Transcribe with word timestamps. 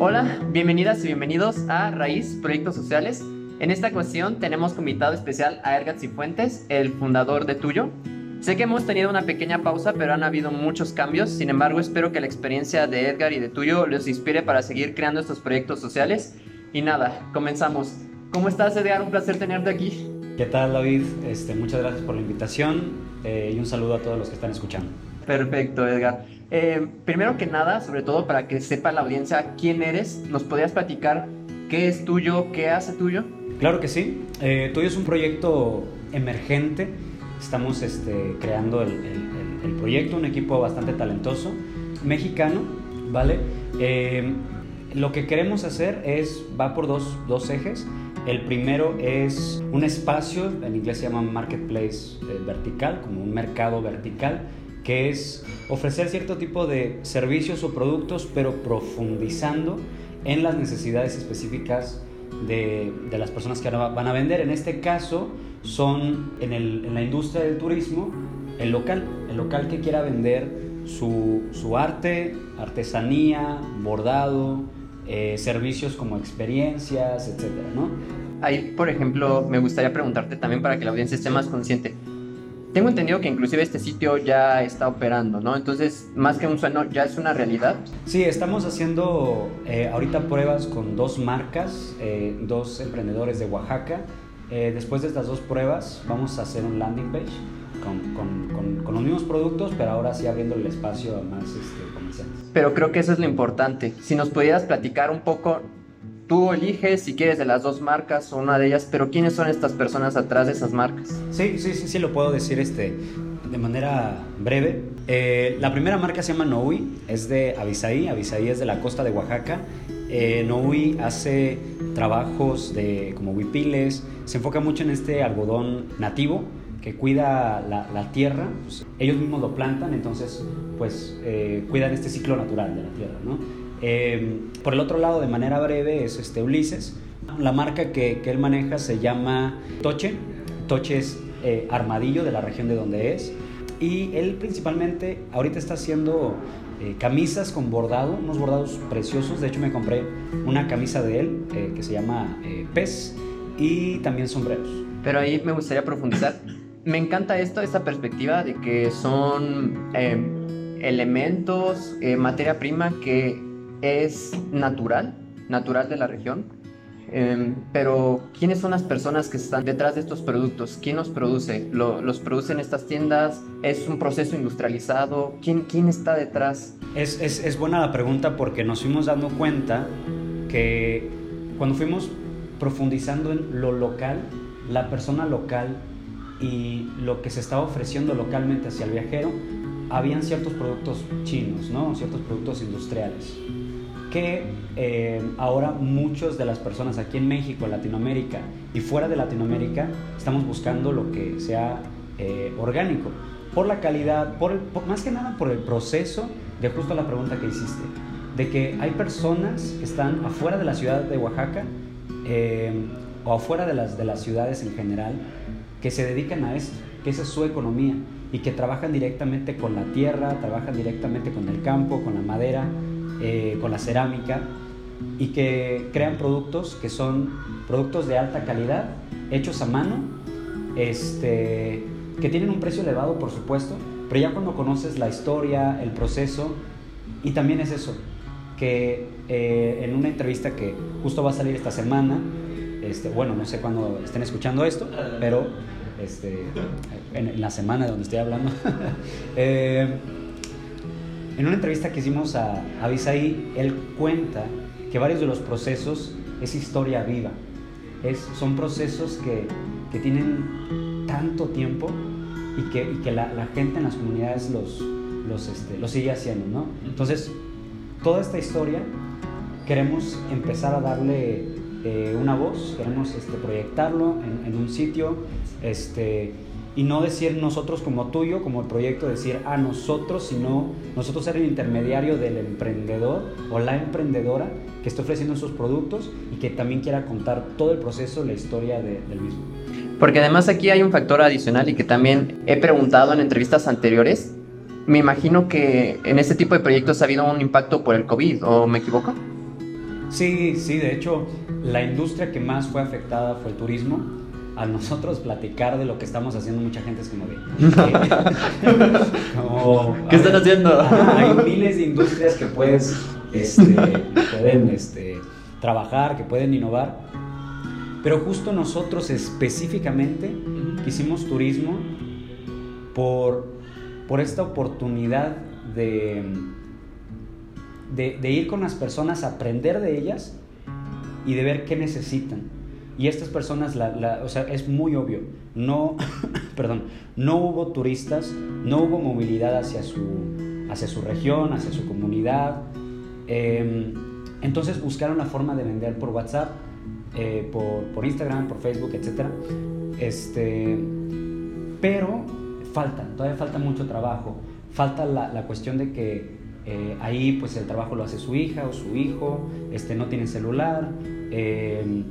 Hola, 0.00 0.38
bienvenidas 0.52 1.02
y 1.02 1.08
bienvenidos 1.08 1.68
a 1.68 1.90
Raíz 1.90 2.38
Proyectos 2.40 2.76
Sociales. 2.76 3.20
En 3.58 3.72
esta 3.72 3.88
ocasión 3.88 4.38
tenemos 4.38 4.72
como 4.72 4.88
invitado 4.88 5.12
especial 5.12 5.60
a 5.64 5.76
Edgar 5.76 5.98
Cifuentes, 5.98 6.64
el 6.68 6.92
fundador 6.92 7.46
de 7.46 7.56
Tuyo. 7.56 7.90
Sé 8.40 8.56
que 8.56 8.62
hemos 8.62 8.86
tenido 8.86 9.10
una 9.10 9.22
pequeña 9.22 9.64
pausa, 9.64 9.94
pero 9.94 10.14
han 10.14 10.22
habido 10.22 10.52
muchos 10.52 10.92
cambios. 10.92 11.30
Sin 11.30 11.50
embargo, 11.50 11.80
espero 11.80 12.12
que 12.12 12.20
la 12.20 12.28
experiencia 12.28 12.86
de 12.86 13.08
Edgar 13.08 13.32
y 13.32 13.40
de 13.40 13.48
Tuyo 13.48 13.88
les 13.88 14.06
inspire 14.06 14.44
para 14.44 14.62
seguir 14.62 14.94
creando 14.94 15.18
estos 15.18 15.40
proyectos 15.40 15.80
sociales. 15.80 16.36
Y 16.72 16.80
nada, 16.80 17.28
comenzamos. 17.32 17.92
¿Cómo 18.32 18.48
estás, 18.48 18.76
Edgar? 18.76 19.02
Un 19.02 19.10
placer 19.10 19.36
tenerte 19.36 19.68
aquí. 19.68 20.06
¿Qué 20.36 20.46
tal, 20.46 20.74
David? 20.74 21.02
Este, 21.26 21.56
muchas 21.56 21.80
gracias 21.80 22.02
por 22.02 22.14
la 22.14 22.20
invitación 22.20 22.92
eh, 23.24 23.50
y 23.52 23.58
un 23.58 23.66
saludo 23.66 23.96
a 23.96 23.98
todos 23.98 24.16
los 24.16 24.28
que 24.28 24.36
están 24.36 24.52
escuchando. 24.52 24.92
Perfecto, 25.26 25.88
Edgar. 25.88 26.24
Eh, 26.50 26.86
primero 27.04 27.36
que 27.36 27.46
nada, 27.46 27.80
sobre 27.82 28.02
todo 28.02 28.26
para 28.26 28.48
que 28.48 28.60
sepa 28.60 28.90
la 28.90 29.02
audiencia 29.02 29.54
quién 29.58 29.82
eres, 29.82 30.24
¿nos 30.30 30.44
podrías 30.44 30.72
platicar 30.72 31.28
qué 31.68 31.88
es 31.88 32.04
tuyo, 32.04 32.52
qué 32.52 32.70
hace 32.70 32.94
tuyo? 32.94 33.24
Claro 33.58 33.80
que 33.80 33.88
sí. 33.88 34.24
Eh, 34.40 34.70
tuyo 34.72 34.88
es 34.88 34.96
un 34.96 35.04
proyecto 35.04 35.84
emergente. 36.12 36.88
Estamos 37.38 37.82
este, 37.82 38.36
creando 38.40 38.82
el, 38.82 38.92
proyecto, 39.78 40.16
un 40.16 40.24
equipo 40.24 40.58
bastante 40.60 40.92
talentoso, 40.92 41.52
mexicano, 42.02 42.62
¿vale? 43.10 43.38
Eh, 43.78 44.32
lo 44.94 45.12
que 45.12 45.26
queremos 45.26 45.64
hacer 45.64 46.02
es, 46.04 46.42
va 46.58 46.74
por 46.74 46.86
dos, 46.86 47.16
dos 47.28 47.50
ejes. 47.50 47.86
El 48.26 48.40
primero 48.42 48.96
es 48.98 49.62
un 49.70 49.84
espacio, 49.84 50.50
en 50.62 50.74
inglés 50.74 50.98
se 50.98 51.04
llama 51.04 51.22
marketplace 51.22 52.18
vertical, 52.46 53.00
como 53.02 53.22
un 53.22 53.32
mercado 53.32 53.82
vertical, 53.82 54.48
que 54.88 55.10
es 55.10 55.44
ofrecer 55.68 56.08
cierto 56.08 56.38
tipo 56.38 56.66
de 56.66 56.98
servicios 57.02 57.62
o 57.62 57.74
productos, 57.74 58.26
pero 58.34 58.62
profundizando 58.62 59.76
en 60.24 60.42
las 60.42 60.56
necesidades 60.56 61.14
específicas 61.14 62.02
de, 62.46 62.90
las 63.12 63.30
personas 63.30 63.60
que 63.60 63.68
van 63.68 64.06
a 64.06 64.14
vender. 64.14 64.40
En 64.40 64.48
este 64.48 64.80
caso, 64.80 65.28
son 65.60 66.32
en, 66.40 66.94
la 66.94 67.02
industria 67.02 67.44
del 67.44 67.58
turismo 67.58 68.10
el 68.58 68.70
local, 68.70 69.04
el 69.28 69.36
local 69.36 69.68
que 69.68 69.80
quiera 69.80 70.00
vender 70.00 70.48
su, 70.86 71.42
arte, 71.76 72.34
artesanía, 72.58 73.60
bordado, 73.82 74.62
eh, 75.06 75.36
servicios 75.36 75.96
como 75.96 76.16
experiencias, 76.16 77.28
etc. 77.28 77.50
¿no? 77.74 77.90
Ahí, 78.40 78.72
por 78.74 78.88
ejemplo, 78.88 79.46
me 79.46 79.58
gustaría 79.58 79.92
preguntarte 79.92 80.36
también 80.36 80.62
para 80.62 80.78
que 80.78 80.86
la 80.86 80.92
audiencia 80.92 81.14
esté 81.14 81.28
más 81.28 81.46
consciente. 81.48 81.92
Tengo 82.72 82.90
entendido 82.90 83.20
que 83.20 83.28
inclusive 83.28 83.62
este 83.62 83.78
sitio 83.78 84.18
ya 84.18 84.62
está 84.62 84.88
operando, 84.88 85.40
¿no? 85.40 85.56
Entonces, 85.56 86.10
más 86.14 86.36
que 86.36 86.46
un 86.46 86.58
sueño, 86.58 86.88
ya 86.90 87.04
es 87.04 87.16
una 87.16 87.32
realidad. 87.32 87.76
Sí, 88.04 88.22
estamos 88.22 88.66
haciendo 88.66 89.48
eh, 89.66 89.88
ahorita 89.92 90.28
pruebas 90.28 90.66
con 90.66 90.94
dos 90.94 91.18
marcas, 91.18 91.96
eh, 91.98 92.36
dos 92.42 92.80
emprendedores 92.80 93.38
de 93.38 93.46
Oaxaca. 93.46 94.02
Eh, 94.50 94.72
después 94.74 95.02
de 95.02 95.08
estas 95.08 95.26
dos 95.26 95.40
pruebas, 95.40 96.02
vamos 96.08 96.38
a 96.38 96.42
hacer 96.42 96.64
un 96.64 96.78
landing 96.78 97.10
page 97.10 97.32
con, 97.82 98.14
con, 98.14 98.82
con, 98.84 98.94
los 98.94 99.02
mismos 99.02 99.22
productos, 99.22 99.72
pero 99.76 99.90
ahora 99.90 100.14
sí 100.14 100.26
abriendo 100.26 100.54
el 100.54 100.66
espacio 100.66 101.16
a 101.16 101.22
más 101.22 101.44
este, 101.44 101.94
comerciantes. 101.94 102.44
Pero 102.52 102.74
creo 102.74 102.92
que 102.92 102.98
eso 102.98 103.12
es 103.12 103.18
lo 103.18 103.26
importante. 103.26 103.92
Si 104.00 104.14
nos 104.14 104.30
pudieras 104.30 104.64
platicar 104.64 105.10
un 105.10 105.20
poco 105.20 105.60
Tú 106.28 106.52
eliges 106.52 107.00
si 107.02 107.16
quieres 107.16 107.38
de 107.38 107.46
las 107.46 107.62
dos 107.62 107.80
marcas 107.80 108.34
o 108.34 108.36
una 108.36 108.58
de 108.58 108.66
ellas, 108.66 108.86
pero 108.90 109.10
¿quiénes 109.10 109.32
son 109.32 109.48
estas 109.48 109.72
personas 109.72 110.14
atrás 110.14 110.46
de 110.46 110.52
esas 110.52 110.72
marcas? 110.72 111.08
Sí, 111.30 111.58
sí, 111.58 111.72
sí, 111.72 111.88
sí 111.88 111.98
lo 111.98 112.12
puedo 112.12 112.30
decir 112.30 112.60
este, 112.60 112.94
de 113.50 113.58
manera 113.58 114.18
breve. 114.38 114.82
Eh, 115.06 115.56
la 115.58 115.72
primera 115.72 115.96
marca 115.96 116.22
se 116.22 116.34
llama 116.34 116.44
Noui, 116.44 116.86
es 117.08 117.30
de 117.30 117.56
Avisaí, 117.56 118.08
Avisaí 118.08 118.50
es 118.50 118.58
de 118.58 118.66
la 118.66 118.80
costa 118.80 119.04
de 119.04 119.10
Oaxaca. 119.10 119.62
Eh, 120.10 120.44
Noui 120.46 120.98
hace 121.02 121.56
trabajos 121.94 122.74
de, 122.74 123.14
como 123.16 123.32
huipiles, 123.32 124.04
se 124.26 124.36
enfoca 124.36 124.60
mucho 124.60 124.82
en 124.82 124.90
este 124.90 125.22
algodón 125.22 125.86
nativo 125.98 126.44
que 126.82 126.94
cuida 126.94 127.64
la, 127.66 128.12
tierra, 128.12 128.48
ellos 128.98 129.16
mismos 129.16 129.40
lo 129.40 129.54
plantan, 129.54 129.94
entonces 129.94 130.44
pues 130.76 131.18
eh, 131.24 131.64
cuidan 131.70 131.92
este 131.92 132.08
ciclo 132.08 132.36
natural 132.36 132.74
de 132.76 132.82
la 132.82 132.88
tierra, 132.90 133.14
¿no? 133.24 133.67
Em, 133.80 134.50
por 134.62 134.74
el 134.74 134.80
otro 134.80 134.98
lado, 134.98 135.20
de 135.20 135.28
manera 135.28 135.60
breve, 135.60 136.04
es 136.04 136.18
este 136.18 136.42
Ulises. 136.42 136.96
La 137.38 137.52
marca 137.52 137.92
que, 137.92 138.20
que 138.20 138.30
él 138.30 138.38
maneja 138.38 138.78
se 138.78 138.98
llama 138.98 139.60
Toche. 139.82 140.14
Toche 140.66 140.98
es 140.98 141.18
eh, 141.44 141.68
armadillo 141.70 142.24
de 142.24 142.32
la 142.32 142.40
región 142.40 142.68
de 142.68 142.74
donde 142.74 143.14
es. 143.14 143.32
Y 143.80 144.10
él 144.16 144.34
principalmente 144.40 145.18
ahorita 145.32 145.58
está 145.58 145.74
haciendo 145.74 146.34
eh, 146.80 146.96
camisas 146.98 147.52
con 147.52 147.70
bordado, 147.70 148.18
unos 148.20 148.38
bordados 148.38 148.80
preciosos. 148.90 149.40
De 149.40 149.46
hecho, 149.46 149.60
me 149.60 149.70
compré 149.70 150.02
una 150.46 150.66
camisa 150.66 151.00
de 151.00 151.20
él 151.20 151.44
eh, 151.54 151.72
que 151.76 151.82
se 151.84 151.92
llama 151.92 152.38
Pez 152.74 153.14
y 153.56 153.98
también 153.98 154.28
sombreros. 154.28 154.68
Pero 155.04 155.20
ahí 155.20 155.40
me 155.44 155.52
gustaría 155.52 155.84
profundizar. 155.84 156.40
Me 156.84 156.98
encanta 156.98 157.38
esto, 157.38 157.60
esta 157.60 157.84
perspectiva 157.84 158.42
de 158.42 158.54
que 158.54 158.90
son 158.90 159.90
elementos, 160.80 161.96
materia 162.16 162.58
prima 162.58 162.92
que 163.02 163.47
es 163.82 164.32
natural, 164.52 165.14
natural 165.48 165.88
de 165.88 165.96
la 165.96 166.06
región. 166.06 166.46
Em, 167.10 167.54
pero, 167.72 168.20
¿quiénes 168.38 168.58
son 168.58 168.72
las 168.72 168.82
personas 168.82 169.28
que 169.28 169.38
están 169.38 169.64
detrás 169.64 169.94
de 169.94 170.02
estos 170.02 170.20
productos? 170.20 170.78
¿Quién 170.80 170.96
los 170.96 171.08
produce? 171.08 171.68
¿Los 171.72 172.18
producen 172.20 172.60
estas 172.60 172.86
tiendas? 172.86 173.42
¿Es 173.62 173.88
un 173.88 173.98
proceso 173.98 174.36
industrializado? 174.36 175.34
¿Quién, 175.40 175.62
quién 175.62 175.88
está 175.88 176.14
detrás? 176.14 176.76
Es, 176.94 177.20
es, 177.20 177.42
es 177.42 177.58
buena 177.58 177.80
la 177.80 177.92
pregunta 177.92 178.36
porque 178.36 178.62
nos 178.62 178.82
fuimos 178.82 179.06
dando 179.06 179.28
cuenta 179.30 179.86
que 180.48 181.08
cuando 181.56 181.76
fuimos 181.76 182.10
profundizando 182.60 183.32
en 183.32 183.60
lo 183.60 183.72
local, 183.72 184.20
la 184.70 184.90
persona 184.90 185.24
local 185.24 185.76
y 186.40 186.90
lo 187.00 187.22
que 187.22 187.30
se 187.30 187.40
estaba 187.40 187.62
ofreciendo 187.62 188.14
localmente 188.14 188.68
hacia 188.68 188.84
el 188.84 188.92
viajero, 188.92 189.32
habían 189.88 190.22
ciertos 190.22 190.52
productos 190.52 191.02
chinos, 191.24 191.70
¿no? 191.70 191.94
ciertos 191.94 192.20
productos 192.20 192.60
industriales 192.60 193.34
que 194.10 194.42
eh, 194.76 195.22
ahora 195.38 195.72
muchos 195.72 196.38
de 196.38 196.44
las 196.44 196.58
personas 196.58 196.98
aquí 196.98 197.18
en 197.18 197.28
México, 197.28 197.64
en 197.64 197.72
Latinoamérica 197.72 198.40
y 198.74 198.80
fuera 198.80 199.08
de 199.08 199.16
Latinoamérica 199.16 199.88
estamos 200.16 200.46
buscando 200.46 200.92
lo 200.92 201.12
que 201.12 201.40
sea 201.40 201.80
eh, 202.18 202.52
orgánico, 202.58 203.10
por 203.54 203.66
la 203.66 203.80
calidad, 203.80 204.38
por, 204.38 204.60
más 204.86 205.02
que 205.02 205.10
nada 205.10 205.36
por 205.36 205.50
el 205.50 205.58
proceso 205.58 206.28
de 206.60 206.70
justo 206.70 206.94
la 206.94 207.06
pregunta 207.06 207.38
que 207.38 207.46
hiciste, 207.46 207.82
de 208.36 208.48
que 208.48 208.78
hay 208.80 208.90
personas 208.90 209.74
que 209.78 209.84
están 209.84 210.24
afuera 210.24 210.58
de 210.58 210.64
la 210.64 210.74
ciudad 210.74 211.02
de 211.02 211.16
Oaxaca 211.16 211.64
eh, 212.26 212.72
o 213.24 213.32
afuera 213.32 213.66
de 213.66 213.74
las, 213.74 213.96
de 213.98 214.04
las 214.04 214.22
ciudades 214.22 214.62
en 214.62 214.74
general 214.74 215.14
que 215.82 215.90
se 215.90 216.04
dedican 216.04 216.44
a 216.44 216.56
esto, 216.56 216.76
que 217.04 217.10
esa 217.10 217.22
es 217.22 217.28
su 217.28 217.44
economía 217.44 217.94
y 218.32 218.40
que 218.40 218.52
trabajan 218.52 218.92
directamente 218.92 219.56
con 219.56 219.74
la 219.74 219.84
tierra, 219.84 220.34
trabajan 220.40 220.76
directamente 220.76 221.30
con 221.30 221.48
el 221.48 221.62
campo, 221.62 222.02
con 222.02 222.14
la 222.14 222.20
madera, 222.20 222.64
eh, 223.20 223.58
con 223.60 223.70
la 223.70 223.78
cerámica 223.78 224.42
y 225.18 225.28
que 225.28 225.90
crean 225.92 226.16
productos 226.16 226.76
que 226.80 226.88
son 226.88 227.30
productos 227.66 228.06
de 228.08 228.18
alta 228.18 228.44
calidad, 228.44 228.90
hechos 229.30 229.60
a 229.62 229.66
mano, 229.66 229.96
este, 230.76 231.84
que 232.20 232.28
tienen 232.28 232.50
un 232.50 232.60
precio 232.60 232.82
elevado, 232.82 233.18
por 233.18 233.30
supuesto, 233.30 233.76
pero 234.08 234.20
ya 234.20 234.32
cuando 234.32 234.54
conoces 234.54 234.98
la 234.98 235.08
historia, 235.08 235.80
el 235.82 235.90
proceso, 235.90 236.54
y 237.22 237.32
también 237.32 237.60
es 237.60 237.70
eso, 237.70 237.96
que 238.58 239.08
eh, 239.28 239.80
en 239.82 239.94
una 239.94 240.08
entrevista 240.08 240.56
que 240.56 240.74
justo 241.02 241.22
va 241.22 241.30
a 241.30 241.34
salir 241.34 241.54
esta 241.54 241.70
semana, 241.70 242.18
este, 242.82 243.08
bueno, 243.10 243.34
no 243.34 243.44
sé 243.44 243.60
cuándo 243.60 244.00
estén 244.04 244.22
escuchando 244.22 244.64
esto, 244.64 244.88
pero 245.20 245.46
este, 246.02 246.44
en, 247.12 247.40
la 247.40 247.50
semana 247.50 247.84
de 247.84 247.90
donde 247.90 248.04
estoy 248.04 248.18
hablando, 248.18 248.50
eh, 249.36 249.98
en 251.38 251.46
una 251.46 251.54
entrevista 251.54 251.92
que 251.92 252.00
hicimos 252.00 252.34
a 252.34 252.64
Abisaí, 252.82 253.52
él 253.56 253.72
cuenta 253.96 254.44
que 254.90 254.98
varios 254.98 255.20
de 255.20 255.26
los 255.26 255.38
procesos 255.38 256.12
es 256.42 256.54
historia 256.56 257.04
viva. 257.04 257.30
Son 258.36 258.56
procesos 258.56 259.20
que, 259.24 259.46
tienen 260.00 261.04
tanto 261.06 261.46
tiempo 261.46 261.90
y 262.56 262.62
que, 262.70 263.12
la, 263.12 263.48
gente 263.54 263.78
en 263.78 263.84
las 263.84 263.94
comunidades 263.94 264.50
este, 265.48 265.78
los 265.78 265.90
sigue 265.90 266.10
haciendo, 266.10 266.46
¿no? 266.46 266.66
Entonces, 266.84 267.30
toda 268.02 268.20
esta 268.20 268.38
historia 268.38 268.80
queremos 269.64 270.18
empezar 270.32 270.74
a 270.74 270.80
darle 270.80 271.44
eh, 271.84 272.18
una 272.20 272.34
voz, 272.34 272.74
queremos 272.76 273.14
este, 273.14 273.32
proyectarlo 273.34 274.16
en, 274.24 274.52
en, 274.52 274.60
un 274.60 274.68
sitio, 274.68 275.16
este, 275.62 276.32
y 276.78 276.84
no 276.84 277.00
decir 277.00 277.36
nosotros 277.42 277.82
como 277.82 278.12
tuyo, 278.12 278.40
como 278.40 278.60
el 278.60 278.68
proyecto, 278.68 279.08
decir 279.08 279.40
a 279.46 279.56
nosotros, 279.56 280.28
sino 280.28 280.66
nosotros 280.94 281.24
ser 281.24 281.36
el 281.36 281.44
intermediario 281.44 282.16
del 282.16 282.36
emprendedor 282.36 283.34
o 283.50 283.58
la 283.58 283.74
emprendedora 283.74 284.48
que 284.84 284.88
está 284.88 285.02
ofreciendo 285.02 285.34
esos 285.34 285.50
productos 285.50 286.08
y 286.32 286.36
que 286.36 286.50
también 286.50 286.80
quiera 286.80 287.04
contar 287.04 287.48
todo 287.56 287.72
el 287.72 287.78
proceso, 287.78 288.24
la 288.24 288.32
historia 288.32 288.80
del 288.80 289.20
mismo. 289.20 289.40
Porque 289.98 290.20
además 290.20 290.48
aquí 290.48 290.70
hay 290.70 290.84
un 290.84 290.92
factor 290.92 291.20
adicional 291.20 291.68
y 291.68 291.74
que 291.74 291.82
también 291.82 292.44
he 292.46 292.56
preguntado 292.56 293.12
en 293.12 293.18
entrevistas 293.18 293.66
anteriores. 293.66 294.36
Me 294.86 294.98
imagino 294.98 295.48
que 295.48 295.98
en 296.04 296.20
este 296.20 296.36
tipo 296.36 296.54
de 296.54 296.60
proyectos 296.60 297.02
ha 297.02 297.06
habido 297.06 297.28
un 297.28 297.40
impacto 297.40 297.82
por 297.82 297.96
el 297.96 298.06
COVID, 298.06 298.44
¿o 298.44 298.68
me 298.68 298.78
equivoco? 298.78 299.14
Sí, 300.10 300.54
sí, 300.54 300.78
de 300.78 300.94
hecho, 300.94 301.26
la 301.60 301.82
industria 301.82 302.30
que 302.30 302.38
más 302.38 302.68
fue 302.68 302.82
afectada 302.82 303.34
fue 303.42 303.50
el 303.50 303.56
turismo. 303.56 304.27
A 304.58 304.66
nosotros 304.66 305.20
platicar 305.20 305.78
de 305.78 305.84
lo 305.84 305.98
que 305.98 306.04
estamos 306.04 306.34
haciendo, 306.34 306.60
mucha 306.60 306.82
gente 306.82 307.02
es 307.02 307.08
como 307.08 307.26
de. 307.26 307.36
¿Qué 310.10 310.16
están 310.16 310.34
haciendo? 310.36 310.80
hay 310.80 311.34
miles 311.44 311.76
de 311.76 311.84
industrias 311.84 312.34
que 312.34 312.46
puedes, 312.46 312.96
este, 313.32 313.64
pueden 313.64 314.70
este, 314.70 315.18
trabajar, 315.60 316.16
que 316.16 316.24
pueden 316.24 316.54
innovar. 316.54 316.98
Pero 318.02 318.20
justo 318.20 318.52
nosotros 318.52 319.10
específicamente 319.10 320.34
hicimos 320.86 321.26
turismo 321.26 321.78
por, 322.94 323.46
por 324.08 324.20
esta 324.20 324.42
oportunidad 324.42 325.36
de 325.74 326.24
de, 327.94 328.30
ir 328.30 328.46
con 328.46 328.60
las 328.60 328.74
personas, 328.74 329.24
aprender 329.24 329.80
de 329.80 329.98
ellas 329.98 330.36
y 331.26 331.34
de 331.34 331.42
ver 331.42 331.64
qué 331.64 331.76
necesitan. 331.76 332.42
Y 332.98 333.06
estas 333.06 333.28
personas, 333.28 333.76
la, 333.76 334.20
o 334.24 334.28
sea, 334.28 334.42
es 334.42 334.68
muy 334.68 334.96
obvio, 334.96 335.20
no, 335.54 335.96
perdón, 336.56 336.82
no 337.16 337.36
hubo 337.36 337.68
turistas, 337.68 338.32
no 338.32 338.82
hubo 338.82 338.98
movilidad 338.98 339.56
hacia 339.56 339.82
su, 339.82 340.02
hacia 340.68 340.88
su 340.88 341.00
región, 341.00 341.52
hacia 341.52 341.72
su 341.72 341.86
comunidad. 341.86 342.62
Em, 343.28 343.94
entonces 344.42 344.82
buscaron 344.82 345.16
la 345.16 345.26
forma 345.26 345.54
de 345.54 345.62
vender 345.62 345.96
por 345.98 346.08
WhatsApp, 346.08 346.50
eh, 347.16 347.48
por, 347.52 347.84
por, 347.94 348.04
Instagram, 348.04 348.48
por 348.48 348.58
Facebook, 348.58 348.90
etc. 348.92 349.26
Este, 350.00 350.78
pero 351.80 352.24
falta, 352.72 353.04
todavía 353.16 353.36
falta 353.36 353.58
mucho 353.58 353.86
trabajo. 353.86 354.36
Falta 354.72 355.06
la, 355.06 355.32
la 355.32 355.46
cuestión 355.46 355.78
de 355.78 355.92
que 355.92 356.38
eh, 356.70 356.98
ahí 357.00 357.38
pues 357.40 357.56
el 357.56 357.66
trabajo 357.66 357.94
lo 357.94 358.04
hace 358.04 358.18
su 358.18 358.34
hija 358.34 358.66
o 358.68 358.74
su 358.74 358.94
hijo, 358.94 359.48
este, 359.72 359.94
no 359.94 360.04
tiene 360.06 360.26
celular, 360.26 360.90
em, 361.30 362.04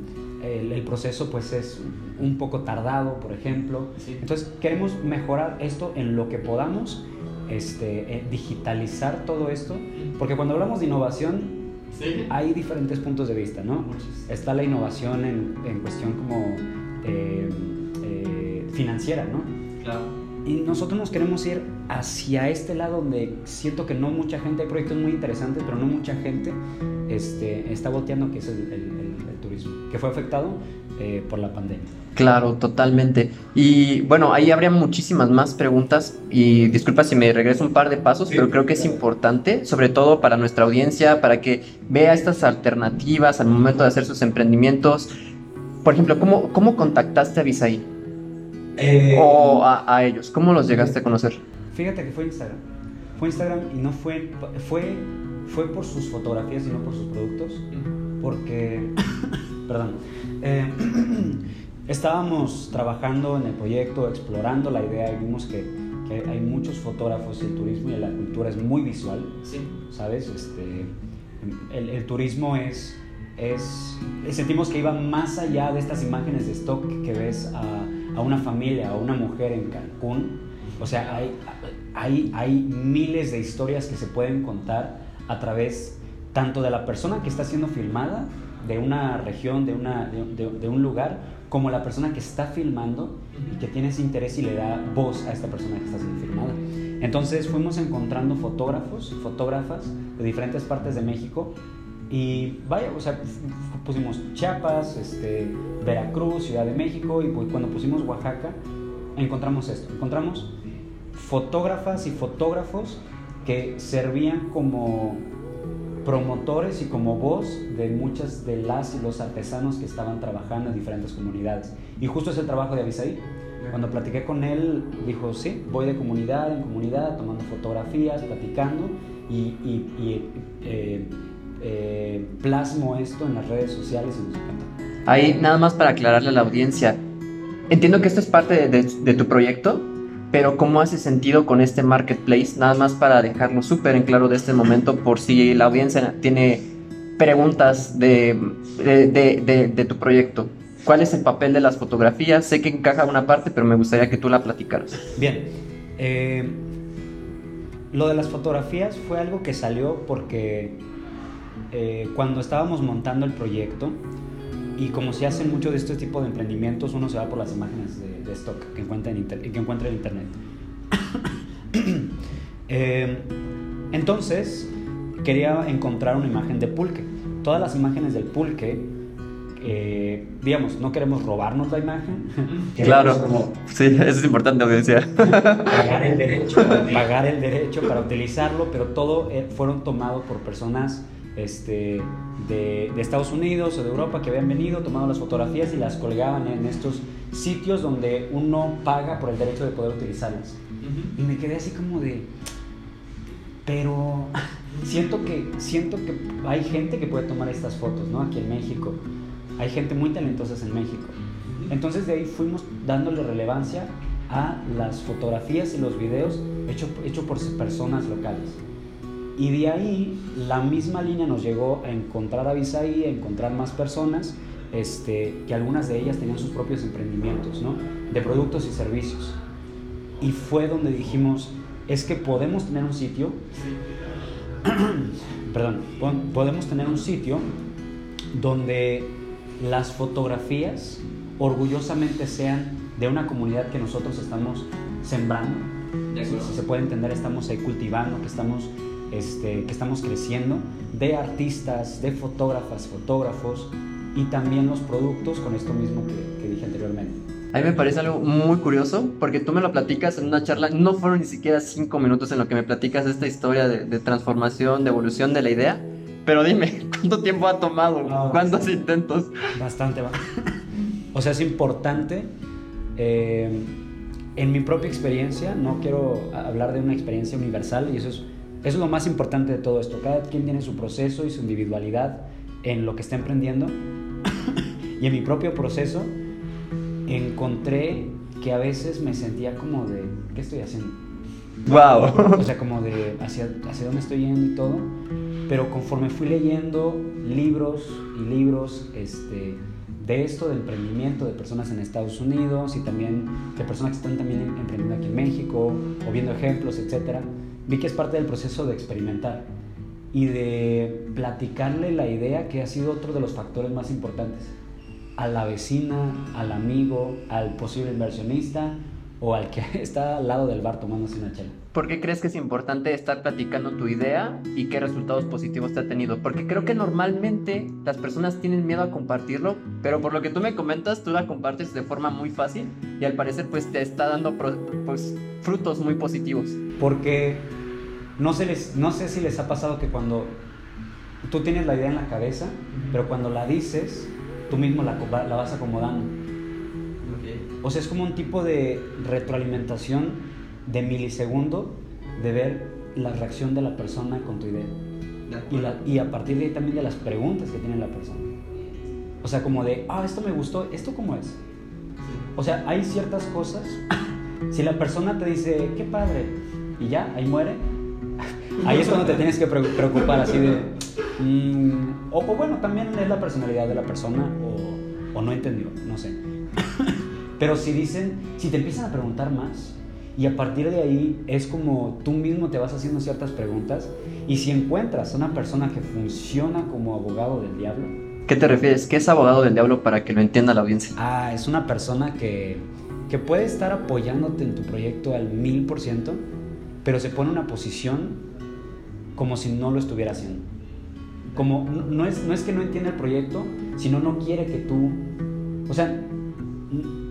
el, 0.47 0.81
proceso 0.83 1.29
pues 1.29 1.53
es 1.53 1.79
un 2.19 2.37
poco 2.37 2.61
tardado, 2.61 3.19
por 3.19 3.31
ejemplo. 3.31 3.87
Entonces 4.07 4.51
queremos 4.61 4.93
mejorar 5.03 5.57
esto 5.59 5.93
en 5.95 6.15
lo 6.15 6.29
que 6.29 6.37
podamos, 6.37 7.05
este, 7.49 8.17
eh, 8.17 8.23
digitalizar 8.29 9.25
todo 9.25 9.49
esto, 9.49 9.75
porque 10.17 10.35
cuando 10.35 10.53
hablamos 10.53 10.79
de 10.79 10.87
innovación 10.87 11.57
hay 12.29 12.53
diferentes 12.53 12.99
puntos 12.99 13.27
de 13.27 13.33
vista, 13.33 13.63
¿no? 13.63 13.85
Está 14.29 14.53
la 14.53 14.63
innovación 14.63 15.25
en, 15.25 15.55
en 15.65 15.79
cuestión 15.79 16.13
como 16.13 16.35
em, 17.03 17.49
eh, 18.03 18.67
financiera, 18.73 19.25
¿no? 19.25 19.41
Claro 19.83 20.27
y 20.47 20.61
nosotros 20.61 20.97
nos 20.97 21.09
queremos 21.09 21.45
ir 21.45 21.61
hacia 21.89 22.49
este 22.49 22.73
lado 22.73 22.97
donde 22.97 23.35
siento 23.43 23.85
que 23.85 23.93
no 23.93 24.09
mucha 24.09 24.39
gente, 24.39 24.63
hay 24.63 24.69
proyectos 24.69 24.97
muy 24.97 25.11
interesantes, 25.11 25.61
pero 25.65 25.77
no 25.77 25.85
mucha 25.85 26.15
gente 26.15 26.53
este, 27.09 27.71
está 27.71 27.89
volteando, 27.89 28.31
que 28.31 28.39
es 28.39 28.47
el, 28.47 29.06
turismo, 29.41 29.89
que 29.91 29.99
fue 29.99 30.09
afectado 30.09 30.49
eh, 30.99 31.23
por 31.29 31.39
la 31.39 31.53
pandemia. 31.53 31.85
Claro, 32.17 32.53
totalmente. 32.53 33.29
Y 33.53 34.01
bueno, 34.01 34.33
ahí 34.33 34.49
habría 34.49 34.71
muchísimas 34.71 35.29
más 35.29 35.53
preguntas 35.53 36.17
y 36.31 36.67
disculpa 36.69 37.03
si 37.03 37.15
me 37.15 37.31
regreso 37.31 37.63
un 37.63 37.73
par 37.73 37.89
de 37.89 37.97
pasos, 37.97 38.29
pero 38.29 38.49
creo 38.49 38.65
que 38.65 38.73
es 38.73 38.85
importante, 38.85 39.65
sobre 39.65 39.89
todo 39.89 40.19
para 40.19 40.35
nuestra 40.35 40.65
audiencia, 40.65 41.21
para 41.21 41.41
que 41.41 41.63
vea 41.89 42.15
estas 42.15 42.43
alternativas 42.43 43.39
al 43.39 43.47
momento 43.47 43.83
de 43.83 43.89
hacer 43.89 44.03
sus 44.03 44.23
emprendimientos. 44.23 45.09
Por 45.83 45.93
ejemplo, 45.93 46.19
¿cómo, 46.19 46.51
cómo 46.53 46.75
contactaste 46.75 47.39
a 47.39 47.43
Visaí? 47.43 47.85
Eh, 48.77 49.15
o 49.19 49.61
a, 49.63 50.03
ellos? 50.03 50.31
¿Cómo 50.31 50.53
los 50.53 50.67
llegaste 50.67 50.99
a 50.99 51.03
conocer? 51.03 51.33
Fíjate 51.75 52.03
que 52.03 52.11
fue 52.11 52.25
Instagram. 52.25 52.57
Fue 53.19 53.27
Instagram 53.27 53.59
y 53.75 53.77
no 53.77 53.91
fue, 53.91 54.31
fue, 54.67 54.95
fue 55.47 55.71
por 55.71 55.85
sus 55.85 56.09
fotografías 56.09 56.65
y 56.65 56.69
no 56.69 56.79
por 56.79 56.95
sus 56.95 57.11
productos. 57.11 57.51
Porque, 58.21 58.93
perdón, 59.67 59.95
eh, 60.41 60.71
estábamos 61.87 62.69
trabajando 62.71 63.37
en 63.37 63.47
el 63.47 63.53
proyecto, 63.53 64.09
explorando 64.09 64.71
la 64.71 64.83
idea 64.83 65.13
y 65.13 65.23
vimos 65.23 65.45
que, 65.45 65.63
que 66.07 66.29
hay 66.29 66.39
muchos 66.39 66.77
fotógrafos 66.77 67.41
y 67.41 67.45
el 67.45 67.55
turismo 67.55 67.89
y 67.89 67.97
la 67.97 68.09
cultura 68.09 68.49
es 68.49 68.57
muy 68.57 68.81
visual. 68.81 69.25
Sí. 69.43 69.59
¿Sabes? 69.91 70.29
Este, 70.29 70.85
el, 71.73 71.89
el 71.89 72.05
turismo 72.05 72.55
es, 72.55 72.97
es, 73.37 73.97
sentimos 74.31 74.69
que 74.69 74.79
iba 74.79 74.91
más 74.91 75.37
allá 75.39 75.71
de 75.71 75.79
estas 75.79 76.03
imágenes 76.03 76.47
de 76.47 76.53
stock 76.53 76.85
que 77.03 77.13
ves 77.13 77.51
a 77.53 77.87
a 78.17 78.21
una 78.21 78.39
familia, 78.39 78.89
a 78.89 78.95
una 78.95 79.13
mujer 79.13 79.51
en 79.51 79.69
Cancún. 79.69 80.41
O 80.81 80.87
sea, 80.87 81.15
hay, 81.15 81.31
hay, 81.93 82.31
hay 82.33 82.51
miles 82.51 83.31
de 83.31 83.39
historias 83.39 83.85
que 83.85 83.95
se 83.95 84.07
pueden 84.07 84.43
contar 84.43 84.99
a 85.27 85.39
través 85.39 85.96
tanto 86.37 86.61
de 86.61 86.69
la 86.69 86.85
persona 86.85 87.23
que 87.23 87.29
está 87.29 87.43
siendo 87.43 87.65
filmada, 87.65 88.25
de 88.67 88.77
una 88.77 89.17
región, 89.17 89.65
de, 89.65 89.73
una, 89.73 90.05
de, 90.05 90.69
un 90.69 90.83
lugar, 90.83 91.17
como 91.49 91.71
la 91.71 91.81
persona 91.81 92.13
que 92.13 92.19
está 92.19 92.45
filmando 92.45 93.17
y 93.51 93.57
que 93.57 93.65
tiene 93.65 93.87
ese 93.87 94.03
interés 94.03 94.37
y 94.37 94.43
le 94.43 94.53
da 94.53 94.79
voz 94.93 95.25
a 95.25 95.31
esta 95.31 95.47
persona 95.47 95.79
que 95.79 95.85
está 95.85 95.97
siendo 95.97 96.21
filmada. 96.21 96.53
Entonces 97.01 97.47
fuimos 97.47 97.79
encontrando 97.79 98.35
fotógrafos, 98.35 99.15
fotógrafas 99.23 99.91
de 100.19 100.23
diferentes 100.23 100.61
partes 100.61 100.93
de 100.93 101.01
México 101.01 101.55
y 102.11 102.59
vaya, 102.69 102.91
o 102.95 102.99
sea, 102.99 103.19
pusimos 103.83 104.21
Chiapas, 104.35 104.95
este, 104.95 105.51
Veracruz, 105.83 106.43
Ciudad 106.43 106.65
de 106.65 106.75
México 106.75 107.23
y 107.23 107.29
pues 107.29 107.47
cuando 107.49 107.67
pusimos 107.69 108.03
Oaxaca 108.03 108.51
encontramos 109.15 109.69
esto, 109.69 109.91
encontramos 109.91 110.53
fotógrafas 111.13 112.05
y 112.05 112.11
fotógrafos 112.11 112.99
que 113.43 113.79
servían 113.79 114.51
como 114.53 115.17
promotores 116.07 116.81
y 116.81 116.85
como 116.85 117.17
voz 117.17 117.45
de 117.77 117.89
muchas 117.89 118.45
de 118.45 118.55
las 118.55 118.95
y 118.95 118.99
los 118.99 119.19
artesanos 119.19 119.75
que 119.75 119.83
estaban 119.83 120.21
trabajando 120.21 120.69
en 120.69 120.75
diferentes 120.75 121.11
comunidades. 121.11 121.73
Y 121.99 122.07
justo 122.07 122.31
es 122.31 122.37
el 122.37 122.45
trabajo 122.45 122.75
de 122.75 122.81
Avisaí. 122.81 123.19
Cuando 123.71 123.89
platiqué 123.89 124.23
con 124.23 124.45
él, 124.45 124.85
dijo, 125.05 125.33
sí, 125.33 125.65
voy 125.69 125.85
de 125.85 125.97
comunidad 125.97 126.55
en 126.55 126.61
comunidad, 126.61 127.17
tomando 127.17 127.43
fotografías, 127.43 128.21
platicando 128.21 128.89
y, 129.29 129.57
y, 129.65 130.29
eh, 130.63 131.09
eh, 131.61 132.25
plasmo 132.41 132.95
esto 132.95 133.25
en 133.25 133.35
las 133.35 133.49
redes 133.49 133.71
sociales 133.73 134.15
y 134.17 134.29
nos 134.29 134.37
encanta. 134.37 135.11
Ahí, 135.11 135.37
nada 135.41 135.57
más 135.57 135.73
para 135.73 135.89
aclararle 135.89 136.29
a 136.29 136.31
la 136.31 136.41
audiencia, 136.41 136.95
entiendo 137.69 137.99
que 137.99 138.07
esto 138.07 138.21
es 138.21 138.27
parte 138.27 138.69
de, 138.69 139.13
tu 139.13 139.25
proyecto, 139.25 139.81
pero 140.31 140.57
¿cómo 140.57 140.81
hace 140.81 140.97
sentido 140.97 141.45
con 141.45 141.61
este 141.61 141.83
marketplace? 141.83 142.57
Nada 142.57 142.73
más 142.73 142.93
para 142.93 143.21
dejarlo 143.21 143.61
súper 143.61 143.95
en 143.95 144.03
claro 144.03 144.27
de 144.27 144.35
este 144.35 144.53
momento, 144.53 144.97
por 144.97 145.19
si 145.19 145.53
la 145.53 145.65
audiencia 145.65 146.15
tiene 146.21 146.61
preguntas 147.17 147.97
de, 147.97 148.37
de, 148.77 149.85
tu 149.85 149.97
proyecto. 149.97 150.47
¿Cuál 150.83 151.01
es 151.01 151.13
el 151.13 151.21
papel 151.21 151.53
de 151.53 151.59
las 151.59 151.77
fotografías? 151.77 152.45
Sé 152.45 152.61
que 152.61 152.69
encaja 152.69 153.05
una 153.05 153.25
parte, 153.25 153.51
pero 153.51 153.65
me 153.65 153.75
gustaría 153.75 154.09
que 154.09 154.17
tú 154.17 154.29
la 154.29 154.43
platicaras. 154.43 154.97
Bien. 155.17 155.45
Eh, 155.97 156.47
lo 157.93 158.07
de 158.07 158.13
las 158.13 158.27
fotografías 158.27 158.97
fue 159.07 159.19
algo 159.19 159.41
que 159.41 159.53
salió 159.53 160.05
porque 160.05 160.77
eh, 161.71 162.09
cuando 162.15 162.39
estábamos 162.41 162.81
montando 162.81 163.25
el 163.25 163.33
proyecto, 163.33 163.91
y 164.77 164.89
como 164.89 165.13
se 165.13 165.25
hacen 165.25 165.51
mucho 165.51 165.71
de 165.71 165.77
este 165.77 165.95
tipo 165.95 166.21
de 166.21 166.27
emprendimientos, 166.27 166.93
uno 166.93 167.09
se 167.09 167.17
va 167.17 167.25
por 167.25 167.37
las 167.37 167.51
imágenes 167.53 167.99
de, 167.99 168.31
stock 168.33 168.73
que 168.73 168.81
encuentra 168.81 169.11
en, 169.11 169.25
que 169.25 169.59
encuentra 169.59 169.87
en 169.87 169.95
internet. 169.95 170.27
Eh, 172.69 173.19
entonces, 173.93 174.69
quería 175.23 175.63
encontrar 175.69 176.17
una 176.17 176.27
imagen 176.27 176.59
de 176.59 176.67
pulque. 176.67 177.01
Todas 177.41 177.61
las 177.61 177.77
imágenes 177.77 178.13
del 178.13 178.25
pulque, 178.25 178.77
eh, 179.63 180.27
digamos, 180.43 180.77
no 180.77 180.91
queremos 180.91 181.23
robarnos 181.23 181.71
la 181.71 181.79
imagen. 181.79 182.25
Claro, 182.75 183.21
como, 183.21 183.53
sí, 183.67 183.85
eso 183.85 184.19
es 184.19 184.23
importante, 184.25 184.65
audiencia. 184.65 185.07
Pagar 185.15 186.03
el 186.03 186.17
derecho, 186.17 186.61
pagar 186.93 187.25
el 187.25 187.39
derecho 187.39 187.87
para 187.87 188.01
utilizarlo, 188.01 188.69
pero 188.69 188.87
todo 188.87 189.31
fueron 189.55 189.85
tomados 189.85 190.25
por 190.25 190.39
personas 190.39 191.05
este, 191.37 192.01
de, 192.47 192.91
Estados 192.97 193.31
Unidos 193.31 193.77
o 193.77 193.83
de 193.83 193.89
Europa 193.89 194.21
que 194.21 194.29
habían 194.29 194.47
venido, 194.47 194.79
tomado 194.79 195.07
las 195.07 195.19
fotografías 195.19 195.73
y 195.73 195.77
las 195.77 195.95
colgaban 195.95 196.47
en 196.47 196.65
estos 196.65 197.01
sitios 197.31 197.81
donde 197.81 198.29
uno 198.33 198.79
paga 198.83 199.19
por 199.19 199.29
el 199.29 199.37
derecho 199.37 199.65
de 199.65 199.71
poder 199.71 199.95
utilizarlas. 199.95 200.55
Y 201.17 201.21
me 201.21 201.37
quedé 201.37 201.57
así 201.57 201.71
como 201.71 201.99
de, 201.99 202.23
pero 203.65 204.25
siento 204.83 205.23
que, 205.25 205.51
siento 205.57 205.97
que 205.97 206.17
hay 206.47 206.63
gente 206.63 206.99
que 206.99 207.07
puede 207.07 207.27
tomar 207.27 207.49
estas 207.49 207.75
fotos, 207.75 208.07
¿no? 208.07 208.21
Aquí 208.21 208.39
en 208.39 208.49
México. 208.49 208.93
Hay 209.59 209.69
gente 209.69 209.95
muy 209.95 210.11
talentosa 210.11 210.53
en 210.65 210.73
México. 210.73 211.07
Entonces 211.69 212.07
de 212.07 212.13
ahí 212.13 212.25
fuimos 212.25 212.63
dándole 212.85 213.23
relevancia 213.23 213.87
a 214.29 214.61
las 214.77 215.01
fotografías 215.01 215.73
y 215.73 215.79
los 215.79 215.99
videos 215.99 216.39
hechos 216.69 216.89
hecho 217.03 217.25
por 217.25 217.39
personas 217.57 218.05
locales. 218.05 218.49
Y 219.37 219.51
de 219.51 219.69
ahí 219.69 220.19
la 220.47 220.61
misma 220.61 221.01
línea 221.01 221.27
nos 221.27 221.43
llegó 221.43 221.83
a 221.85 221.91
encontrar 221.91 222.47
a 222.47 222.53
Visaí, 222.53 223.03
a 223.03 223.09
encontrar 223.09 223.53
más 223.53 223.71
personas, 223.71 224.35
este, 224.73 225.43
que 225.47 225.53
algunas 225.53 225.87
de 225.87 225.99
ellas 225.99 226.17
tenían 226.17 226.39
sus 226.39 226.49
propios 226.49 226.83
emprendimientos, 226.83 227.61
¿no? 227.61 227.75
De 228.13 228.21
productos 228.21 228.65
y 228.65 228.71
servicios. 228.71 229.33
Y 230.21 230.31
fue 230.31 230.67
donde 230.67 230.91
dijimos, 230.91 231.51
es 231.87 232.03
que 232.03 232.15
podemos 232.15 232.65
tener 232.65 232.83
un 232.83 232.93
sitio, 232.93 233.31
perdón, 235.53 235.81
podemos 236.33 236.65
tener 236.65 236.87
un 236.87 236.97
sitio 236.97 237.39
donde 238.41 239.03
las 239.63 239.91
fotografías 239.91 240.99
orgullosamente 241.39 242.27
sean 242.27 242.71
de 242.99 243.07
una 243.07 243.27
comunidad 243.27 243.69
que 243.69 243.79
nosotros 243.79 244.17
estamos 244.19 244.65
sembrando. 245.03 245.57
Si, 246.15 246.55
se 246.55 246.63
puede 246.63 246.81
entender, 246.81 247.11
estamos 247.11 247.49
ahí 247.49 247.57
cultivando, 247.57 248.19
que 248.19 248.27
estamos, 248.27 248.69
este, 249.11 249.65
que 249.65 249.71
estamos 249.71 250.01
creciendo, 250.01 250.57
de 250.93 251.15
artistas, 251.15 252.01
de 252.01 252.11
fotógrafas, 252.11 252.87
fotógrafos 252.87 253.69
y 254.15 254.25
también 254.25 254.67
los 254.67 254.79
productos 254.79 255.39
con 255.39 255.55
esto 255.55 255.73
mismo 255.73 256.05
que, 256.07 256.41
que 256.41 256.49
dije 256.49 256.65
anteriormente. 256.65 257.27
A 257.53 257.59
mí 257.59 257.63
me 257.63 257.73
parece 257.73 258.01
algo 258.01 258.19
muy 258.19 258.57
curioso 258.57 259.09
porque 259.19 259.39
tú 259.39 259.53
me 259.53 259.61
lo 259.61 259.71
platicas 259.71 260.17
en 260.17 260.27
una 260.27 260.43
charla, 260.43 260.69
no 260.69 260.93
fueron 260.95 261.19
ni 261.19 261.25
siquiera 261.25 261.61
cinco 261.61 261.99
minutos 261.99 262.31
en 262.31 262.39
lo 262.39 262.47
que 262.47 262.55
me 262.55 262.63
platicas 262.63 263.05
esta 263.05 263.25
historia 263.25 263.67
de, 263.67 263.85
de 263.85 263.99
transformación, 263.99 264.83
de 264.83 264.89
evolución 264.89 265.33
de 265.33 265.41
la 265.41 265.49
idea. 265.49 265.81
Pero 266.25 266.43
dime, 266.43 266.87
¿cuánto 266.91 267.23
tiempo 267.23 267.47
ha 267.47 267.59
tomado? 267.59 268.29
¿Cuántos 268.31 268.67
intentos? 268.67 269.27
Bastante. 269.59 270.01
o 271.13 271.21
sea, 271.21 271.31
es 271.31 271.39
importante. 271.39 272.25
Eh, 272.97 273.49
en 274.35 274.51
mi 274.51 274.59
propia 274.59 274.87
experiencia, 274.87 275.55
no 275.55 275.79
quiero 275.81 276.29
hablar 276.33 276.73
de 276.73 276.79
una 276.79 276.93
experiencia 276.93 277.37
universal 277.37 277.89
y 277.91 277.97
eso 277.97 278.09
es, 278.09 278.21
es 278.67 278.75
lo 278.75 278.87
más 278.87 279.07
importante 279.07 279.53
de 279.53 279.59
todo 279.59 279.79
esto. 279.79 279.99
Cada 280.01 280.21
quien 280.23 280.43
tiene 280.43 280.61
su 280.61 280.75
proceso 280.75 281.25
y 281.25 281.29
su 281.29 281.41
individualidad 281.41 282.21
en 282.63 282.85
lo 282.85 282.95
que 282.95 283.01
está 283.01 283.15
emprendiendo. 283.15 283.67
y 285.01 285.05
en 285.05 285.13
mi 285.13 285.21
propio 285.21 285.53
proceso 285.53 286.03
encontré 287.07 288.07
que 288.43 288.53
a 288.53 288.57
veces 288.57 289.01
me 289.01 289.13
sentía 289.13 289.55
como 289.55 289.85
de, 289.85 290.03
¿qué 290.35 290.41
estoy 290.41 290.59
haciendo? 290.59 290.89
Wow. 291.67 292.39
O 292.39 292.43
sea, 292.43 292.57
como 292.57 292.81
de 292.81 293.15
hacia, 293.19 293.49
hacia 293.69 293.85
dónde 293.85 294.01
estoy 294.01 294.19
yendo 294.19 294.45
y 294.45 294.55
todo. 294.55 294.77
Pero 295.49 295.69
conforme 295.69 296.09
fui 296.09 296.27
leyendo 296.27 296.99
libros 297.25 297.89
y 298.19 298.29
libros 298.29 298.89
este, 298.93 299.55
de 300.05 300.23
esto, 300.23 300.49
de 300.49 300.55
emprendimiento 300.55 301.25
de 301.25 301.31
personas 301.31 301.71
en 301.71 301.79
Estados 301.79 302.19
Unidos 302.21 302.75
y 302.75 302.81
también 302.81 303.25
de 303.57 303.63
personas 303.63 303.91
que 303.93 303.97
están 303.97 304.17
también 304.17 304.41
em, 304.41 304.57
emprendiendo 304.57 304.95
aquí 304.95 305.05
en 305.07 305.15
México 305.15 305.73
o 306.07 306.11
viendo 306.11 306.31
ejemplos, 306.31 306.77
etcétera, 306.79 307.21
vi 307.67 307.79
que 307.79 307.87
es 307.87 307.93
parte 307.93 308.17
del 308.17 308.25
proceso 308.25 308.65
de 308.65 308.73
experimentar 308.73 309.43
y 310.13 310.25
de 310.25 311.09
platicarle 311.15 311.91
la 311.91 312.07
idea 312.07 312.47
que 312.47 312.61
ha 312.61 312.67
sido 312.67 312.91
otro 312.91 313.13
de 313.13 313.19
los 313.19 313.33
factores 313.33 313.71
más 313.71 313.91
importantes 313.91 314.47
a 315.17 315.27
la 315.27 315.45
vecina, 315.45 316.13
al 316.35 316.51
amigo, 316.51 317.17
al 317.29 317.55
posible 317.55 317.91
inversionista 317.91 318.75
o 319.19 319.33
al 319.33 319.49
que 319.49 319.63
está 319.81 320.17
al 320.17 320.27
lado 320.27 320.47
del 320.47 320.61
bar 320.61 320.79
tomándose 320.79 321.19
una 321.19 321.31
chela. 321.31 321.49
¿Por 321.73 321.87
qué 321.87 322.01
crees 322.01 322.21
que 322.21 322.27
es 322.27 322.35
importante 322.35 322.93
estar 322.93 323.21
platicando 323.21 323.71
tu 323.71 323.87
idea 323.87 324.41
y 324.55 324.65
qué 324.65 324.79
resultados 324.79 325.25
positivos 325.25 325.73
te 325.73 325.81
ha 325.81 325.87
tenido? 325.87 326.17
Porque 326.23 326.47
creo 326.47 326.65
que 326.65 326.73
normalmente 326.73 327.67
las 327.85 327.97
personas 327.97 328.41
tienen 328.41 328.65
miedo 328.65 328.81
a 328.81 328.89
compartirlo, 328.89 329.57
pero 329.83 330.01
por 330.01 330.11
lo 330.11 330.23
que 330.23 330.31
tú 330.31 330.39
me 330.39 330.55
comentas, 330.55 331.03
tú 331.03 331.11
la 331.11 331.27
compartes 331.27 331.75
de 331.75 331.83
forma 331.83 332.09
muy 332.09 332.31
fácil 332.31 332.67
y 332.99 333.05
al 333.05 333.13
parecer 333.13 333.45
pues 333.47 333.71
te 333.71 333.83
está 333.83 334.09
dando 334.09 334.35
pues, 334.85 335.15
frutos 335.41 335.79
muy 335.79 335.93
positivos. 335.93 336.49
Porque 336.79 337.37
no, 338.19 338.33
se 338.33 338.45
les, 338.45 338.75
no 338.75 338.91
sé 338.91 339.09
si 339.09 339.21
les 339.21 339.39
ha 339.39 339.47
pasado 339.47 339.79
que 339.79 339.87
cuando 339.87 340.25
tú 341.31 341.41
tienes 341.41 341.65
la 341.65 341.75
idea 341.75 341.87
en 341.87 341.95
la 341.95 342.07
cabeza, 342.07 342.47
pero 342.91 343.07
cuando 343.07 343.29
la 343.29 343.45
dices, 343.45 344.07
tú 344.49 344.57
mismo 344.57 344.83
la, 344.83 344.97
la 345.27 345.35
vas 345.35 345.53
acomodando. 345.53 346.05
O 347.63 347.69
sea, 347.69 347.81
es 347.81 347.87
como 347.87 348.03
un 348.03 348.15
tipo 348.15 348.43
de 348.43 348.79
retroalimentación 349.09 350.11
de 350.67 350.81
milisegundo 350.81 351.75
de 352.23 352.31
ver 352.31 352.67
la 352.95 353.11
reacción 353.11 353.53
de 353.53 353.61
la 353.61 353.75
persona 353.75 354.19
con 354.21 354.39
tu 354.39 354.47
idea. 354.47 354.65
Y, 355.51 355.57
la, 355.57 355.81
y, 355.85 355.97
a 355.99 356.09
partir 356.09 356.37
de 356.37 356.45
ahí 356.45 356.51
también 356.51 356.77
de 356.77 356.83
las 356.83 356.95
preguntas 356.95 357.49
que 357.49 357.57
tiene 357.57 357.75
la 357.75 357.87
persona. 357.87 358.19
O 359.23 359.27
sea, 359.27 359.43
como 359.43 359.63
de, 359.63 359.85
ah, 359.89 360.03
esto 360.05 360.21
me 360.21 360.31
gustó, 360.31 360.69
¿esto 360.71 360.93
cómo 360.95 361.15
es? 361.15 361.35
O 362.35 362.43
sea, 362.43 362.63
hay 362.67 362.83
ciertas 362.83 363.25
cosas. 363.25 363.67
si 364.51 364.63
la 364.63 364.77
persona 364.79 365.17
te 365.19 365.25
dice, 365.25 365.71
qué 365.75 365.83
padre, 365.83 366.25
y 366.79 366.87
ya, 366.87 367.11
ahí 367.15 367.25
muere, 367.25 367.55
ahí 368.65 368.81
es 368.81 368.87
cuando 368.87 369.05
te 369.05 369.13
tienes 369.13 369.37
que 369.37 369.47
preocupar 369.47 370.19
así 370.19 370.37
de... 370.37 370.61
Mm, 371.19 372.11
o, 372.11 372.19
o, 372.19 372.35
bueno, 372.35 372.57
también 372.57 372.89
es 372.99 373.07
la 373.07 373.19
personalidad 373.19 373.67
de 373.67 373.75
la 373.75 373.83
persona 373.83 374.29
o, 374.43 375.17
o 375.17 375.21
no 375.21 375.31
entendió, 375.31 375.67
no 375.85 375.97
sé. 375.97 376.11
Pero 377.39 377.55
si 377.55 377.71
dicen, 377.71 378.13
si 378.37 378.49
te 378.49 378.57
empiezan 378.57 378.85
a 378.85 378.91
preguntar 378.91 379.31
más, 379.31 379.73
y 380.17 380.25
a 380.25 380.35
partir 380.35 380.71
de 380.71 380.81
ahí 380.81 381.23
es 381.27 381.45
como 381.45 381.99
tú 382.03 382.11
mismo 382.11 382.49
te 382.49 382.57
vas 382.57 382.73
haciendo 382.73 382.99
ciertas 382.99 383.31
preguntas, 383.31 383.89
y 384.27 384.37
si 384.37 384.51
encuentras 384.51 385.13
a 385.13 385.17
una 385.17 385.33
persona 385.33 385.69
que 385.69 385.81
funciona 385.81 386.65
como 386.71 386.95
abogado 386.95 387.41
del 387.41 387.57
diablo. 387.57 387.85
¿Qué 388.27 388.35
te 388.35 388.47
refieres? 388.47 388.87
¿Qué 388.87 388.97
es 388.97 389.07
abogado 389.07 389.43
del 389.43 389.53
diablo 389.53 389.83
para 389.83 390.03
que 390.03 390.13
lo 390.13 390.21
entienda 390.21 390.53
la 390.53 390.61
audiencia? 390.61 390.95
Ah, 390.97 391.31
es 391.33 391.47
una 391.47 391.67
persona 391.67 392.13
que, 392.15 392.57
que 393.09 393.19
puede 393.19 393.45
estar 393.45 393.71
apoyándote 393.71 394.43
en 394.43 394.55
tu 394.55 394.63
proyecto 394.63 395.15
al 395.15 395.29
mil 395.29 395.65
por 395.65 395.79
ciento, 395.79 396.13
pero 396.83 396.99
se 396.99 397.09
pone 397.09 397.31
en 397.31 397.37
una 397.37 397.47
posición 397.47 398.27
como 399.17 399.35
si 399.35 399.51
no 399.51 399.71
lo 399.71 399.79
estuviera 399.79 400.11
haciendo. 400.11 400.39
Como 401.35 401.69
no 401.69 402.05
es, 402.05 402.23
no 402.23 402.33
es 402.33 402.43
que 402.43 402.53
no 402.53 402.61
entienda 402.61 402.91
el 402.91 402.95
proyecto, 402.95 403.45
sino 403.75 403.99
no 403.99 404.17
quiere 404.19 404.45
que 404.45 404.59
tú, 404.59 404.91
o 405.69 405.73
sea, 405.73 406.03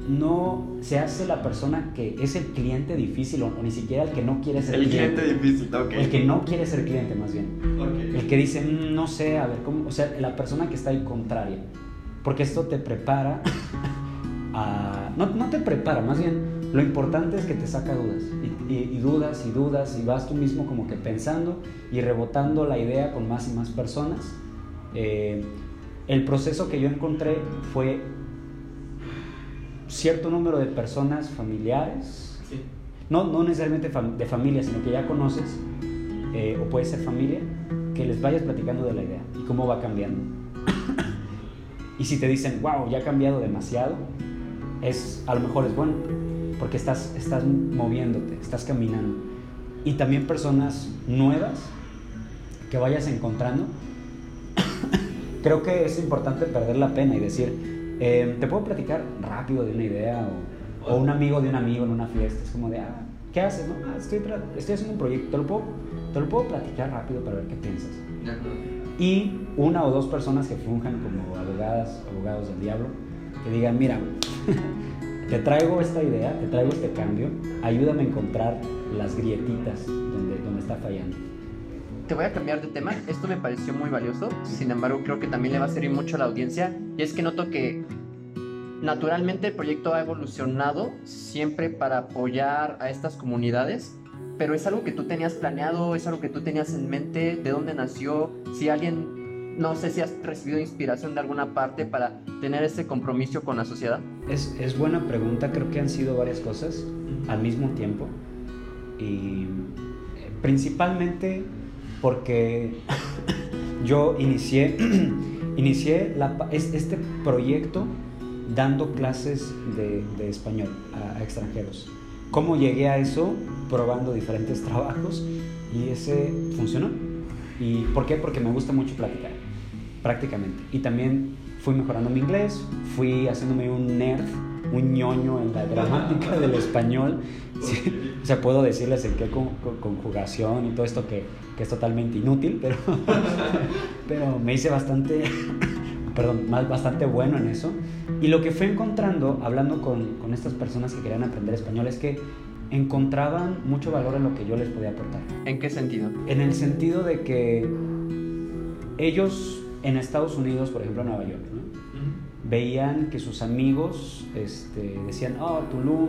no 0.09 0.77
se 0.81 0.99
hace 1.01 1.27
la 1.27 1.43
persona 1.43 1.93
que 1.95 2.17
es 2.21 2.37
el 2.37 2.45
cliente 2.47 2.97
difícil 2.97 3.43
o, 3.43 3.53
ni 3.63 3.71
siquiera 3.71 4.05
el 4.05 4.11
que 4.11 4.23
no 4.23 4.41
quiere 4.41 4.63
ser 4.63 4.77
el 4.77 4.89
cliente. 4.89 5.35
difícil, 5.35 5.75
ok. 5.75 5.93
El 5.93 6.09
que 6.09 6.25
no 6.25 6.45
quiere 6.45 6.65
ser 6.65 6.85
cliente 6.85 7.15
más 7.15 7.33
bien. 7.33 7.47
El 8.15 8.27
que 8.27 8.37
dice, 8.37 8.63
mm, 8.63 8.95
no 8.95 9.07
sé, 9.07 9.39
a 9.39 9.47
ver, 9.47 9.59
¿cómo? 9.65 9.87
O 9.87 9.91
sea, 9.91 10.17
la 10.19 10.35
persona 10.35 10.69
que 10.69 10.75
está 10.77 10.91
ahí 10.91 11.03
contraria. 11.05 11.59
Porque 12.23 12.45
esto 12.45 12.63
te 12.63 12.79
prepara 12.79 13.43
a... 14.55 15.11
No, 15.17 15.27
no 15.27 15.51
te 15.51 15.59
prepara, 15.59 16.01
más 16.01 16.19
bien 16.19 16.56
lo 16.73 16.83
importante 16.83 17.37
es 17.37 17.45
que 17.45 17.55
te 17.55 17.67
saca 17.67 17.95
dudas. 17.95 18.23
Y, 18.69 18.75
y, 18.75 18.99
dudas 18.99 19.45
y 19.47 19.51
dudas 19.51 19.99
y 20.01 20.05
vas 20.05 20.29
tú 20.29 20.35
mismo 20.35 20.67
como 20.67 20.87
que 20.87 20.95
pensando 20.95 21.63
y 21.93 22.01
rebotando 22.01 22.67
la 22.67 22.79
idea 22.79 23.13
con 23.13 23.29
más 23.29 23.49
y 23.49 23.53
más 23.53 23.71
personas. 23.71 24.35
Eh, 24.95 25.45
el 26.09 26.25
proceso 26.25 26.69
que 26.69 26.81
yo 26.81 26.89
encontré 26.89 27.39
fue 27.73 28.01
cierto 29.89 30.31
número 30.31 30.59
de 30.59 30.67
personas 30.67 31.31
familiares, 31.31 32.41
no, 33.09 33.25
no 33.25 33.43
necesariamente 33.43 33.89
de 33.89 34.27
familia, 34.27 34.63
sino 34.63 34.83
que 34.83 34.91
ya 34.91 35.07
conoces, 35.07 35.59
eh, 36.35 36.59
o 36.61 36.69
puede 36.69 36.85
ser 36.85 37.01
familia, 37.01 37.41
que 37.95 38.05
les 38.05 38.21
vayas 38.21 38.43
platicando 38.43 38.85
de 38.85 38.93
la 38.93 39.03
idea 39.03 39.23
y 39.39 39.45
cómo 39.47 39.67
va 39.67 39.81
cambiando. 39.81 40.21
y 41.99 42.05
si 42.05 42.19
te 42.19 42.29
dicen, 42.29 42.61
wow, 42.63 42.89
ya 42.91 42.99
ha 42.99 43.03
cambiado 43.03 43.41
demasiado, 43.41 43.95
es, 44.83 45.23
a 45.27 45.35
lo 45.35 45.41
mejor 45.41 45.67
es 45.67 45.75
bueno, 45.75 45.95
porque 46.59 46.77
estás, 46.77 47.15
estás 47.17 47.45
moviéndote, 47.45 48.39
estás 48.41 48.65
caminando. 48.65 49.17
Y 49.85 49.93
también 49.95 50.27
personas 50.27 50.89
nuevas 51.07 51.61
que 52.71 52.79
vayas 52.79 53.07
encontrando. 53.07 53.65
Creo 55.43 55.63
que 55.63 55.85
es 55.85 55.99
importante 55.99 56.47
perder 56.47 56.77
la 56.77 56.89
pena 56.89 57.15
y 57.17 57.21
decir, 57.21 57.97
eh, 58.01 58.37
te 58.41 58.47
puedo 58.47 58.65
platicar 58.65 59.03
rápido 59.21 59.65
de 59.65 59.73
una 59.73 59.85
idea 59.85 60.29
o, 60.87 60.97
un 60.97 61.09
amigo 61.09 61.41
de 61.41 61.49
un 61.49 61.55
amigo 61.55 61.85
en 61.85 61.91
una 61.91 62.07
fiesta. 62.07 62.43
Es 62.43 62.51
como 62.51 62.69
de, 62.69 62.79
ah, 62.79 63.03
¿qué 63.33 63.41
haces? 63.41 63.69
No? 63.69 63.75
Ah, 63.87 63.97
estoy, 63.99 64.21
estoy 64.57 64.75
haciendo 64.75 64.93
un 64.93 64.99
proyecto, 64.99 65.31
te 65.31 65.37
lo, 65.39 65.47
puedo, 65.47 65.63
te 66.13 66.21
lo 66.21 66.29
puedo 66.29 66.49
platicar 66.49 66.91
rápido 66.91 67.21
para 67.23 67.37
ver 67.37 67.47
qué 67.47 67.57
piensas. 67.57 67.91
Y 68.99 69.41
una 69.57 69.85
o 69.85 69.91
dos 69.91 70.07
personas 70.07 70.49
que 70.49 70.57
funjan 70.57 71.01
como 71.01 71.37
abogadas, 71.37 72.03
abogados 72.11 72.49
del 72.49 72.61
diablo, 72.61 72.87
que 73.45 73.51
digan, 73.51 73.79
mira, 73.79 74.01
te 75.29 75.39
traigo 75.41 75.81
esta 75.81 76.03
idea, 76.03 76.39
te 76.39 76.47
traigo 76.47 76.71
este 76.71 76.91
cambio, 76.93 77.29
ayúdame 77.63 78.03
a 78.03 78.07
encontrar 78.07 78.61
las 78.97 79.17
grietitas 79.17 79.87
donde, 79.87 80.39
donde 80.39 80.61
está 80.61 80.77
fallando 80.77 81.17
te 82.07 82.15
voy 82.15 82.25
a 82.25 82.33
cambiar 82.33 82.61
de 82.61 82.69
tema. 82.69 82.95
Esto 83.09 83.27
me 83.27 83.37
pareció 83.37 83.73
muy 83.73 83.91
valioso. 83.91 84.29
Sin 84.45 84.71
embargo, 84.71 85.01
creo 85.03 85.19
que 85.19 85.27
también 85.27 85.55
le 85.55 85.59
va 85.59 85.67
a 85.67 85.69
servir 85.69 85.91
mucho 85.91 86.17
a 86.17 86.21
la 86.21 86.27
audiencia. 86.27 86.77
Y 86.97 87.03
es 87.03 87.13
que 87.13 87.23
noto 87.23 87.51
que 87.51 87.85
naturalmente 88.81 89.49
el 89.49 89.55
proyecto 89.55 89.95
ha 89.95 90.01
evolucionado 90.01 90.93
siempre 91.05 91.71
para 91.71 91.99
apoyar 91.99 92.79
a 92.81 92.91
estas 92.91 93.17
comunidades. 93.17 93.97
Pero 94.39 94.55
es 94.55 94.67
algo 94.67 94.85
que 94.85 94.93
tú 94.93 95.05
tenías 95.05 95.33
planeado, 95.35 95.95
es 95.95 96.07
algo 96.07 96.21
que 96.21 96.29
tú 96.29 96.43
tenías 96.43 96.73
en 96.75 96.89
mente, 96.89 97.37
de 97.37 97.51
dónde 97.51 97.75
nació, 97.75 98.31
si 98.55 98.69
alguien, 98.69 99.16
no 99.59 99.75
sé 99.75 99.91
si 99.91 100.01
has 100.01 100.13
recibido 100.23 100.61
inspiración 100.61 101.15
de 101.15 101.21
alguna 101.21 101.55
parte 101.55 101.87
para 101.87 102.21
tener 102.41 102.63
ese 102.63 102.87
compromiso 102.87 103.43
con 103.43 103.57
la 103.57 103.65
sociedad. 103.65 104.01
Es, 104.29 104.55
es 104.61 104.77
buena 104.77 105.07
pregunta, 105.07 105.53
creo 105.53 105.71
que 105.71 105.81
han 105.81 105.89
sido 105.89 106.17
varias 106.17 106.41
cosas 106.41 106.85
al 107.29 107.43
mismo 107.43 107.71
tiempo. 107.71 108.07
Y 108.99 109.45
eh, 110.17 110.31
principalmente 110.43 111.45
porque 112.01 112.75
yo 113.85 114.17
inicié, 114.19 114.77
inicié 115.57 116.15
este 116.53 116.99
proyecto 117.25 117.87
dando 118.55 118.93
clases 118.93 119.53
de, 119.77 120.05
español 120.29 120.69
a, 120.95 121.23
extranjeros. 121.23 121.89
¿Cómo 122.31 122.57
llegué 122.57 122.89
a 122.89 122.99
eso? 122.99 123.35
Probando 123.71 124.13
diferentes 124.13 124.63
trabajos 124.65 125.25
y 125.75 125.89
ese 125.89 126.33
funcionó. 126.57 126.91
¿Y 127.59 127.83
por 127.95 128.07
qué? 128.07 128.17
Porque 128.17 128.41
me 128.41 128.53
gusta 128.53 128.73
mucho 128.73 128.95
platicar. 128.95 129.36
Prácticamente. 130.07 130.63
Y 130.71 130.79
también 130.79 131.35
fui 131.59 131.75
mejorando 131.75 132.09
mi 132.09 132.21
inglés, 132.21 132.65
fui 132.95 133.27
haciéndome 133.27 133.69
un 133.69 133.99
nerd, 133.99 134.25
un 134.73 134.93
ñoño 134.93 135.43
en 135.43 135.53
la 135.53 135.65
gramática 135.65 136.39
del 136.39 136.55
español. 136.55 137.23
o 138.23 138.25
sea, 138.25 138.41
puedo 138.41 138.63
decirles 138.63 139.05
en 139.05 139.15
qué 139.15 139.29
conjugación 139.81 140.67
y 140.67 140.71
todo 140.71 140.87
esto 140.87 141.09
que, 141.09 141.25
que 141.57 141.65
es 141.65 141.69
totalmente 141.69 142.19
inútil, 142.19 142.61
pero, 142.63 142.77
pero 144.09 144.39
me 144.39 144.55
hice 144.55 144.71
bastante, 144.71 145.25
perdón, 146.15 146.49
más, 146.49 146.69
bastante 146.69 147.05
bueno 147.05 147.37
en 147.39 147.49
eso. 147.49 147.73
Y 148.23 148.29
lo 148.29 148.43
que 148.43 148.53
fui 148.53 148.69
encontrando, 148.69 149.41
hablando 149.43 149.83
con, 149.83 150.19
con 150.21 150.35
estas 150.35 150.53
personas 150.53 150.95
que 150.95 151.03
querían 151.03 151.25
aprender 151.25 151.53
español, 151.53 151.89
es 151.89 151.99
que 151.99 152.21
encontraban 152.71 153.59
mucho 153.65 153.91
valor 153.91 154.15
en 154.15 154.23
lo 154.23 154.37
que 154.37 154.47
yo 154.47 154.57
les 154.57 154.69
podía 154.69 154.91
aportar. 154.91 155.23
¿En 155.47 155.59
qué 155.59 155.69
sentido? 155.69 156.11
En 156.29 156.41
el 156.41 156.55
sentido 156.55 157.03
de 157.03 157.23
que 157.23 157.69
ellos 158.99 159.66
en 159.83 159.97
Estados 159.97 160.37
Unidos, 160.37 160.71
por 160.71 160.83
ejemplo 160.83 161.03
en 161.03 161.09
Nueva 161.09 161.25
York, 161.25 161.43
veían 162.49 163.11
que 163.11 163.19
sus 163.19 163.43
amigos 163.43 164.27
este, 164.35 164.99
decían, 165.07 165.37
oh, 165.41 165.61
Tulum, 165.71 166.09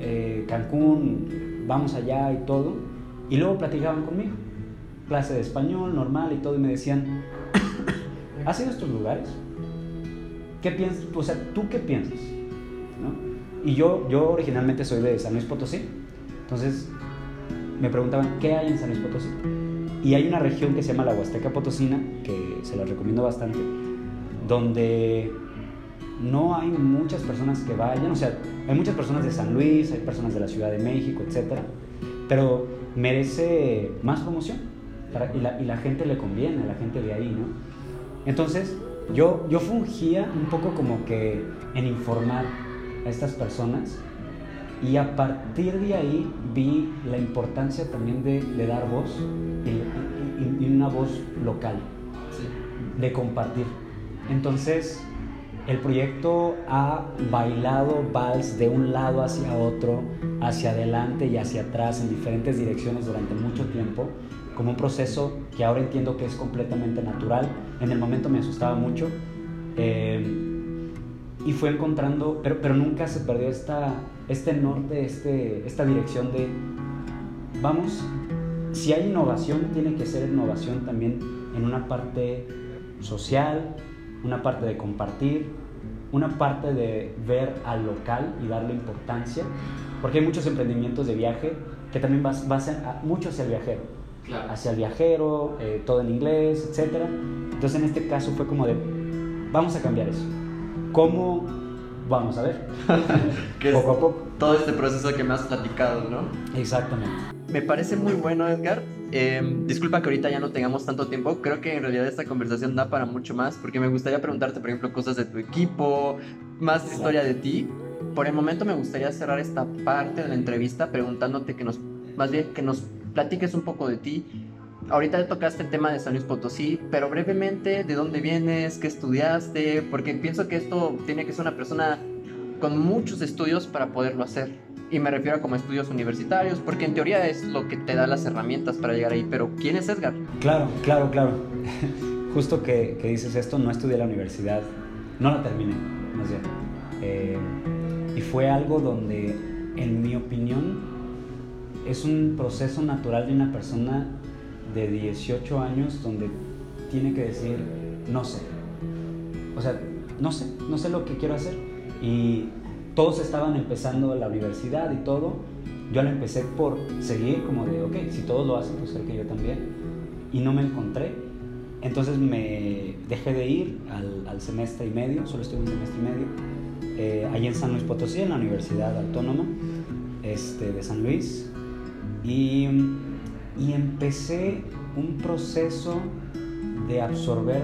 eh, 0.00 0.44
Cancún, 0.48 1.64
vamos 1.66 1.94
allá 1.94 2.32
y 2.32 2.44
todo, 2.46 2.74
y 3.30 3.36
luego 3.36 3.58
platicaban 3.58 4.04
conmigo, 4.04 4.32
clase 5.08 5.34
de 5.34 5.40
español 5.40 5.94
normal 5.94 6.32
y 6.32 6.36
todo, 6.36 6.54
y 6.54 6.58
me 6.58 6.68
decían, 6.68 7.22
¿has 8.44 8.60
ido 8.60 8.68
a 8.68 8.72
estos 8.72 8.88
lugares? 8.88 9.28
¿Qué 10.62 10.70
piensas? 10.70 11.04
O 11.14 11.22
sea, 11.22 11.36
¿tú 11.54 11.68
qué 11.68 11.78
piensas? 11.78 12.18
Y 13.64 13.74
yo, 13.74 14.06
yo 14.10 14.30
originalmente 14.30 14.84
soy 14.84 15.00
de 15.00 15.18
San 15.18 15.32
Luis 15.32 15.44
Potosí, 15.46 15.82
entonces 16.42 16.90
me 17.80 17.88
preguntaban, 17.88 18.38
¿qué 18.38 18.54
hay 18.54 18.68
en 18.68 18.78
San 18.78 18.90
Luis 18.90 19.00
Potosí? 19.00 19.28
Y 20.04 20.14
hay 20.14 20.28
una 20.28 20.38
región 20.38 20.74
que 20.74 20.82
se 20.82 20.92
llama 20.92 21.06
la 21.06 21.14
Huasteca 21.14 21.50
Potosina, 21.50 21.98
que 22.22 22.58
se 22.62 22.76
la 22.76 22.84
recomiendo 22.84 23.22
bastante, 23.22 23.58
donde 24.46 25.32
no 26.20 26.54
hay 26.54 26.68
muchas 26.68 27.22
personas 27.22 27.60
que 27.60 27.72
vayan, 27.74 28.10
o 28.10 28.14
sea, 28.14 28.38
hay 28.68 28.76
muchas 28.76 28.94
personas 28.94 29.24
de 29.24 29.32
San 29.32 29.54
Luis, 29.54 29.92
hay 29.92 30.00
personas 30.00 30.34
de 30.34 30.40
la 30.40 30.48
Ciudad 30.48 30.70
de 30.70 30.78
México, 30.78 31.22
etc. 31.26 31.54
Pero 32.28 32.66
merece 32.94 33.92
más 34.02 34.20
promoción 34.20 34.58
y, 35.34 35.40
la, 35.40 35.58
y, 35.58 35.64
la, 35.64 35.78
gente 35.78 36.04
le 36.04 36.18
conviene, 36.18 36.66
la 36.66 36.74
gente 36.74 37.00
de 37.00 37.14
ahí, 37.14 37.28
¿no? 37.28 37.46
Entonces, 38.26 38.76
yo, 39.14 39.46
yo 39.48 39.58
fungía 39.58 40.30
un 40.34 40.46
poco 40.50 40.74
como 40.74 41.02
que 41.06 41.42
en 41.74 41.86
informar 41.86 42.44
a 43.06 43.08
estas 43.08 43.32
personas 43.32 43.98
y 44.84 44.96
a 44.96 45.16
partir 45.16 45.78
de 45.80 45.94
ahí 45.94 46.30
vi 46.54 46.92
la 47.10 47.16
importancia 47.16 47.90
también 47.90 48.22
de, 48.22 48.42
de 48.42 48.66
dar 48.66 48.88
voz 48.88 49.10
y, 49.64 50.66
una 50.66 50.88
voz 50.88 51.08
local, 51.44 51.76
de 53.00 53.12
compartir. 53.12 53.64
Entonces, 54.28 55.02
el 55.66 55.78
proyecto 55.78 56.56
ha 56.68 57.06
bailado 57.30 58.04
vals 58.12 58.58
de 58.58 58.68
un 58.68 58.92
lado 58.92 59.22
hacia 59.22 59.54
otro, 59.56 60.02
hacia 60.40 60.70
adelante 60.70 61.26
y 61.26 61.36
hacia 61.36 61.62
atrás 61.62 62.00
en 62.00 62.10
diferentes 62.10 62.58
direcciones 62.58 63.06
durante 63.06 63.34
mucho 63.34 63.64
tiempo, 63.66 64.08
como 64.56 64.70
un 64.70 64.76
proceso 64.76 65.38
que 65.56 65.64
ahora 65.64 65.80
entiendo 65.80 66.16
que 66.16 66.26
es 66.26 66.34
completamente 66.34 67.02
natural. 67.02 67.48
En 67.80 67.92
el 67.92 67.98
momento 67.98 68.28
me 68.28 68.40
asustaba 68.40 68.74
mucho. 68.74 69.08
Eh, 69.76 70.50
y 71.46 71.52
fue 71.52 71.70
encontrando, 71.70 72.40
pero, 72.42 72.60
pero 72.60 72.74
nunca 72.74 73.06
se 73.06 73.20
perdió 73.20 73.48
esta, 73.48 73.94
este 74.28 74.52
norte, 74.54 75.04
este, 75.04 75.66
esta 75.66 75.84
dirección 75.84 76.32
de, 76.32 76.48
vamos, 77.60 78.04
si 78.72 78.92
hay 78.92 79.08
innovación, 79.08 79.70
tiene 79.72 79.94
que 79.94 80.06
ser 80.06 80.28
innovación 80.28 80.84
también 80.84 81.20
en 81.54 81.64
una 81.64 81.86
parte 81.86 82.46
social, 83.00 83.76
una 84.24 84.42
parte 84.42 84.66
de 84.66 84.76
compartir, 84.76 85.46
una 86.12 86.38
parte 86.38 86.72
de 86.72 87.14
ver 87.26 87.54
al 87.64 87.86
local 87.86 88.34
y 88.42 88.48
darle 88.48 88.74
importancia, 88.74 89.44
porque 90.00 90.18
hay 90.18 90.24
muchos 90.24 90.46
emprendimientos 90.46 91.06
de 91.06 91.14
viaje 91.14 91.52
que 91.92 92.00
también 92.00 92.22
vas, 92.22 92.46
mucho 93.04 93.28
hacia 93.28 93.44
el 93.44 93.50
viajero, 93.50 93.80
hacia 94.48 94.70
el 94.70 94.76
viajero, 94.76 95.56
eh, 95.60 95.82
todo 95.84 96.00
en 96.00 96.10
inglés, 96.10 96.70
etc. 96.70 97.04
Entonces 97.52 97.80
en 97.80 97.86
este 97.86 98.08
caso 98.08 98.32
fue 98.32 98.46
como 98.46 98.66
de, 98.66 98.74
vamos 99.52 99.76
a 99.76 99.82
cambiar 99.82 100.08
eso 100.08 100.24
¿Cómo? 100.92 101.63
Vamos 102.08 102.36
a 102.38 102.42
ver. 102.42 102.60
poco 103.72 103.90
a 103.90 104.00
poco. 104.00 104.26
Todo 104.38 104.56
este 104.56 104.72
proceso 104.72 105.14
que 105.14 105.24
me 105.24 105.34
has 105.34 105.42
platicado, 105.42 106.08
¿no? 106.10 106.28
Exactamente. 106.58 107.14
Me 107.48 107.62
parece 107.62 107.96
muy 107.96 108.12
bueno, 108.14 108.48
Edgar. 108.48 108.82
Em, 109.12 109.66
disculpa 109.66 110.02
que 110.02 110.08
ahorita 110.08 110.28
ya 110.28 110.40
no 110.40 110.50
tengamos 110.50 110.84
tanto 110.84 111.06
tiempo. 111.06 111.40
Creo 111.40 111.60
que 111.60 111.76
en 111.76 111.82
realidad 111.82 112.06
esta 112.06 112.24
conversación 112.24 112.74
da 112.74 112.90
para 112.90 113.06
mucho 113.06 113.34
más, 113.34 113.56
porque 113.56 113.80
me 113.80 113.88
gustaría 113.88 114.20
preguntarte, 114.20 114.60
por 114.60 114.70
ejemplo, 114.70 114.92
cosas 114.92 115.16
de 115.16 115.24
tu 115.24 115.38
equipo, 115.38 116.18
más 116.58 116.92
historia 116.92 117.22
de 117.22 117.34
ti. 117.34 117.68
Por 118.14 118.26
el 118.26 118.32
momento 118.32 118.64
me 118.64 118.74
gustaría 118.74 119.10
cerrar 119.12 119.38
esta 119.38 119.64
parte 119.84 120.22
de 120.22 120.28
la 120.28 120.34
entrevista 120.34 120.90
preguntándote 120.90 121.54
que 121.54 121.64
nos, 121.64 121.78
más 122.16 122.30
bien 122.30 122.52
que 122.54 122.62
nos 122.62 122.82
platiques 123.14 123.54
un 123.54 123.62
poco 123.62 123.88
de 123.88 123.96
ti, 123.96 124.24
ahorita 124.90 125.26
tocaste 125.26 125.62
el 125.62 125.70
tema 125.70 125.92
de 125.92 125.98
San 125.98 126.12
Luis 126.14 126.24
Potosí, 126.24 126.80
pero 126.90 127.08
brevemente, 127.08 127.84
¿de 127.84 127.94
dónde 127.94 128.20
vienes? 128.20 128.78
¿Qué 128.78 128.86
estudiaste? 128.86 129.82
Porque 129.90 130.14
pienso 130.14 130.48
que 130.48 130.56
esto 130.56 130.96
tiene 131.06 131.24
que 131.24 131.32
ser 131.32 131.42
una 131.42 131.56
persona 131.56 131.98
con 132.60 132.78
muchos 132.78 133.20
estudios 133.20 133.66
para 133.66 133.88
poderlo 133.88 134.24
hacer. 134.24 134.50
Y 134.90 134.98
me 134.98 135.10
refiero 135.10 135.38
a 135.38 135.40
como 135.40 135.56
estudios 135.56 135.88
universitarios, 135.88 136.60
porque 136.60 136.84
en 136.84 136.94
teoría 136.94 137.26
es 137.26 137.44
lo 137.44 137.68
que 137.68 137.76
te 137.76 137.94
da 137.94 138.06
las 138.06 138.24
herramientas 138.26 138.76
para 138.76 138.94
llegar 138.94 139.12
ahí. 139.12 139.26
Pero 139.28 139.50
¿quién 139.60 139.76
es 139.76 139.88
Edgar? 139.88 140.14
Claro, 140.40 140.68
claro, 140.82 141.10
claro. 141.10 141.32
Justo 142.34 142.62
que, 142.62 142.98
dices 143.02 143.34
esto, 143.34 143.58
no 143.58 143.70
estudié 143.70 143.96
la 143.96 144.04
universidad, 144.04 144.60
no 145.20 145.30
la 145.30 145.42
terminé, 145.42 145.74
más 146.14 146.28
bien. 146.28 146.40
Eh, 147.00 147.38
y 148.16 148.20
fue 148.20 148.48
algo 148.48 148.80
donde, 148.80 149.34
en 149.76 150.02
mi 150.02 150.16
opinión, 150.16 150.80
es 151.86 152.04
un 152.04 152.34
proceso 152.36 152.82
natural 152.82 153.26
de 153.26 153.32
una 153.32 153.52
persona 153.52 154.06
de 154.74 154.88
18 154.88 155.60
años 155.60 156.02
donde 156.02 156.28
tiene 156.90 157.14
que 157.14 157.24
decir, 157.24 157.56
no 158.10 158.24
sé. 158.24 158.42
O 159.56 159.60
sea, 159.60 159.80
no 160.20 160.32
sé, 160.32 160.46
no 160.68 160.78
sé 160.78 160.88
lo 160.88 161.04
que 161.04 161.16
quiero 161.16 161.34
hacer. 161.34 161.54
Y 162.02 162.46
todos 162.94 163.20
estaban 163.20 163.56
empezando 163.56 164.14
la 164.14 164.28
universidad 164.28 164.92
y 164.92 165.04
todo. 165.04 165.36
Yo 165.92 166.02
la 166.02 166.10
empecé 166.10 166.44
por 166.56 166.78
seguir 167.00 167.44
como 167.44 167.66
de, 167.66 167.82
ok, 167.82 168.10
si 168.10 168.22
todos 168.22 168.46
lo 168.46 168.56
hacen, 168.56 168.76
pues 168.76 168.92
creo 168.92 169.06
que 169.06 169.16
yo 169.16 169.26
también. 169.26 169.58
Y 170.32 170.40
no 170.40 170.52
me 170.52 170.62
encontré. 170.62 171.12
Entonces 171.82 172.18
me 172.18 172.96
dejé 173.08 173.34
de 173.34 173.46
ir 173.46 173.78
al, 173.90 174.40
semestre 174.40 174.86
y 174.86 174.90
medio, 174.90 175.26
solo 175.26 175.42
estuve 175.42 175.60
un 175.60 175.68
semestre 175.68 175.98
y 175.98 176.02
medio, 176.02 176.26
eh, 176.96 177.28
allí 177.32 177.46
en 177.46 177.54
San 177.54 177.72
Luis 177.72 177.84
Potosí, 177.84 178.22
en 178.22 178.30
la 178.30 178.36
Universidad 178.36 178.98
Autónoma 178.98 179.44
este, 180.22 180.72
de 180.72 180.82
San 180.82 181.02
Luis. 181.02 181.50
Y 182.24 182.66
y 183.58 183.72
empecé 183.72 184.62
un 184.96 185.18
proceso 185.18 186.00
de 186.88 187.00
absorber 187.00 187.62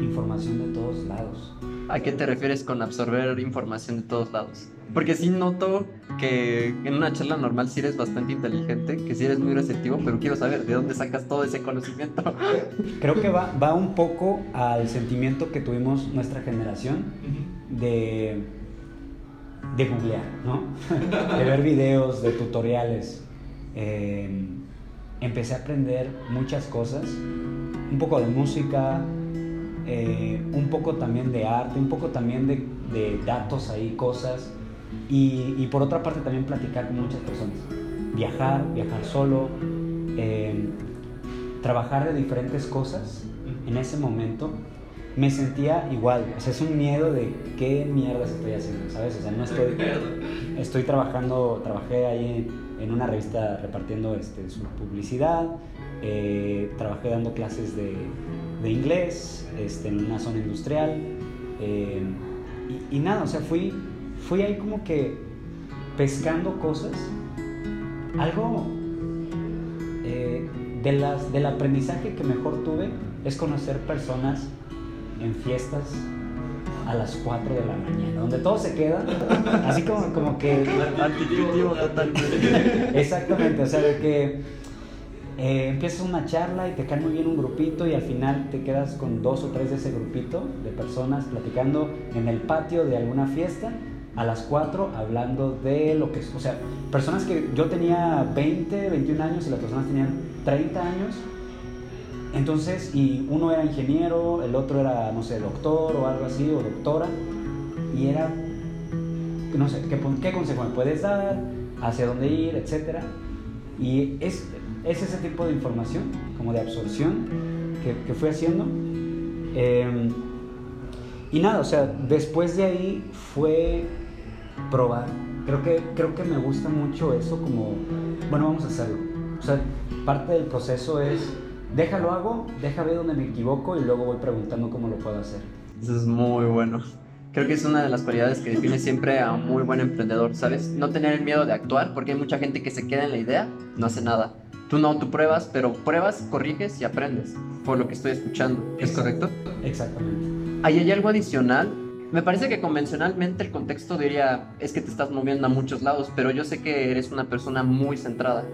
información 0.00 0.58
de 0.58 0.74
todos 0.74 1.04
lados. 1.04 1.54
¿A 1.88 2.00
qué 2.00 2.12
te 2.12 2.26
refieres 2.26 2.64
con 2.64 2.82
absorber 2.82 3.38
información 3.40 3.96
de 3.96 4.02
todos 4.02 4.30
lados? 4.32 4.68
Porque 4.92 5.14
sí 5.14 5.30
noto 5.30 5.86
que 6.18 6.68
en 6.68 6.94
una 6.94 7.12
charla 7.12 7.36
normal 7.36 7.68
sí 7.68 7.80
eres 7.80 7.96
bastante 7.96 8.32
inteligente, 8.32 8.96
que 8.96 9.14
sí 9.14 9.24
eres 9.24 9.38
muy 9.38 9.54
receptivo, 9.54 9.98
pero 10.04 10.18
quiero 10.18 10.36
saber 10.36 10.64
de 10.64 10.74
dónde 10.74 10.94
sacas 10.94 11.28
todo 11.28 11.44
ese 11.44 11.62
conocimiento. 11.62 12.22
Creo 13.00 13.20
que 13.20 13.28
va, 13.28 13.52
va 13.62 13.74
un 13.74 13.94
poco 13.94 14.40
al 14.54 14.88
sentimiento 14.88 15.50
que 15.52 15.60
tuvimos 15.60 16.08
nuestra 16.08 16.40
generación 16.42 17.04
de, 17.70 18.42
de 19.76 19.84
googlear, 19.86 20.24
¿no? 20.44 20.62
de 21.36 21.44
ver 21.44 21.62
videos, 21.62 22.22
de 22.22 22.32
tutoriales. 22.32 23.24
Eh, 23.74 24.57
empecé 25.20 25.54
a 25.54 25.58
aprender 25.58 26.10
muchas 26.30 26.66
cosas, 26.66 27.04
un 27.04 27.98
poco 27.98 28.20
de 28.20 28.26
música, 28.26 29.00
eh, 29.86 30.40
un 30.52 30.68
poco 30.68 30.96
también 30.96 31.32
de 31.32 31.46
arte, 31.46 31.78
un 31.78 31.88
poco 31.88 32.08
también 32.08 32.46
de, 32.46 32.66
de 32.92 33.20
datos 33.24 33.70
ahí, 33.70 33.94
cosas, 33.96 34.52
y, 35.08 35.54
y, 35.58 35.68
por 35.70 35.82
otra 35.82 36.02
parte 36.02 36.20
también 36.20 36.44
platicar 36.44 36.88
con 36.88 37.00
muchas 37.00 37.20
personas, 37.20 37.56
viajar, 38.14 38.64
viajar 38.74 39.04
solo, 39.04 39.48
eh, 40.16 40.68
trabajar 41.62 42.12
de 42.12 42.18
diferentes 42.18 42.66
cosas 42.66 43.24
en 43.66 43.76
ese 43.76 43.96
momento. 43.98 44.50
Me 45.16 45.30
sentía 45.30 45.88
igual, 45.92 46.24
o 46.36 46.40
sea, 46.40 46.52
es 46.52 46.60
un 46.60 46.78
miedo 46.78 47.12
de 47.12 47.34
qué 47.58 47.84
mierda 47.84 48.24
estoy 48.24 48.52
haciendo, 48.52 48.88
¿sabes? 48.90 49.16
O 49.18 49.22
sea, 49.22 49.30
no 49.32 49.44
estoy, 49.44 49.76
estoy 50.58 50.84
trabajando, 50.84 51.60
trabajé 51.64 52.06
ahí 52.06 52.48
en 52.80 52.92
una 52.92 53.06
revista 53.06 53.58
repartiendo 53.58 54.14
este, 54.14 54.48
su 54.50 54.60
publicidad, 54.60 55.46
eh, 56.02 56.72
trabajé 56.78 57.10
dando 57.10 57.34
clases 57.34 57.74
de, 57.76 57.94
de 58.62 58.70
inglés 58.70 59.48
este, 59.58 59.88
en 59.88 60.04
una 60.06 60.18
zona 60.18 60.38
industrial 60.38 60.96
eh, 61.60 62.02
y, 62.90 62.98
nada, 62.98 63.22
o 63.22 63.26
sea, 63.26 63.40
fui, 63.40 63.72
fui 64.28 64.42
ahí 64.42 64.56
como 64.58 64.84
que 64.84 65.16
pescando 65.96 66.58
cosas, 66.60 66.92
algo 68.18 68.66
eh, 70.04 70.48
de 70.82 70.92
las, 70.92 71.32
del 71.32 71.46
aprendizaje 71.46 72.14
que 72.14 72.24
mejor 72.24 72.62
tuve 72.62 72.90
es 73.24 73.36
conocer 73.36 73.78
personas 73.78 74.48
en 75.20 75.34
fiestas 75.34 75.94
a 76.88 76.94
las 76.94 77.16
4 77.16 77.54
de 77.54 77.66
la 77.66 77.76
mañana, 77.76 78.20
donde 78.20 78.38
todos 78.38 78.62
se 78.62 78.74
quedan, 78.74 79.06
así 79.66 79.82
como, 79.82 80.10
como 80.14 80.38
que... 80.38 80.66
Antiintuitivo 80.98 81.74
totalmente. 81.74 82.90
Exactamente, 82.98 83.62
o 83.62 83.66
sea, 83.66 83.80
de 83.80 83.98
que 83.98 84.40
eh, 85.36 85.68
empiezas 85.68 86.00
una 86.00 86.24
charla 86.24 86.66
y 86.66 86.72
te 86.72 86.86
cae 86.86 86.98
muy 86.98 87.12
bien 87.12 87.26
un 87.26 87.36
grupito 87.36 87.86
y 87.86 87.92
al 87.92 88.00
final 88.00 88.48
te 88.50 88.62
quedas 88.62 88.94
con 88.94 89.20
dos 89.22 89.44
o 89.44 89.48
tres 89.48 89.68
de 89.68 89.76
ese 89.76 89.92
grupito 89.92 90.48
de 90.64 90.70
personas 90.70 91.26
platicando 91.26 91.90
en 92.14 92.26
el 92.26 92.38
patio 92.38 92.86
de 92.86 92.96
alguna 92.96 93.26
fiesta 93.26 93.70
a 94.16 94.24
las 94.24 94.40
4 94.44 94.92
hablando 94.96 95.58
de 95.62 95.94
lo 95.94 96.10
que 96.10 96.20
es, 96.20 96.34
o 96.34 96.40
sea, 96.40 96.54
personas 96.90 97.24
que 97.24 97.50
yo 97.54 97.66
tenía 97.66 98.26
20, 98.34 98.88
21 98.88 99.22
años 99.22 99.46
y 99.46 99.50
las 99.50 99.60
personas 99.60 99.86
tenían 99.86 100.08
30 100.46 100.80
años 100.80 101.14
entonces, 102.34 102.94
y 102.94 103.26
uno 103.30 103.50
era 103.52 103.64
ingeniero, 103.64 104.42
el 104.42 104.54
otro 104.54 104.80
era, 104.80 105.10
no 105.12 105.22
sé, 105.22 105.38
doctor 105.38 105.96
o 105.96 106.06
algo 106.06 106.26
así, 106.26 106.50
o 106.50 106.62
doctora, 106.62 107.06
y 107.96 108.06
era, 108.08 108.30
no 109.56 109.68
sé, 109.68 109.82
¿qué, 109.88 110.32
consejo 110.32 110.64
me 110.64 110.70
puedes 110.70 111.02
dar? 111.02 111.40
¿Hacia 111.80 112.06
dónde 112.06 112.26
ir? 112.26 112.54
Etcétera. 112.56 113.02
Y 113.80 114.16
es, 114.20 114.48
es 114.84 115.02
ese 115.02 115.16
tipo 115.18 115.46
de 115.46 115.52
información, 115.52 116.04
como 116.36 116.52
de 116.52 116.60
absorción, 116.60 117.28
que, 117.82 117.96
que 118.06 118.14
fui 118.14 118.28
haciendo. 118.28 118.64
Em, 119.54 120.12
y 121.32 121.40
nada, 121.40 121.60
o 121.60 121.64
sea, 121.64 121.86
después 121.86 122.56
de 122.56 122.64
ahí 122.64 123.10
fue 123.34 123.84
probar. 124.70 125.06
Creo 125.46 125.62
que, 125.62 125.82
creo 125.94 126.14
que 126.14 126.24
me 126.24 126.36
gusta 126.36 126.68
mucho 126.68 127.14
eso 127.14 127.40
como, 127.40 127.74
bueno, 128.30 128.46
vamos 128.46 128.64
a 128.64 128.66
hacerlo. 128.66 128.98
O 129.38 129.42
sea, 129.42 129.60
parte 130.04 130.32
del 130.32 130.44
proceso 130.44 131.00
es 131.00 131.20
déjalo 131.74 132.10
hago, 132.10 132.46
deja 132.60 132.82
ver 132.82 132.96
dónde 132.96 133.14
me 133.14 133.24
equivoco 133.24 133.76
y 133.76 133.84
luego 133.84 134.04
voy 134.04 134.16
preguntando 134.18 134.70
cómo 134.70 134.88
lo 134.88 134.96
puedo 134.96 135.20
hacer. 135.20 135.40
Eso 135.82 135.96
es 135.96 136.06
muy 136.06 136.46
bueno. 136.46 136.82
Creo 137.32 137.46
que 137.46 137.52
es 137.52 137.64
una 137.64 137.82
de 137.82 137.88
las 137.88 138.02
cualidades 138.02 138.40
que 138.40 138.50
define 138.50 138.78
siempre 138.78 139.20
a 139.20 139.32
un 139.32 139.46
muy 139.46 139.62
buen 139.62 139.80
emprendedor, 139.80 140.34
¿sabes? 140.34 140.68
No 140.68 140.90
tener 140.90 141.12
el 141.12 141.22
miedo 141.22 141.46
de 141.46 141.52
actuar, 141.52 141.94
porque 141.94 142.12
hay 142.12 142.18
mucha 142.18 142.38
gente 142.38 142.62
que 142.62 142.70
se 142.70 142.88
queda 142.88 143.04
en 143.04 143.10
la 143.10 143.18
idea, 143.18 143.48
no 143.76 143.86
hace 143.86 144.00
nada. 144.00 144.34
Tú 144.68 144.78
no, 144.78 144.98
tú 144.98 145.10
pruebas, 145.10 145.48
pero 145.52 145.72
pruebas, 145.72 146.26
corriges 146.30 146.80
y 146.80 146.84
aprendes, 146.84 147.34
por 147.64 147.78
lo 147.78 147.86
que 147.86 147.94
estoy 147.94 148.12
escuchando. 148.12 148.76
¿Es 148.78 148.92
correcto? 148.92 149.30
Exactamente. 149.62 150.60
¿Hay, 150.62 150.78
¿Hay 150.78 150.90
algo 150.90 151.08
adicional? 151.10 151.68
Me 152.10 152.22
parece 152.22 152.48
que 152.48 152.60
convencionalmente 152.60 153.44
el 153.44 153.50
contexto 153.50 153.98
diría 153.98 154.48
es 154.58 154.72
que 154.72 154.80
te 154.80 154.90
estás 154.90 155.10
moviendo 155.10 155.46
a 155.46 155.50
muchos 155.50 155.82
lados, 155.82 156.10
pero 156.16 156.30
yo 156.30 156.44
sé 156.44 156.62
que 156.62 156.90
eres 156.90 157.12
una 157.12 157.24
persona 157.24 157.62
muy 157.62 157.98
centrada. 157.98 158.44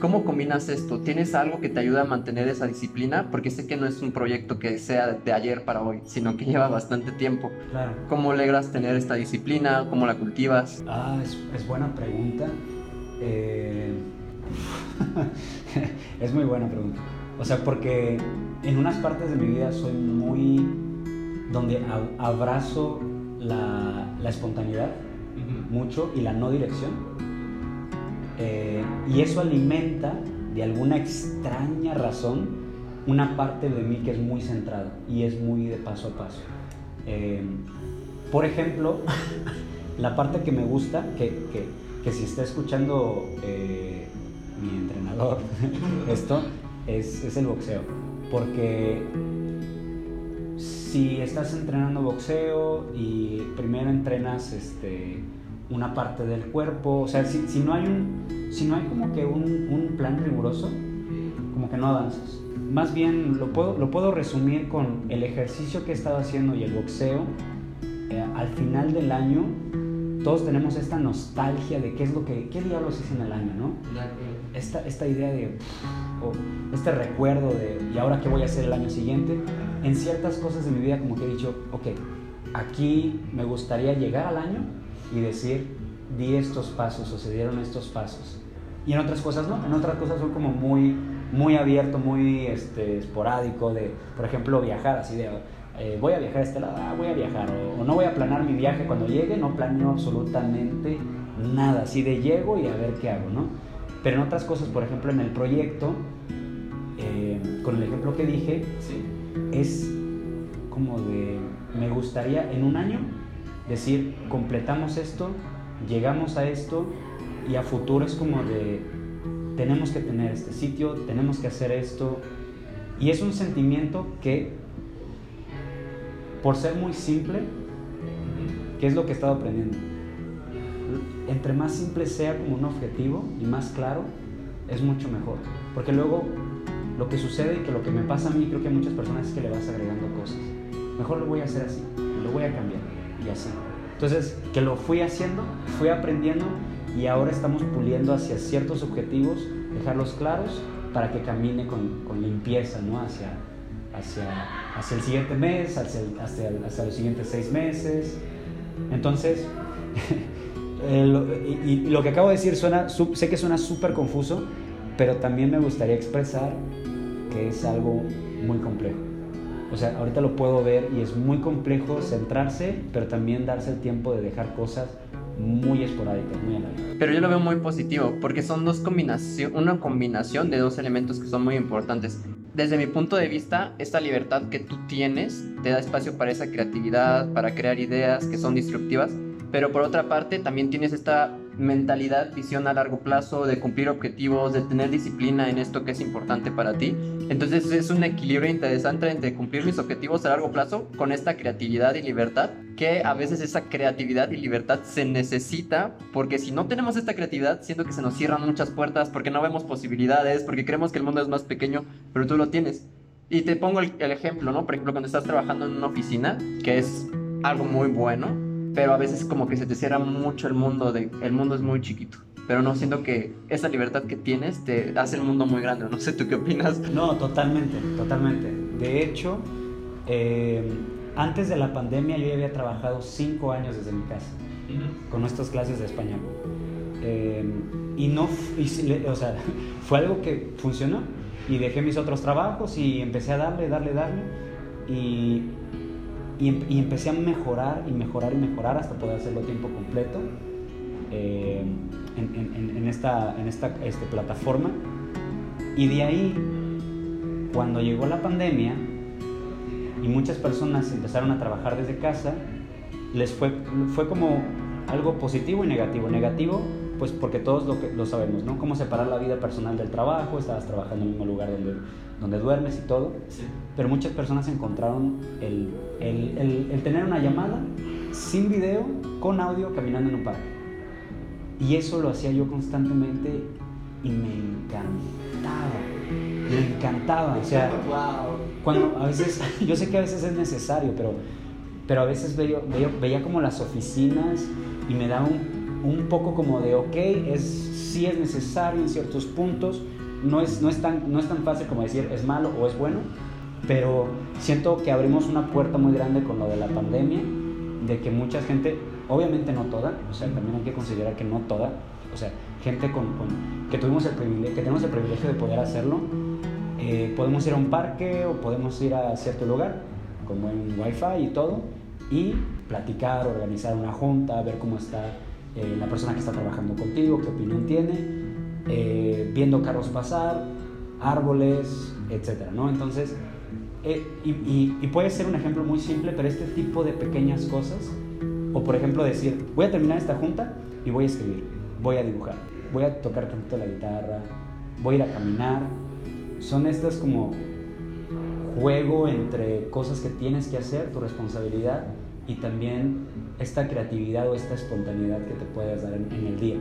¿Cómo 0.00 0.24
combinas 0.24 0.68
esto? 0.68 1.00
¿Tienes 1.00 1.34
algo 1.34 1.58
que 1.58 1.70
te 1.70 1.80
ayuda 1.80 2.02
a 2.02 2.04
mantener 2.04 2.48
esa 2.48 2.66
disciplina? 2.66 3.28
Porque 3.30 3.50
sé 3.50 3.66
que 3.66 3.78
no 3.78 3.86
es 3.86 4.02
un 4.02 4.12
proyecto 4.12 4.58
que 4.58 4.78
sea 4.78 5.12
de 5.12 5.32
ayer 5.32 5.64
para 5.64 5.82
hoy, 5.82 6.02
sino 6.04 6.36
que 6.36 6.44
lleva 6.44 6.68
bastante 6.68 7.12
tiempo. 7.12 7.50
Claro. 7.70 7.92
¿Cómo 8.08 8.34
logras 8.34 8.70
tener 8.72 8.94
esta 8.94 9.14
disciplina? 9.14 9.86
¿Cómo 9.88 10.06
la 10.06 10.16
cultivas? 10.16 10.84
Ah, 10.86 11.18
es, 11.24 11.38
es 11.54 11.66
buena 11.66 11.94
pregunta. 11.94 12.46
Eh... 13.22 13.94
es 16.20 16.34
muy 16.34 16.44
buena 16.44 16.68
pregunta. 16.68 17.00
O 17.38 17.44
sea, 17.44 17.64
porque 17.64 18.18
en 18.64 18.78
unas 18.78 18.96
partes 18.96 19.30
de 19.30 19.36
mi 19.36 19.46
vida 19.46 19.72
soy 19.72 19.92
muy... 19.94 20.66
donde 21.52 21.82
abrazo 22.18 23.00
la, 23.38 24.14
la 24.20 24.28
espontaneidad 24.28 24.90
uh 24.90 25.38
-huh. 25.38 25.70
mucho 25.70 26.12
y 26.14 26.20
la 26.20 26.34
no 26.34 26.50
dirección 26.50 27.15
eh, 28.38 28.84
y 29.08 29.20
eso 29.20 29.40
alimenta, 29.40 30.14
de 30.54 30.62
alguna 30.62 30.96
extraña 30.96 31.94
razón, 31.94 32.48
una 33.06 33.36
parte 33.36 33.68
de 33.68 33.82
mí 33.82 33.96
que 33.98 34.12
es 34.12 34.18
muy 34.18 34.40
centrada 34.40 34.92
y 35.08 35.22
es 35.22 35.40
muy 35.40 35.66
de 35.66 35.76
paso 35.76 36.08
a 36.08 36.10
paso. 36.18 36.40
Eh, 37.06 37.42
por 38.32 38.44
ejemplo, 38.44 39.00
la 39.98 40.16
parte 40.16 40.40
que 40.40 40.52
me 40.52 40.64
gusta, 40.64 41.06
que, 41.16 41.28
que, 41.52 41.66
que 42.02 42.12
si 42.12 42.24
está 42.24 42.42
escuchando 42.42 43.24
eh, 43.42 44.06
mi 44.60 44.76
entrenador 44.76 45.38
esto, 46.08 46.42
es, 46.86 47.24
es 47.24 47.36
el 47.36 47.46
boxeo. 47.46 47.82
Porque 48.30 49.02
si 50.56 51.20
estás 51.20 51.52
entrenando 51.52 52.00
boxeo 52.02 52.86
y 52.94 53.42
primero 53.56 53.90
entrenas 53.90 54.52
este, 54.52 55.20
una 55.70 55.94
parte 55.94 56.24
del 56.24 56.46
cuerpo, 56.46 57.00
o 57.00 57.08
sea, 57.08 57.24
si, 57.24 57.46
si 57.48 57.60
no 57.60 57.74
hay 57.74 57.84
un, 57.84 58.50
si 58.50 58.66
no 58.66 58.76
hay 58.76 58.84
como 58.84 59.12
que 59.12 59.24
un, 59.24 59.68
un, 59.70 59.96
plan 59.96 60.22
riguroso, 60.22 60.70
como 61.54 61.68
que 61.68 61.76
no 61.76 61.88
avanzas. 61.88 62.40
Más 62.70 62.94
bien 62.94 63.38
lo 63.38 63.52
puedo, 63.52 63.76
lo 63.78 63.90
puedo 63.90 64.12
resumir 64.12 64.68
con 64.68 65.04
el 65.08 65.22
ejercicio 65.22 65.84
que 65.84 65.92
he 65.92 65.94
estado 65.94 66.18
haciendo 66.18 66.54
y 66.54 66.64
el 66.64 66.72
boxeo. 66.72 67.22
Eh, 68.10 68.24
al 68.36 68.48
final 68.48 68.92
del 68.92 69.10
año, 69.10 69.44
todos 70.22 70.44
tenemos 70.44 70.76
esta 70.76 70.98
nostalgia 70.98 71.80
de 71.80 71.94
qué 71.94 72.04
es 72.04 72.14
lo 72.14 72.24
que, 72.24 72.48
qué 72.48 72.60
diablos 72.60 73.00
hice 73.00 73.14
en 73.14 73.22
el 73.22 73.32
año, 73.32 73.52
¿no? 73.58 73.70
Esta, 74.54 74.80
esta 74.86 75.06
idea 75.06 75.30
de, 75.30 75.58
o 76.22 76.32
este 76.74 76.92
recuerdo 76.92 77.48
de, 77.48 77.78
¿y 77.94 77.98
ahora 77.98 78.20
qué 78.20 78.28
voy 78.28 78.42
a 78.42 78.46
hacer 78.46 78.64
el 78.64 78.72
año 78.72 78.88
siguiente? 78.88 79.38
En 79.82 79.94
ciertas 79.94 80.36
cosas 80.38 80.64
de 80.64 80.70
mi 80.70 80.80
vida 80.80 80.98
como 80.98 81.14
que 81.14 81.24
he 81.24 81.28
dicho, 81.28 81.54
ok, 81.72 81.88
aquí 82.54 83.20
me 83.32 83.44
gustaría 83.44 83.92
llegar 83.92 84.26
al 84.26 84.38
año 84.38 84.60
y 85.14 85.20
decir, 85.20 85.76
di 86.16 86.36
estos 86.36 86.68
pasos 86.68 87.12
o 87.12 87.18
se 87.18 87.32
dieron 87.32 87.58
estos 87.58 87.88
pasos. 87.88 88.40
Y 88.86 88.92
en 88.92 89.00
otras 89.00 89.20
cosas 89.20 89.48
no, 89.48 89.64
en 89.64 89.72
otras 89.72 89.96
cosas 89.96 90.20
son 90.20 90.30
como 90.30 90.50
muy, 90.50 90.94
muy 91.32 91.56
abierto, 91.56 91.98
muy 91.98 92.46
este, 92.46 92.98
esporádico, 92.98 93.72
de, 93.72 93.92
por 94.16 94.24
ejemplo, 94.24 94.60
viajar, 94.60 94.98
así 94.98 95.16
de, 95.16 95.28
eh, 95.78 95.98
voy 96.00 96.12
a 96.12 96.18
viajar 96.18 96.38
a 96.38 96.42
este 96.42 96.60
lado, 96.60 96.74
ah, 96.78 96.94
voy 96.96 97.08
a 97.08 97.12
viajar, 97.12 97.50
o, 97.50 97.80
o, 97.80 97.84
no 97.84 97.94
voy 97.94 98.04
a 98.04 98.14
planear 98.14 98.44
mi 98.44 98.54
viaje 98.54 98.86
cuando 98.86 99.06
llegue, 99.06 99.36
no 99.36 99.54
planeo 99.56 99.90
absolutamente 99.90 100.98
nada, 101.54 101.82
así 101.82 102.02
de 102.02 102.22
llego 102.22 102.58
y 102.58 102.66
a 102.66 102.76
ver 102.76 102.94
qué 103.00 103.10
hago, 103.10 103.28
¿no? 103.30 103.48
Pero 104.02 104.16
en 104.16 104.22
otras 104.22 104.44
cosas, 104.44 104.68
por 104.68 104.84
ejemplo, 104.84 105.10
en 105.10 105.20
el 105.20 105.30
proyecto, 105.30 105.92
eh, 106.98 107.60
con 107.64 107.76
el 107.76 107.82
ejemplo 107.82 108.16
que 108.16 108.24
dije, 108.24 108.64
sí. 108.78 109.04
es 109.52 109.90
como 110.70 111.00
de, 111.00 111.38
me 111.78 111.88
gustaría 111.88 112.50
en 112.52 112.64
un 112.64 112.76
año 112.76 113.00
decir, 113.68 114.14
completamos 114.28 114.96
esto, 114.96 115.30
llegamos 115.88 116.36
a 116.36 116.48
esto 116.48 116.86
y 117.48 117.56
a 117.56 117.62
futuro 117.62 118.04
es 118.04 118.14
como 118.14 118.42
de, 118.42 118.80
tenemos 119.56 119.90
que 119.90 120.00
tener 120.00 120.32
este 120.32 120.52
sitio, 120.52 120.92
tenemos 121.06 121.38
que 121.38 121.48
hacer 121.48 121.72
esto. 121.72 122.18
Y 122.98 123.10
es 123.10 123.20
un 123.22 123.32
sentimiento 123.32 124.06
que, 124.22 124.52
por 126.42 126.56
ser 126.56 126.76
muy 126.76 126.92
simple, 126.92 127.40
que 128.80 128.86
es 128.86 128.94
lo 128.94 129.04
que 129.04 129.12
he 129.12 129.14
estado 129.14 129.34
aprendiendo, 129.34 129.76
entre 131.28 131.52
más 131.52 131.72
simple 131.72 132.06
sea 132.06 132.38
como 132.38 132.56
un 132.56 132.64
objetivo 132.64 133.24
y 133.40 133.44
más 133.44 133.70
claro, 133.70 134.02
es 134.68 134.80
mucho 134.82 135.08
mejor. 135.08 135.38
Porque 135.74 135.92
luego 135.92 136.24
lo 136.98 137.08
que 137.08 137.18
sucede 137.18 137.56
y 137.56 137.58
que 137.64 137.72
lo 137.72 137.82
que 137.82 137.90
me 137.90 138.02
pasa 138.02 138.30
a 138.30 138.32
mí, 138.32 138.46
creo 138.46 138.62
que 138.62 138.68
a 138.68 138.70
muchas 138.70 138.94
personas 138.94 139.26
es 139.26 139.34
que 139.34 139.40
le 139.40 139.50
vas 139.50 139.68
agregando 139.68 140.06
cosas. 140.18 140.38
Mejor 140.98 141.18
lo 141.18 141.26
voy 141.26 141.40
a 141.40 141.44
hacer 141.44 141.66
así, 141.66 141.82
lo 141.96 142.30
voy 142.30 142.44
a 142.44 142.54
cambiar 142.54 142.95
y 143.24 143.30
así. 143.30 143.48
Entonces, 143.92 144.36
que 144.52 144.60
lo 144.60 144.76
fui 144.76 145.00
haciendo, 145.00 145.42
fui 145.78 145.88
aprendiendo 145.88 146.44
y 146.96 147.06
ahora 147.06 147.30
estamos 147.30 147.62
puliendo 147.62 148.12
hacia 148.12 148.38
ciertos 148.38 148.82
objetivos, 148.82 149.38
dejarlos 149.72 150.12
claros 150.14 150.62
para 150.92 151.12
que 151.12 151.22
camine 151.22 151.66
con, 151.66 152.04
con 152.06 152.22
limpieza, 152.22 152.80
¿no? 152.80 153.00
Hacia, 153.00 153.32
hacia, 153.94 154.76
hacia 154.76 154.96
el 154.96 155.02
siguiente 155.02 155.34
mes, 155.34 155.76
hacia, 155.76 156.00
el, 156.00 156.18
hacia, 156.20 156.50
hacia 156.66 156.84
los 156.84 156.94
siguientes 156.94 157.28
seis 157.30 157.50
meses. 157.50 158.18
Entonces, 158.92 159.46
y, 160.88 161.70
y, 161.70 161.76
lo 161.88 162.02
que 162.02 162.10
acabo 162.10 162.28
de 162.28 162.36
decir 162.36 162.56
suena, 162.56 162.88
sé 162.88 163.28
que 163.28 163.36
suena 163.36 163.58
súper 163.58 163.92
confuso, 163.92 164.44
pero 164.96 165.16
también 165.16 165.50
me 165.50 165.58
gustaría 165.58 165.94
expresar 165.94 166.52
que 167.32 167.48
es 167.48 167.64
algo 167.64 168.02
muy 168.46 168.58
complejo. 168.58 169.05
O 169.72 169.76
sea, 169.76 169.96
ahorita 169.98 170.20
lo 170.20 170.36
puedo 170.36 170.62
ver 170.62 170.88
y 170.96 171.00
es 171.00 171.16
muy 171.16 171.38
complejo 171.38 172.00
centrarse, 172.00 172.74
pero 172.92 173.06
también 173.08 173.46
darse 173.46 173.70
el 173.70 173.80
tiempo 173.80 174.14
de 174.14 174.22
dejar 174.22 174.54
cosas 174.54 174.88
muy 175.38 175.82
esporádicas, 175.82 176.42
muy 176.42 176.56
análisis. 176.56 176.96
Pero 176.98 177.12
yo 177.12 177.20
lo 177.20 177.28
veo 177.28 177.40
muy 177.40 177.56
positivo, 177.56 178.14
porque 178.20 178.42
son 178.42 178.64
dos 178.64 178.80
combinación, 178.80 179.54
una 179.54 179.78
combinación 179.80 180.50
de 180.50 180.58
dos 180.58 180.78
elementos 180.78 181.20
que 181.20 181.26
son 181.26 181.44
muy 181.44 181.56
importantes. 181.56 182.22
Desde 182.54 182.78
mi 182.78 182.86
punto 182.86 183.16
de 183.16 183.28
vista, 183.28 183.74
esta 183.78 184.00
libertad 184.00 184.48
que 184.48 184.60
tú 184.60 184.78
tienes 184.86 185.44
te 185.62 185.70
da 185.70 185.78
espacio 185.78 186.16
para 186.16 186.30
esa 186.30 186.50
creatividad, 186.50 187.30
para 187.32 187.54
crear 187.54 187.78
ideas 187.78 188.24
que 188.26 188.38
son 188.38 188.54
disruptivas, 188.54 189.10
pero 189.52 189.72
por 189.72 189.82
otra 189.82 190.08
parte 190.08 190.38
también 190.38 190.70
tienes 190.70 190.92
esta 190.92 191.36
mentalidad, 191.58 192.34
visión 192.34 192.66
a 192.66 192.74
largo 192.74 193.00
plazo, 193.00 193.46
de 193.46 193.58
cumplir 193.58 193.88
objetivos, 193.88 194.52
de 194.52 194.62
tener 194.62 194.90
disciplina 194.90 195.48
en 195.48 195.58
esto 195.58 195.84
que 195.84 195.92
es 195.92 196.00
importante 196.00 196.50
para 196.50 196.76
ti. 196.76 196.94
Entonces 197.28 197.70
es 197.72 197.90
un 197.90 198.04
equilibrio 198.04 198.50
interesante 198.50 199.10
entre 199.10 199.34
cumplir 199.34 199.64
mis 199.64 199.78
objetivos 199.78 200.24
a 200.24 200.30
largo 200.30 200.52
plazo 200.52 200.88
con 200.96 201.12
esta 201.12 201.36
creatividad 201.36 201.94
y 201.94 202.02
libertad, 202.02 202.50
que 202.76 203.02
a 203.04 203.14
veces 203.14 203.40
esa 203.40 203.62
creatividad 203.62 204.30
y 204.30 204.36
libertad 204.36 204.80
se 204.84 205.04
necesita, 205.04 205.96
porque 206.12 206.38
si 206.38 206.52
no 206.52 206.66
tenemos 206.66 206.96
esta 206.96 207.14
creatividad, 207.14 207.62
siento 207.62 207.84
que 207.84 207.92
se 207.92 208.02
nos 208.02 208.16
cierran 208.16 208.44
muchas 208.44 208.70
puertas, 208.70 209.10
porque 209.10 209.30
no 209.30 209.42
vemos 209.42 209.64
posibilidades, 209.64 210.42
porque 210.42 210.64
creemos 210.64 210.92
que 210.92 210.98
el 210.98 211.04
mundo 211.04 211.22
es 211.22 211.28
más 211.28 211.42
pequeño, 211.42 211.84
pero 212.12 212.26
tú 212.26 212.36
lo 212.36 212.50
tienes. 212.50 212.86
Y 213.28 213.42
te 213.42 213.56
pongo 213.56 213.80
el, 213.80 213.92
ejemplo, 213.98 214.52
¿no? 214.52 214.66
Por 214.66 214.76
ejemplo, 214.76 214.92
cuando 214.92 215.06
estás 215.06 215.24
trabajando 215.24 215.66
en 215.66 215.72
una 215.72 215.86
oficina, 215.86 216.38
que 216.62 216.78
es 216.78 217.08
algo 217.42 217.64
muy 217.64 217.88
bueno, 217.88 218.45
pero 218.76 218.92
a 218.92 218.98
veces 218.98 219.24
como 219.24 219.48
que 219.48 219.56
se 219.56 219.64
te 219.64 219.74
cierra 219.74 219.98
mucho 219.98 220.46
el 220.46 220.52
mundo, 220.54 220.92
de, 220.92 221.10
el 221.22 221.32
mundo 221.32 221.54
es 221.54 221.62
muy 221.62 221.80
chiquito. 221.80 222.18
Pero 222.46 222.60
no 222.62 222.76
siento 222.76 223.02
que 223.02 223.32
esa 223.48 223.68
libertad 223.68 224.04
que 224.04 224.16
tienes 224.16 224.64
te 224.64 224.92
hace 224.96 225.16
el 225.16 225.22
mundo 225.22 225.46
muy 225.46 225.62
grande. 225.62 225.86
No 225.90 225.98
sé, 225.98 226.12
¿tú 226.12 226.28
qué 226.28 226.36
opinas? 226.36 226.78
No, 226.78 227.16
totalmente, 227.16 227.78
totalmente. 227.96 228.52
De 228.78 229.02
hecho, 229.02 229.38
eh, 230.06 230.62
antes 231.16 231.48
de 231.48 231.56
la 231.56 231.72
pandemia 231.72 232.18
yo 232.18 232.26
ya 232.26 232.34
había 232.34 232.52
trabajado 232.52 233.00
cinco 233.00 233.50
años 233.50 233.76
desde 233.76 233.92
mi 233.92 234.04
casa 234.04 234.26
con 235.10 235.22
nuestras 235.22 235.48
clases 235.48 235.78
de 235.78 235.86
español. 235.86 236.20
Eh, 237.02 237.44
y 237.96 238.08
no, 238.08 238.28
y, 238.58 239.06
o 239.08 239.16
sea, 239.16 239.36
fue 239.88 240.00
algo 240.00 240.20
que 240.20 240.52
funcionó. 240.58 241.00
Y 241.48 241.58
dejé 241.58 241.80
mis 241.80 241.96
otros 241.96 242.20
trabajos 242.20 242.76
y 242.76 243.00
empecé 243.00 243.32
a 243.32 243.38
darle, 243.38 243.68
darle, 243.68 243.94
darle. 243.94 244.22
Y, 244.86 245.42
y, 246.38 246.78
empecé 246.78 247.10
a 247.10 247.12
mejorar 247.12 247.84
y 247.88 247.92
mejorar 247.92 248.32
y 248.32 248.36
mejorar 248.36 248.76
hasta 248.76 248.94
poder 248.94 249.16
hacerlo 249.16 249.40
tiempo 249.40 249.68
completo 249.68 250.20
eh, 251.10 251.62
en, 252.16 252.76
en, 252.76 252.88
esta, 252.88 253.34
en 253.38 253.48
esta 253.48 253.74
este, 253.84 254.06
plataforma. 254.06 254.70
Y 255.76 255.88
de 255.88 256.02
ahí, 256.02 256.34
cuando 257.52 257.80
llegó 257.80 258.06
la 258.06 258.20
pandemia 258.22 258.74
y 260.02 260.08
muchas 260.08 260.36
personas 260.36 260.92
empezaron 260.92 261.30
a 261.30 261.38
trabajar 261.38 261.76
desde 261.76 261.98
casa, 261.98 262.34
les 263.14 263.32
fue, 263.32 263.52
fue 263.94 264.08
como 264.08 264.42
algo 264.88 265.18
positivo 265.18 265.64
y 265.64 265.68
negativo. 265.68 266.08
Negativo, 266.08 266.62
pues 266.98 267.12
porque 267.12 267.38
todos 267.38 267.66
lo, 267.66 267.80
que, 267.80 267.92
lo 267.92 268.06
sabemos, 268.06 268.44
¿no? 268.44 268.58
Cómo 268.58 268.74
separar 268.74 269.06
la 269.08 269.18
vida 269.18 269.38
personal 269.38 269.76
del 269.76 269.90
trabajo, 269.90 270.38
estabas 270.38 270.66
trabajando 270.66 270.96
en 270.96 271.02
el 271.02 271.08
mismo 271.08 271.26
lugar 271.26 271.50
donde, 271.50 271.74
donde 272.20 272.38
duermes 272.38 272.80
y 272.82 272.86
todo. 272.86 273.12
Pero 273.76 273.88
muchas 273.88 274.12
personas 274.12 274.48
encontraron 274.48 275.18
el, 275.40 275.70
el, 276.00 276.68
el, 276.70 276.82
tener 276.82 277.04
una 277.04 277.18
llamada 277.18 277.60
sin 278.12 278.48
video, 278.48 278.84
con 279.20 279.40
audio, 279.40 279.74
caminando 279.74 280.10
en 280.10 280.16
un 280.16 280.24
parque. 280.24 280.56
Y 281.60 281.76
eso 281.76 282.00
lo 282.00 282.10
hacía 282.10 282.32
yo 282.32 282.48
constantemente 282.48 283.42
y 284.02 284.10
me 284.10 284.34
encantaba. 284.34 285.70
Me 286.50 286.74
encantaba. 286.74 287.38
O 287.38 287.44
sea, 287.44 287.70
cuando 288.62 288.96
a 288.98 289.06
veces, 289.06 289.40
yo 289.66 289.74
sé 289.76 289.90
que 289.90 289.98
a 289.98 290.00
veces 290.00 290.22
es 290.22 290.32
necesario, 290.36 290.92
pero 290.96 291.14
pero 291.86 292.00
a 292.02 292.04
veces 292.04 292.36
veía, 292.36 292.58
veía, 293.00 293.22
como 293.22 293.40
las 293.40 293.60
oficinas 293.60 294.44
y 294.88 294.94
me 294.94 295.06
da 295.08 295.22
un, 295.22 295.55
un, 295.86 296.06
poco 296.08 296.34
como 296.34 296.60
de, 296.60 296.74
ok, 296.74 296.94
es, 296.94 297.42
sí 297.42 298.06
es 298.06 298.18
necesario 298.18 298.80
en 298.80 298.88
ciertos 298.88 299.24
puntos, 299.24 299.82
no 300.24 300.40
es, 300.40 300.60
no, 300.62 300.68
es 300.68 300.80
tan, 300.80 301.12
no 301.12 301.18
es 301.18 301.28
tan 301.28 301.38
fácil 301.38 301.66
como 301.66 301.82
decir 301.82 302.08
es 302.12 302.24
malo 302.24 302.50
o 302.60 302.66
es 302.66 302.76
bueno, 302.78 303.00
pero 303.66 304.06
siento 304.38 304.76
que 304.82 304.92
abrimos 304.92 305.26
una 305.26 305.46
puerta 305.46 305.78
muy 305.78 305.92
grande 305.92 306.22
con 306.22 306.38
lo 306.38 306.48
de 306.48 306.56
la 306.56 306.66
pandemia, 306.66 307.20
de 307.86 308.00
que 308.00 308.10
mucha 308.10 308.40
gente, 308.42 308.78
obviamente 309.08 309.52
no 309.52 309.62
toda, 309.64 309.92
o 310.10 310.14
sea, 310.14 310.28
también 310.28 310.56
hay 310.56 310.62
que 310.62 310.72
considerar 310.72 311.16
que 311.16 311.24
no 311.24 311.40
toda, 311.40 311.70
o 312.12 312.16
sea, 312.16 312.30
gente 312.62 312.90
con, 312.90 313.06
que, 313.70 313.78
tuvimos 313.78 314.04
el 314.06 314.14
privilegio, 314.14 314.54
que 314.54 314.62
tenemos 314.62 314.82
el 314.82 314.90
privilegio 314.90 315.28
de 315.28 315.34
poder 315.34 315.58
hacerlo, 315.58 316.00
eh, 316.78 317.12
podemos 317.16 317.46
ir 317.46 317.54
a 317.54 317.56
un 317.56 317.66
parque 317.66 318.26
o 318.26 318.32
podemos 318.40 318.80
ir 318.82 318.94
a 318.94 319.16
cierto 319.16 319.46
lugar 319.46 319.82
con 320.26 320.42
buen 320.42 320.78
wifi 320.78 321.24
y 321.24 321.28
todo, 321.28 321.60
y 322.10 322.34
platicar, 322.68 323.26
organizar 323.26 323.76
una 323.76 323.92
junta, 323.92 324.42
ver 324.42 324.58
cómo 324.58 324.76
está 324.76 325.00
eh, 325.56 325.76
la 325.78 325.86
persona 325.86 326.12
que 326.12 326.20
está 326.20 326.32
trabajando 326.32 326.74
contigo, 326.74 327.20
qué 327.20 327.28
opinión 327.28 327.66
tiene, 327.66 327.94
eh, 328.68 329.30
viendo 329.34 329.62
carros 329.62 329.88
pasar, 329.88 330.44
árboles, 331.00 331.94
etcétera, 332.10 332.50
¿no? 332.52 332.68
Entonces, 332.68 333.16
eh, 333.84 334.04
y, 334.24 334.86
puede 334.88 335.10
ser 335.10 335.26
un 335.26 335.34
ejemplo 335.34 335.62
muy 335.64 335.78
simple, 335.78 336.12
pero 336.12 336.28
este 336.28 336.44
tipo 336.46 336.82
de 336.84 336.92
pequeñas 336.92 337.46
cosas, 337.46 337.90
o 338.52 338.64
por 338.64 338.74
ejemplo 338.74 339.04
decir, 339.04 339.46
voy 339.54 339.66
a 339.66 339.70
terminar 339.70 339.98
esta 339.98 340.16
junta 340.16 340.54
y 340.84 340.90
voy 340.90 341.04
a 341.04 341.06
escribir, 341.06 341.44
voy 341.82 341.96
a 341.96 342.02
dibujar, 342.02 342.34
voy 342.72 342.84
a 342.84 343.00
tocar 343.00 343.28
tantito 343.28 343.56
la 343.56 343.66
guitarra, 343.66 344.20
voy 344.82 344.94
a 344.94 344.98
ir 344.98 345.02
a 345.04 345.12
caminar, 345.12 345.62
son 346.40 346.66
estas 346.66 346.96
como 346.96 347.32
juego 348.60 349.08
entre 349.08 349.68
cosas 349.70 350.00
que 350.00 350.08
tienes 350.08 350.48
que 350.48 350.58
hacer, 350.58 350.92
tu 350.92 351.00
responsabilidad 351.00 351.84
y 352.26 352.34
también 352.36 353.06
esta 353.38 353.68
creatividad 353.68 354.28
o 354.28 354.34
esta 354.34 354.54
espontaneidad 354.54 355.24
que 355.26 355.34
te 355.34 355.44
puedes 355.46 355.82
dar 355.82 355.92
en, 355.94 356.26
el 356.26 356.40
día. 356.40 356.56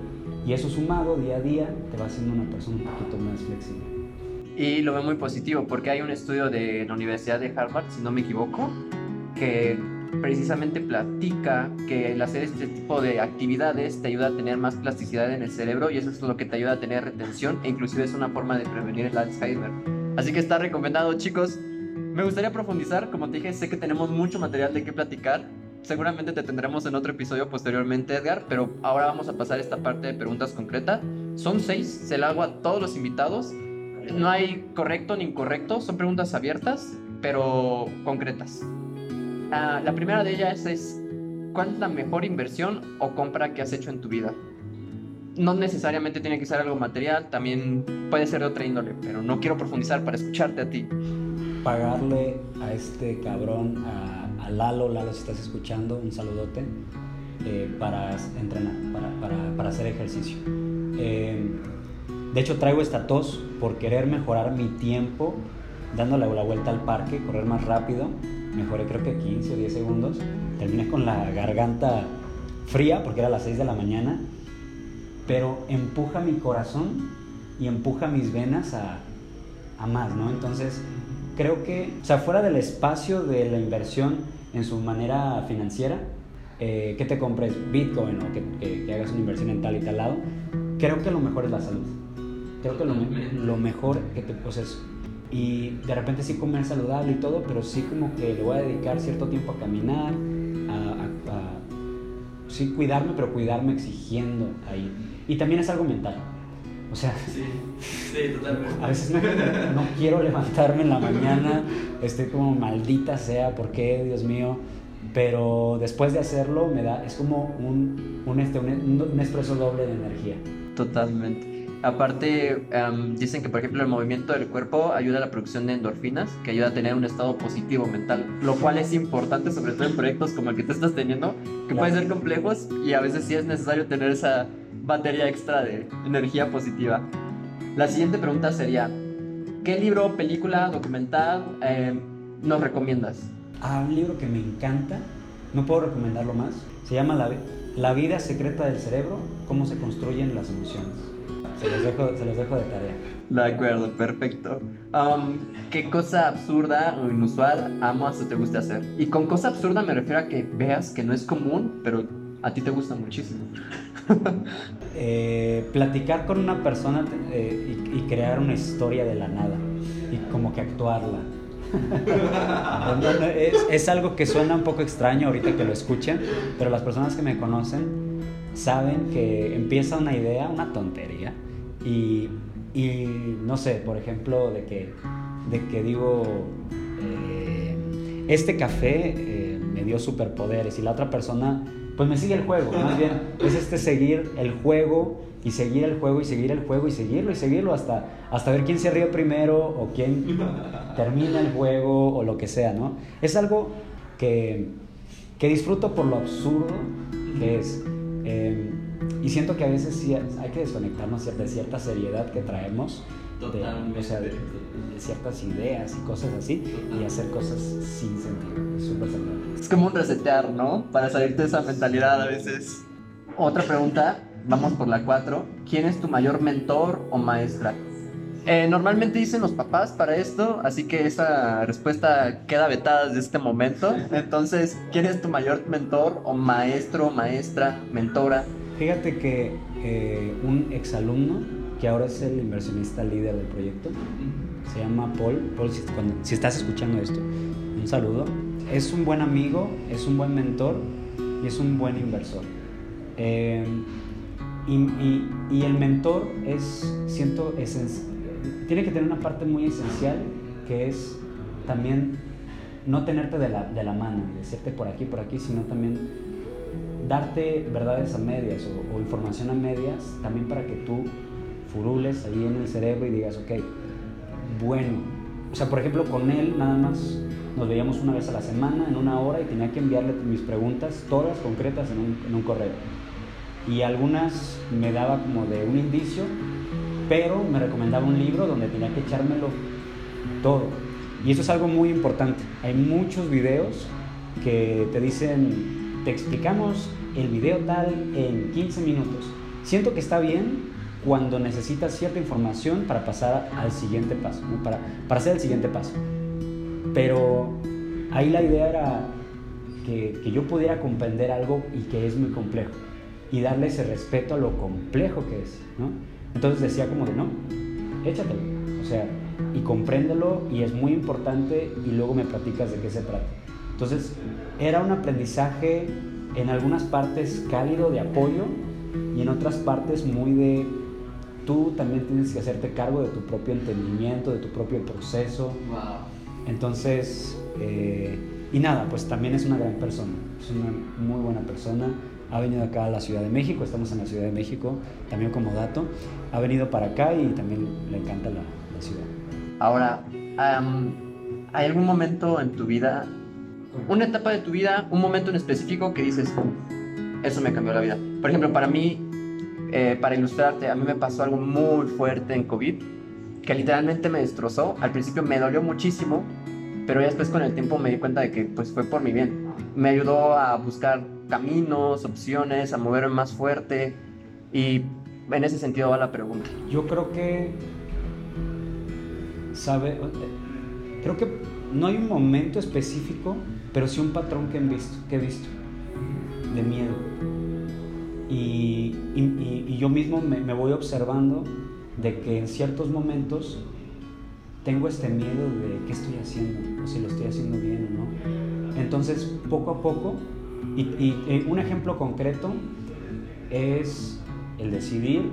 Y 0.45 0.53
eso 0.53 0.69
sumado 0.69 1.17
día 1.17 1.37
a 1.37 1.41
día 1.41 1.69
te 1.91 1.97
va 1.97 2.05
haciendo 2.05 2.33
una 2.33 2.49
persona 2.49 2.77
un 2.77 2.83
poquito 2.83 3.17
más 3.17 3.39
flexible. 3.41 3.83
Y 4.57 4.81
lo 4.81 4.93
veo 4.93 5.03
muy 5.03 5.15
positivo 5.15 5.65
porque 5.67 5.89
hay 5.89 6.01
un 6.01 6.11
estudio 6.11 6.49
de 6.49 6.85
la 6.85 6.93
Universidad 6.93 7.39
de 7.39 7.53
Harvard, 7.55 7.85
si 7.89 8.01
no 8.01 8.11
me 8.11 8.21
equivoco, 8.21 8.69
que 9.35 9.77
precisamente 10.21 10.79
platica 10.79 11.69
que 11.87 12.13
el 12.13 12.21
hacer 12.21 12.43
este 12.43 12.67
tipo 12.67 13.01
de 13.01 13.19
actividades 13.19 14.01
te 14.01 14.07
ayuda 14.07 14.27
a 14.27 14.31
tener 14.35 14.57
más 14.57 14.75
plasticidad 14.75 15.33
en 15.33 15.43
el 15.43 15.51
cerebro 15.51 15.91
y 15.91 15.97
eso 15.97 16.09
es 16.09 16.21
lo 16.21 16.37
que 16.37 16.45
te 16.45 16.55
ayuda 16.55 16.73
a 16.73 16.79
tener 16.79 17.03
retención 17.03 17.59
e 17.63 17.69
inclusive 17.69 18.03
es 18.03 18.13
una 18.13 18.29
forma 18.29 18.57
de 18.57 18.65
prevenir 18.65 19.07
el 19.07 19.17
Alzheimer. 19.17 19.71
Así 20.15 20.31
que 20.31 20.39
está 20.39 20.57
recomendado 20.57 21.13
chicos. 21.15 21.57
Me 21.57 22.23
gustaría 22.23 22.51
profundizar, 22.51 23.11
como 23.11 23.29
te 23.29 23.37
dije, 23.37 23.51
sé 23.51 23.67
que 23.69 23.75
tenemos 23.75 24.09
mucho 24.09 24.39
material 24.39 24.73
de 24.73 24.85
qué 24.85 24.93
platicar. 24.93 25.45
Seguramente 25.85 26.33
te 26.33 26.41
tendremos 26.41 26.83
en 26.87 26.95
otro 26.95 27.11
episodio 27.11 27.47
posteriormente, 27.47 28.15
Edgar, 28.15 28.45
pero 28.49 28.71
ahora 28.81 29.05
vamos 29.05 29.29
a 29.29 29.33
pasar 29.33 29.59
esta 29.59 29.77
parte 29.77 30.07
de 30.07 30.15
preguntas 30.15 30.51
concretas. 30.53 30.99
Son 31.35 31.59
seis, 31.59 31.87
se 31.87 32.17
la 32.17 32.29
hago 32.29 32.41
a 32.41 32.63
todos 32.63 32.81
los 32.81 32.97
invitados. 32.97 33.53
No 34.11 34.27
hay 34.27 34.65
correcto 34.73 35.15
ni 35.15 35.25
incorrecto, 35.25 35.81
son 35.81 35.95
preguntas 35.95 36.33
abiertas, 36.33 36.97
pero 37.21 37.85
concretas. 38.03 38.61
Ah, 39.51 39.79
la 39.85 39.93
primera 39.93 40.23
de 40.23 40.31
ellas 40.31 40.65
es, 40.65 40.99
¿cuál 41.53 41.75
es 41.75 41.79
la 41.79 41.87
mejor 41.87 42.25
inversión 42.25 42.81
o 42.97 43.11
compra 43.13 43.53
que 43.53 43.61
has 43.61 43.71
hecho 43.71 43.91
en 43.91 44.01
tu 44.01 44.09
vida? 44.09 44.33
No 45.35 45.53
necesariamente 45.53 46.19
tiene 46.19 46.39
que 46.39 46.47
ser 46.47 46.61
algo 46.61 46.75
material, 46.77 47.29
también 47.29 48.07
puede 48.09 48.25
ser 48.25 48.39
de 48.39 48.47
otra 48.47 48.65
índole, 48.65 48.95
pero 49.03 49.21
no 49.21 49.39
quiero 49.39 49.55
profundizar 49.55 50.03
para 50.03 50.17
escucharte 50.17 50.61
a 50.61 50.69
ti 50.69 50.87
pagarle 51.65 52.37
a 52.61 52.73
este 52.73 53.19
cabrón, 53.21 53.83
a, 53.87 54.24
Lalo, 54.49 54.89
Lalo 54.89 55.13
si 55.13 55.19
estás 55.19 55.39
escuchando, 55.39 55.99
un 56.01 56.11
saludote, 56.11 56.63
eh, 57.45 57.73
para 57.79 58.15
entrenar, 58.39 58.73
para, 59.55 59.69
hacer 59.69 59.87
ejercicio. 59.87 60.37
Eh, 60.97 61.43
de 62.33 62.41
hecho 62.41 62.57
traigo 62.57 62.81
esta 62.81 63.07
tos 63.07 63.39
por 63.59 63.77
querer 63.77 64.07
mejorar 64.07 64.51
mi 64.51 64.67
tiempo, 64.77 65.35
dándole 65.95 66.33
la 66.33 66.43
vuelta 66.43 66.71
al 66.71 66.81
parque, 66.81 67.23
correr 67.25 67.45
más 67.45 67.65
rápido. 67.65 68.09
Mejoré 68.55 68.85
creo 68.85 69.03
que 69.03 69.17
15 69.17 69.53
o 69.53 69.57
10 69.57 69.73
segundos. 69.73 70.17
Terminé 70.59 70.87
con 70.87 71.05
la 71.05 71.29
garganta 71.31 72.03
fría 72.67 73.03
porque 73.03 73.19
era 73.19 73.29
las 73.29 73.43
6 73.43 73.57
de 73.57 73.65
la 73.65 73.73
mañana. 73.73 74.19
Pero 75.27 75.59
empuja 75.69 76.19
mi 76.19 76.33
corazón 76.33 77.09
y 77.59 77.67
empuja 77.67 78.07
mis 78.07 78.31
venas 78.31 78.73
a, 78.73 78.99
a 79.77 79.87
más, 79.87 80.15
¿no? 80.15 80.29
Entonces 80.29 80.81
creo 81.35 81.63
que, 81.63 81.93
o 82.01 82.05
sea, 82.05 82.19
fuera 82.19 82.41
del 82.41 82.55
espacio 82.55 83.23
de 83.23 83.49
la 83.49 83.59
inversión 83.59 84.34
en 84.55 84.63
su 84.63 84.79
manera 84.79 85.43
financiera, 85.47 85.99
eh, 86.59 86.95
que 86.97 87.05
te 87.05 87.19
compres 87.19 87.53
Bitcoin 87.71 88.19
o 88.21 88.31
que, 88.31 88.93
hagas 88.93 89.11
una 89.11 89.19
inversión 89.19 89.49
en 89.49 89.61
tal 89.61 89.75
y 89.75 89.81
tal 89.81 89.97
lado, 89.97 90.15
creo 90.79 91.01
que 91.03 91.11
lo 91.11 91.19
mejor 91.19 91.45
es 91.45 91.51
la 91.51 91.61
salud. 91.61 91.85
Creo 92.61 92.77
que 92.77 92.85
lo, 92.85 92.95
lo 93.45 93.57
mejor 93.57 93.99
que 94.15 94.21
te, 94.21 94.33
pues 94.33 94.57
y 95.31 95.71
de 95.85 95.95
repente 95.95 96.23
sí 96.23 96.35
comer 96.35 96.63
saludable 96.63 97.13
y 97.13 97.15
todo, 97.15 97.43
pero 97.45 97.61
sí 97.61 97.81
como 97.89 98.15
que 98.15 98.33
le 98.33 98.41
voy 98.41 98.57
a 98.57 98.61
dedicar 98.61 98.99
cierto 98.99 99.27
tiempo 99.27 99.51
a 99.51 99.59
caminar, 99.59 100.13
a, 100.69 101.03
a 101.03 101.55
sí 102.47 102.73
cuidarme, 102.75 103.13
pero 103.15 103.33
cuidarme 103.33 103.73
exigiendo 103.73 104.47
ahí. 104.69 104.89
Y 105.27 105.35
también 105.35 105.59
es 105.59 105.69
algo 105.69 105.83
mental. 105.83 106.15
O 106.91 106.95
sea, 106.95 107.13
sí, 107.27 107.43
sí, 107.79 108.33
totalmente. 108.35 108.83
A 108.83 108.87
veces 108.87 109.11
no, 109.11 109.81
quiero 109.97 110.21
levantarme 110.21 110.83
en 110.83 110.89
la 110.89 110.99
mañana, 110.99 111.63
estoy 112.01 112.27
como 112.27 112.53
maldita 112.55 113.17
sea, 113.17 113.55
¿por 113.55 113.71
qué, 113.71 114.03
Dios 114.05 114.23
mío? 114.23 114.57
Pero 115.13 115.77
después 115.79 116.13
de 116.13 116.19
hacerlo 116.19 116.67
me 116.73 116.83
da, 116.83 117.03
es 117.05 117.15
como 117.15 117.55
un, 117.59 118.23
un, 118.25 118.39
este, 118.39 118.59
un, 118.59 119.19
expreso 119.19 119.55
doble 119.55 119.87
de 119.87 119.93
energía. 119.93 120.35
Totalmente. 120.75 121.55
Aparte, 121.83 122.65
em, 122.71 123.15
dicen 123.15 123.43
que, 123.43 123.49
por 123.49 123.59
ejemplo, 123.59 123.83
el 123.83 123.89
movimiento 123.89 124.33
del 124.33 124.47
cuerpo 124.47 124.93
ayuda 124.93 125.17
a 125.17 125.19
la 125.21 125.31
producción 125.31 125.67
de 125.67 125.73
endorfinas, 125.73 126.31
que 126.43 126.51
ayuda 126.51 126.69
a 126.69 126.73
tener 126.73 126.95
un 126.95 127.03
estado 127.03 127.37
positivo 127.37 127.85
mental, 127.85 128.25
lo 128.41 128.55
cual 128.55 128.77
es 128.77 128.93
importante, 128.93 129.51
sobre 129.51 129.73
todo 129.73 129.87
en 129.87 129.95
proyectos 129.95 130.31
como 130.31 130.49
el 130.49 130.55
que 130.55 130.63
tú 130.63 130.71
estás 130.71 130.95
teniendo, 130.95 131.35
que 131.67 131.75
pueden 131.75 131.93
ser 131.93 132.07
complejos 132.07 132.69
y 132.85 132.93
a 132.93 133.01
veces 133.01 133.25
sí 133.25 133.35
es 133.35 133.45
necesario 133.45 133.85
tener 133.85 134.09
esa 134.09 134.47
batería 134.85 135.27
extra 135.27 135.63
de 135.63 135.87
energía 136.05 136.51
positiva. 136.51 137.01
La 137.75 137.87
siguiente 137.87 138.17
pregunta 138.17 138.51
sería, 138.51 138.89
¿qué 139.63 139.79
libro, 139.79 140.15
película, 140.15 140.69
documental 140.69 141.57
eh, 141.61 141.99
nos 142.41 142.61
recomiendas? 142.61 143.29
Ah, 143.61 143.83
un 143.87 143.95
libro 143.95 144.17
que 144.17 144.27
me 144.27 144.39
encanta, 144.39 144.99
no 145.53 145.65
puedo 145.65 145.81
recomendarlo 145.81 146.33
más, 146.33 146.53
se 146.87 146.95
llama 146.95 147.15
La, 147.15 147.29
La 147.75 147.93
vida 147.93 148.19
secreta 148.19 148.65
del 148.65 148.79
cerebro, 148.79 149.19
cómo 149.47 149.65
se 149.65 149.77
construyen 149.77 150.35
las 150.35 150.49
emociones. 150.49 150.93
se 151.59 151.69
los 151.69 151.83
dejo, 151.83 152.15
se 152.17 152.25
los 152.25 152.37
dejo 152.37 152.55
de 152.55 152.63
tarea. 152.63 152.95
De 153.29 153.43
acuerdo, 153.43 153.91
perfecto. 153.97 154.59
Um, 154.93 155.37
¿Qué 155.71 155.89
cosa 155.89 156.27
absurda 156.27 156.95
o 157.01 157.09
inusual 157.09 157.79
amas 157.81 158.21
o 158.21 158.27
te 158.27 158.35
gusta 158.35 158.59
hacer? 158.59 158.83
Y 158.99 159.07
con 159.07 159.25
cosa 159.25 159.47
absurda 159.47 159.81
me 159.81 159.95
refiero 159.95 160.19
a 160.19 160.27
que 160.27 160.43
veas 160.43 160.91
que 160.91 161.03
no 161.03 161.11
es 161.11 161.23
común, 161.23 161.81
pero 161.83 162.03
a 162.45 162.53
ti 162.53 162.61
te 162.61 162.71
gusta 162.71 162.95
muchísimo. 162.95 163.45
Eh, 164.97 165.67
platicar 165.73 166.25
con 166.25 166.39
una 166.39 166.63
persona 166.63 167.03
eh, 167.29 167.77
y, 167.93 167.99
crear 168.07 168.39
una 168.39 168.53
historia 168.53 169.03
de 169.03 169.13
la 169.13 169.27
nada 169.27 169.57
y 170.09 170.31
como 170.31 170.53
que 170.53 170.61
actuarla. 170.61 171.19
es, 173.35 173.65
es, 173.69 173.89
algo 173.89 174.15
que 174.15 174.25
suena 174.25 174.55
un 174.55 174.63
poco 174.63 174.81
extraño 174.81 175.27
ahorita 175.27 175.57
que 175.57 175.65
lo 175.65 175.73
escuchen, 175.73 176.21
pero 176.57 176.69
las 176.69 176.81
personas 176.81 177.13
que 177.13 177.23
me 177.23 177.37
conocen 177.37 178.21
saben 178.53 179.09
que 179.11 179.53
empieza 179.53 179.97
una 179.97 180.15
idea, 180.15 180.47
una 180.47 180.71
tontería, 180.71 181.33
y, 181.83 182.29
y 182.73 183.05
no 183.43 183.57
sé, 183.57 183.81
por 183.85 183.97
ejemplo, 183.97 184.51
de 184.51 184.63
que, 184.63 184.93
de 185.51 185.65
que 185.65 185.83
digo, 185.83 186.23
eh, 187.01 187.75
este 188.29 188.55
café 188.55 189.59
me 189.73 189.83
dio 189.83 189.99
superpoderes 189.99 190.79
y 190.79 190.83
la 190.83 190.91
otra 190.91 191.09
persona 191.09 191.65
pues 191.97 192.09
me 192.09 192.17
sigue 192.17 192.35
el 192.35 192.43
juego, 192.43 192.71
más 192.71 192.97
bien 192.97 193.11
es 193.39 193.55
este 193.55 193.77
seguir 193.77 194.31
el 194.37 194.51
juego 194.51 195.21
y 195.43 195.51
seguir 195.51 195.83
el 195.83 195.99
juego 195.99 196.21
y 196.21 196.25
seguir 196.25 196.51
el 196.51 196.61
juego 196.61 196.87
y 196.87 196.91
seguirlo 196.91 197.31
y 197.31 197.35
seguirlo 197.35 197.73
hasta, 197.73 198.05
hasta 198.31 198.51
ver 198.51 198.63
quién 198.63 198.79
se 198.79 198.89
ríe 198.89 199.05
primero 199.05 199.57
o 199.57 199.91
quién 199.93 200.25
termina 200.95 201.39
el 201.39 201.51
juego 201.51 202.15
o 202.15 202.23
lo 202.23 202.37
que 202.37 202.47
sea, 202.47 202.73
¿no? 202.73 202.93
Es 203.21 203.35
algo 203.35 203.69
que, 204.17 204.69
que 205.37 205.47
disfruto 205.47 205.93
por 205.93 206.05
lo 206.05 206.17
absurdo 206.17 206.73
que 207.39 207.59
es. 207.59 207.83
Em, 208.23 208.71
y 209.21 209.29
siento 209.29 209.55
que 209.55 209.65
a 209.65 209.67
veces 209.67 209.95
sí 209.95 210.15
hay 210.15 210.49
que 210.49 210.61
desconectarnos 210.61 211.25
de 211.37 211.47
cierta 211.47 211.77
seriedad 211.77 212.31
que 212.31 212.41
traemos 212.41 213.03
de, 213.39 213.99
o 213.99 214.03
sea, 214.03 214.19
de, 214.19 214.33
ciertas 214.97 215.43
ideas 215.43 215.93
y 215.97 216.05
cosas 216.05 216.31
así 216.33 216.63
y 216.97 217.03
hacer 217.03 217.29
cosas 217.29 217.59
sin 217.59 218.17
sentido. 218.21 218.77
Es 218.77 218.85
súper 218.85 219.09
Es 219.59 219.69
como 219.69 219.87
un 219.87 219.93
resetear, 219.93 220.49
¿no? 220.49 220.89
Para 220.91 221.09
salirte 221.09 221.41
de 221.41 221.47
esa 221.47 221.61
mentalidad 221.61 222.21
a 222.21 222.27
veces. 222.27 222.83
Otra 223.37 223.63
pregunta, 223.63 224.19
vamos 224.47 224.73
por 224.73 224.87
la 224.87 225.03
cuatro. 225.03 225.45
¿Quién 225.69 225.85
es 225.85 225.99
tu 225.99 226.07
mayor 226.07 226.41
mentor 226.41 227.05
o 227.11 227.17
maestra? 227.17 227.73
Eh, 228.45 228.67
normalmente 228.69 229.17
dicen 229.17 229.41
los 229.41 229.51
papás 229.51 229.91
para 229.91 230.15
esto, 230.15 230.61
así 230.63 230.87
que 230.87 231.07
esa 231.07 231.65
respuesta 231.65 232.45
queda 232.45 232.67
vetada 232.67 233.07
desde 233.07 233.19
este 233.19 233.39
momento. 233.39 233.95
Entonces, 234.11 234.77
¿quién 234.91 235.07
es 235.07 235.21
tu 235.21 235.29
mayor 235.29 235.67
mentor 235.67 236.21
o 236.23 236.33
maestro, 236.33 237.09
maestra, 237.09 237.79
mentora? 237.91 238.45
Fíjate 238.77 239.17
que 239.17 239.57
eh, 239.83 240.33
un 240.43 240.71
exalumno 240.71 241.64
que 241.79 241.87
ahora 241.87 242.05
es 242.05 242.21
el 242.21 242.39
inversionista 242.39 243.03
líder 243.03 243.35
del 243.35 243.47
proyecto. 243.47 243.89
Se 244.73 244.79
llama 244.79 245.11
Paul. 245.13 245.53
Paul, 245.57 245.69
si, 246.23 246.33
estás 246.33 246.57
escuchando 246.57 247.01
esto, 247.01 247.19
un 247.19 247.87
saludo. 247.87 248.25
Es 248.71 248.93
un 248.93 249.05
buen 249.05 249.21
amigo, 249.21 249.69
es 249.91 250.07
un 250.07 250.17
buen 250.17 250.33
mentor 250.33 250.75
y 251.43 251.47
es 251.47 251.59
un 251.59 251.77
buen 251.77 251.97
inversor. 251.97 252.43
Eh, 253.17 253.65
y, 254.67 255.61
el 255.61 255.73
mentor 255.77 256.27
es, 256.47 256.91
siento, 257.07 257.53
tiene 258.67 258.83
que 258.83 258.89
tener 258.89 259.03
una 259.03 259.19
parte 259.19 259.45
muy 259.45 259.65
esencial 259.65 260.17
que 260.67 260.87
es 260.87 261.17
también 261.67 262.17
no 262.87 263.05
tenerte 263.05 263.37
de 263.37 263.49
la, 263.49 263.63
de 263.65 263.83
la 263.83 263.93
mano 263.93 264.23
y 264.33 264.39
decirte 264.39 264.71
por 264.71 264.87
aquí, 264.87 265.05
por 265.05 265.19
aquí, 265.19 265.37
sino 265.37 265.61
también 265.61 265.99
darte 267.07 267.67
verdades 267.71 268.15
a 268.15 268.17
medias 268.17 268.67
o, 268.67 268.95
o 268.95 268.99
información 268.99 269.51
a 269.51 269.53
medias, 269.53 270.17
también 270.23 270.47
para 270.47 270.65
que 270.65 270.73
tú 270.73 271.05
furules 271.75 272.25
ahí 272.25 272.45
en 272.45 272.55
el 272.61 272.67
cerebro 272.67 273.05
y 273.05 273.09
digas, 273.09 273.37
ok, 273.37 273.61
bueno. 274.63 274.99
O 275.51 275.55
sea, 275.55 275.69
por 275.69 275.79
ejemplo, 275.79 276.05
con 276.05 276.31
él 276.31 276.55
nada 276.57 276.75
más 276.75 277.19
nos 277.55 277.67
veíamos 277.67 277.99
una 277.99 278.13
vez 278.13 278.27
a 278.29 278.31
la 278.31 278.41
semana, 278.41 278.85
en 278.87 278.95
una 278.95 279.19
hora, 279.19 279.41
y 279.41 279.45
tenía 279.45 279.71
que 279.71 279.79
enviarle 279.79 280.13
mis 280.13 280.41
preguntas, 280.41 281.05
todas 281.09 281.37
concretas, 281.39 281.91
en 281.91 281.99
un, 281.99 282.17
en 282.27 282.35
un 282.35 282.41
correo. 282.41 282.71
Y 283.67 283.81
algunas 283.81 284.57
me 284.77 284.91
daba 284.91 285.21
como 285.21 285.45
de 285.45 285.65
un 285.65 285.77
indicio, 285.77 286.23
pero 287.07 287.43
me 287.43 287.59
recomendaba 287.59 288.05
un 288.05 288.19
libro 288.19 288.47
donde 288.47 288.67
tenía 288.67 288.93
que 288.93 289.01
echármelo 289.01 289.47
todo. 290.41 290.63
Y 291.25 291.31
eso 291.31 291.41
es 291.41 291.49
algo 291.49 291.67
muy 291.67 291.89
importante. 291.89 292.39
Hay 292.63 292.73
muchos 292.73 293.29
videos 293.29 293.87
que 294.43 294.87
te 294.91 294.99
dicen, 294.99 296.01
te 296.03 296.11
explicamos 296.11 296.89
el 297.15 297.29
video 297.29 297.57
tal 297.59 297.93
en 298.15 298.51
15 298.53 298.81
minutos. 298.81 299.25
Siento 299.63 299.93
que 299.93 299.99
está 299.99 300.19
bien, 300.19 300.74
cuando 301.05 301.39
necesitas 301.39 301.95
cierta 301.97 302.19
información 302.19 302.85
para 302.87 303.05
pasar 303.05 303.49
al 303.55 303.71
siguiente 303.71 304.15
paso, 304.15 304.41
para, 304.63 304.79
para 305.07 305.21
hacer 305.21 305.33
el 305.33 305.39
siguiente 305.39 305.67
paso. 305.67 305.93
Pero 306.93 307.53
ahí 308.11 308.29
la 308.29 308.41
idea 308.41 308.69
era 308.69 309.07
que, 309.85 310.19
que, 310.23 310.31
yo 310.31 310.47
pudiera 310.47 310.79
comprender 310.81 311.31
algo 311.31 311.63
y 311.73 311.83
que 311.83 312.07
es 312.07 312.15
muy 312.17 312.31
complejo 312.31 312.71
y 313.31 313.41
darle 313.41 313.67
ese 313.67 313.83
respeto 313.83 314.33
a 314.33 314.37
lo 314.37 314.57
complejo 314.57 315.23
que 315.29 315.41
es, 315.41 315.59
¿no? 315.77 315.89
Entonces 316.33 316.61
decía 316.61 316.87
como 316.87 317.05
de, 317.05 317.13
no, 317.13 317.27
échatelo, 318.03 318.39
o 318.81 318.85
sea, 318.85 319.05
y 319.53 319.59
compréndelo 319.59 320.41
y 320.51 320.63
es 320.63 320.73
muy 320.73 320.93
importante 320.93 321.71
y 321.85 321.91
luego 321.91 322.13
me 322.13 322.23
platicas 322.23 322.71
de 322.71 322.79
qué 322.79 322.89
se 322.89 323.01
trata. 323.01 323.25
Entonces, 323.71 324.13
era 324.59 324.81
un 324.81 324.91
aprendizaje 324.91 325.87
en 326.35 326.49
algunas 326.49 326.83
partes 326.83 327.45
cálido 327.49 327.91
de 327.91 327.99
apoyo 327.99 328.45
y 329.15 329.21
en 329.21 329.29
otras 329.29 329.57
partes 329.57 330.05
muy 330.05 330.31
de 330.31 330.65
tú 331.45 331.73
también 331.77 332.05
tienes 332.07 332.33
que 332.33 332.39
hacerte 332.39 332.71
cargo 332.71 333.01
de 333.01 333.09
tu 333.09 333.21
propio 333.21 333.53
entendimiento, 333.53 334.31
de 334.31 334.39
tu 334.39 334.49
propio 334.49 334.85
proceso. 334.85 335.53
Entonces, 336.47 337.37
eh, 337.59 338.17
y 338.51 338.59
nada, 338.59 338.85
pues 338.89 339.07
también 339.07 339.33
es 339.33 339.45
una 339.45 339.57
gran 339.57 339.73
persona, 339.73 340.13
es 340.39 340.51
una 340.51 340.71
muy 340.97 341.21
buena 341.21 341.41
persona. 341.41 341.87
Ha 342.31 342.39
venido 342.39 342.63
acá 342.63 342.85
a 342.85 342.89
la 342.89 342.99
Ciudad 342.99 343.21
de 343.21 343.29
México, 343.29 343.63
estamos 343.63 343.91
en 343.91 343.99
la 343.99 344.05
Ciudad 344.05 344.23
de 344.23 344.31
México, 344.31 344.75
también 345.09 345.31
como 345.31 345.53
dato. 345.53 345.85
Ha 346.31 346.39
venido 346.39 346.69
para 346.69 346.87
acá 346.87 347.13
y 347.13 347.27
también 347.29 347.67
le 347.91 347.97
encanta 347.97 348.29
la, 348.29 348.41
ciudad. 348.81 349.05
Ahora, 349.59 350.03
¿hay 351.53 351.65
algún 351.65 351.85
momento 351.85 352.41
en 352.41 352.51
tu 352.51 352.65
vida, 352.65 353.05
una 353.87 354.05
etapa 354.05 354.31
de 354.31 354.39
tu 354.39 354.51
vida, 354.51 354.87
un 354.91 355.01
momento 355.01 355.29
en 355.29 355.37
específico 355.37 355.93
que 355.93 356.01
dices, 356.01 356.33
eso 357.23 357.41
me 357.41 357.53
cambió 357.53 357.73
la 357.73 357.81
vida? 357.81 357.97
Por 358.21 358.29
ejemplo, 358.29 358.51
para 358.51 358.67
mí, 358.67 359.04
eh, 359.77 359.97
para 359.99 360.15
ilustrarte, 360.15 360.69
a 360.69 360.75
mí 360.75 360.85
me 360.87 360.95
pasó 360.95 361.23
algo 361.23 361.35
muy 361.35 361.87
fuerte 361.87 362.33
en 362.33 362.45
COVID, 362.45 362.75
que 363.41 363.53
literalmente 363.53 364.07
me 364.07 364.19
destrozó. 364.19 364.77
Al 364.79 364.93
principio 364.93 365.21
me 365.21 365.37
dolió 365.37 365.61
muchísimo, 365.61 366.23
pero 366.87 367.01
ya 367.01 367.07
después 367.07 367.27
con 367.27 367.41
el 367.41 367.53
tiempo 367.53 367.77
me 367.77 367.89
di 367.89 367.97
cuenta 367.97 368.21
de 368.21 368.31
que 368.31 368.45
pues 368.45 368.71
fue 368.71 368.85
por 368.85 369.01
mi 369.01 369.11
bien. 369.11 369.53
Me 369.75 369.89
ayudó 369.89 370.31
a 370.31 370.55
buscar 370.55 371.05
caminos, 371.29 372.05
opciones, 372.05 372.71
a 372.71 372.77
moverme 372.77 373.13
más 373.13 373.33
fuerte 373.33 373.93
y 374.53 374.83
en 375.29 375.43
ese 375.43 375.57
sentido 375.59 375.89
va 375.89 375.97
la 375.97 376.09
pregunta. 376.09 376.49
Yo 376.69 376.87
creo 376.87 377.11
que, 377.11 377.51
¿sabe? 379.51 379.99
Creo 381.03 381.17
que 381.17 381.41
no 381.73 381.87
hay 381.87 381.97
un 381.97 382.07
momento 382.07 382.59
específico, 382.59 383.35
pero 383.73 383.89
sí 383.89 383.99
un 383.99 384.13
patrón 384.13 384.47
que 384.47 384.57
he 384.57 384.61
visto, 384.61 385.05
que 385.09 385.17
he 385.17 385.19
visto 385.19 385.49
de 386.55 386.63
miedo 386.63 387.34
y, 388.29 388.95
yo 389.77 389.89
mismo 389.89 390.21
me, 390.21 390.53
voy 390.53 390.71
observando 390.71 391.43
de 392.01 392.19
que 392.19 392.39
en 392.39 392.47
ciertos 392.47 392.89
momentos 392.89 393.59
tengo 394.63 394.87
este 394.87 395.09
miedo 395.09 395.43
de 395.61 395.85
qué 395.85 395.93
estoy 395.93 396.15
haciendo, 396.21 396.83
o 396.83 396.87
si 396.87 396.99
lo 396.99 397.07
estoy 397.07 397.27
haciendo 397.27 397.59
bien 397.59 397.89
o 397.89 397.99
no. 397.99 398.79
Entonces, 398.81 399.37
poco 399.49 399.71
a 399.71 399.81
poco, 399.81 400.15
y, 400.75 400.81
y 400.81 401.45
un 401.47 401.59
ejemplo 401.59 401.97
concreto 401.97 402.51
es 403.49 404.19
el 404.57 404.71
decidir 404.71 405.29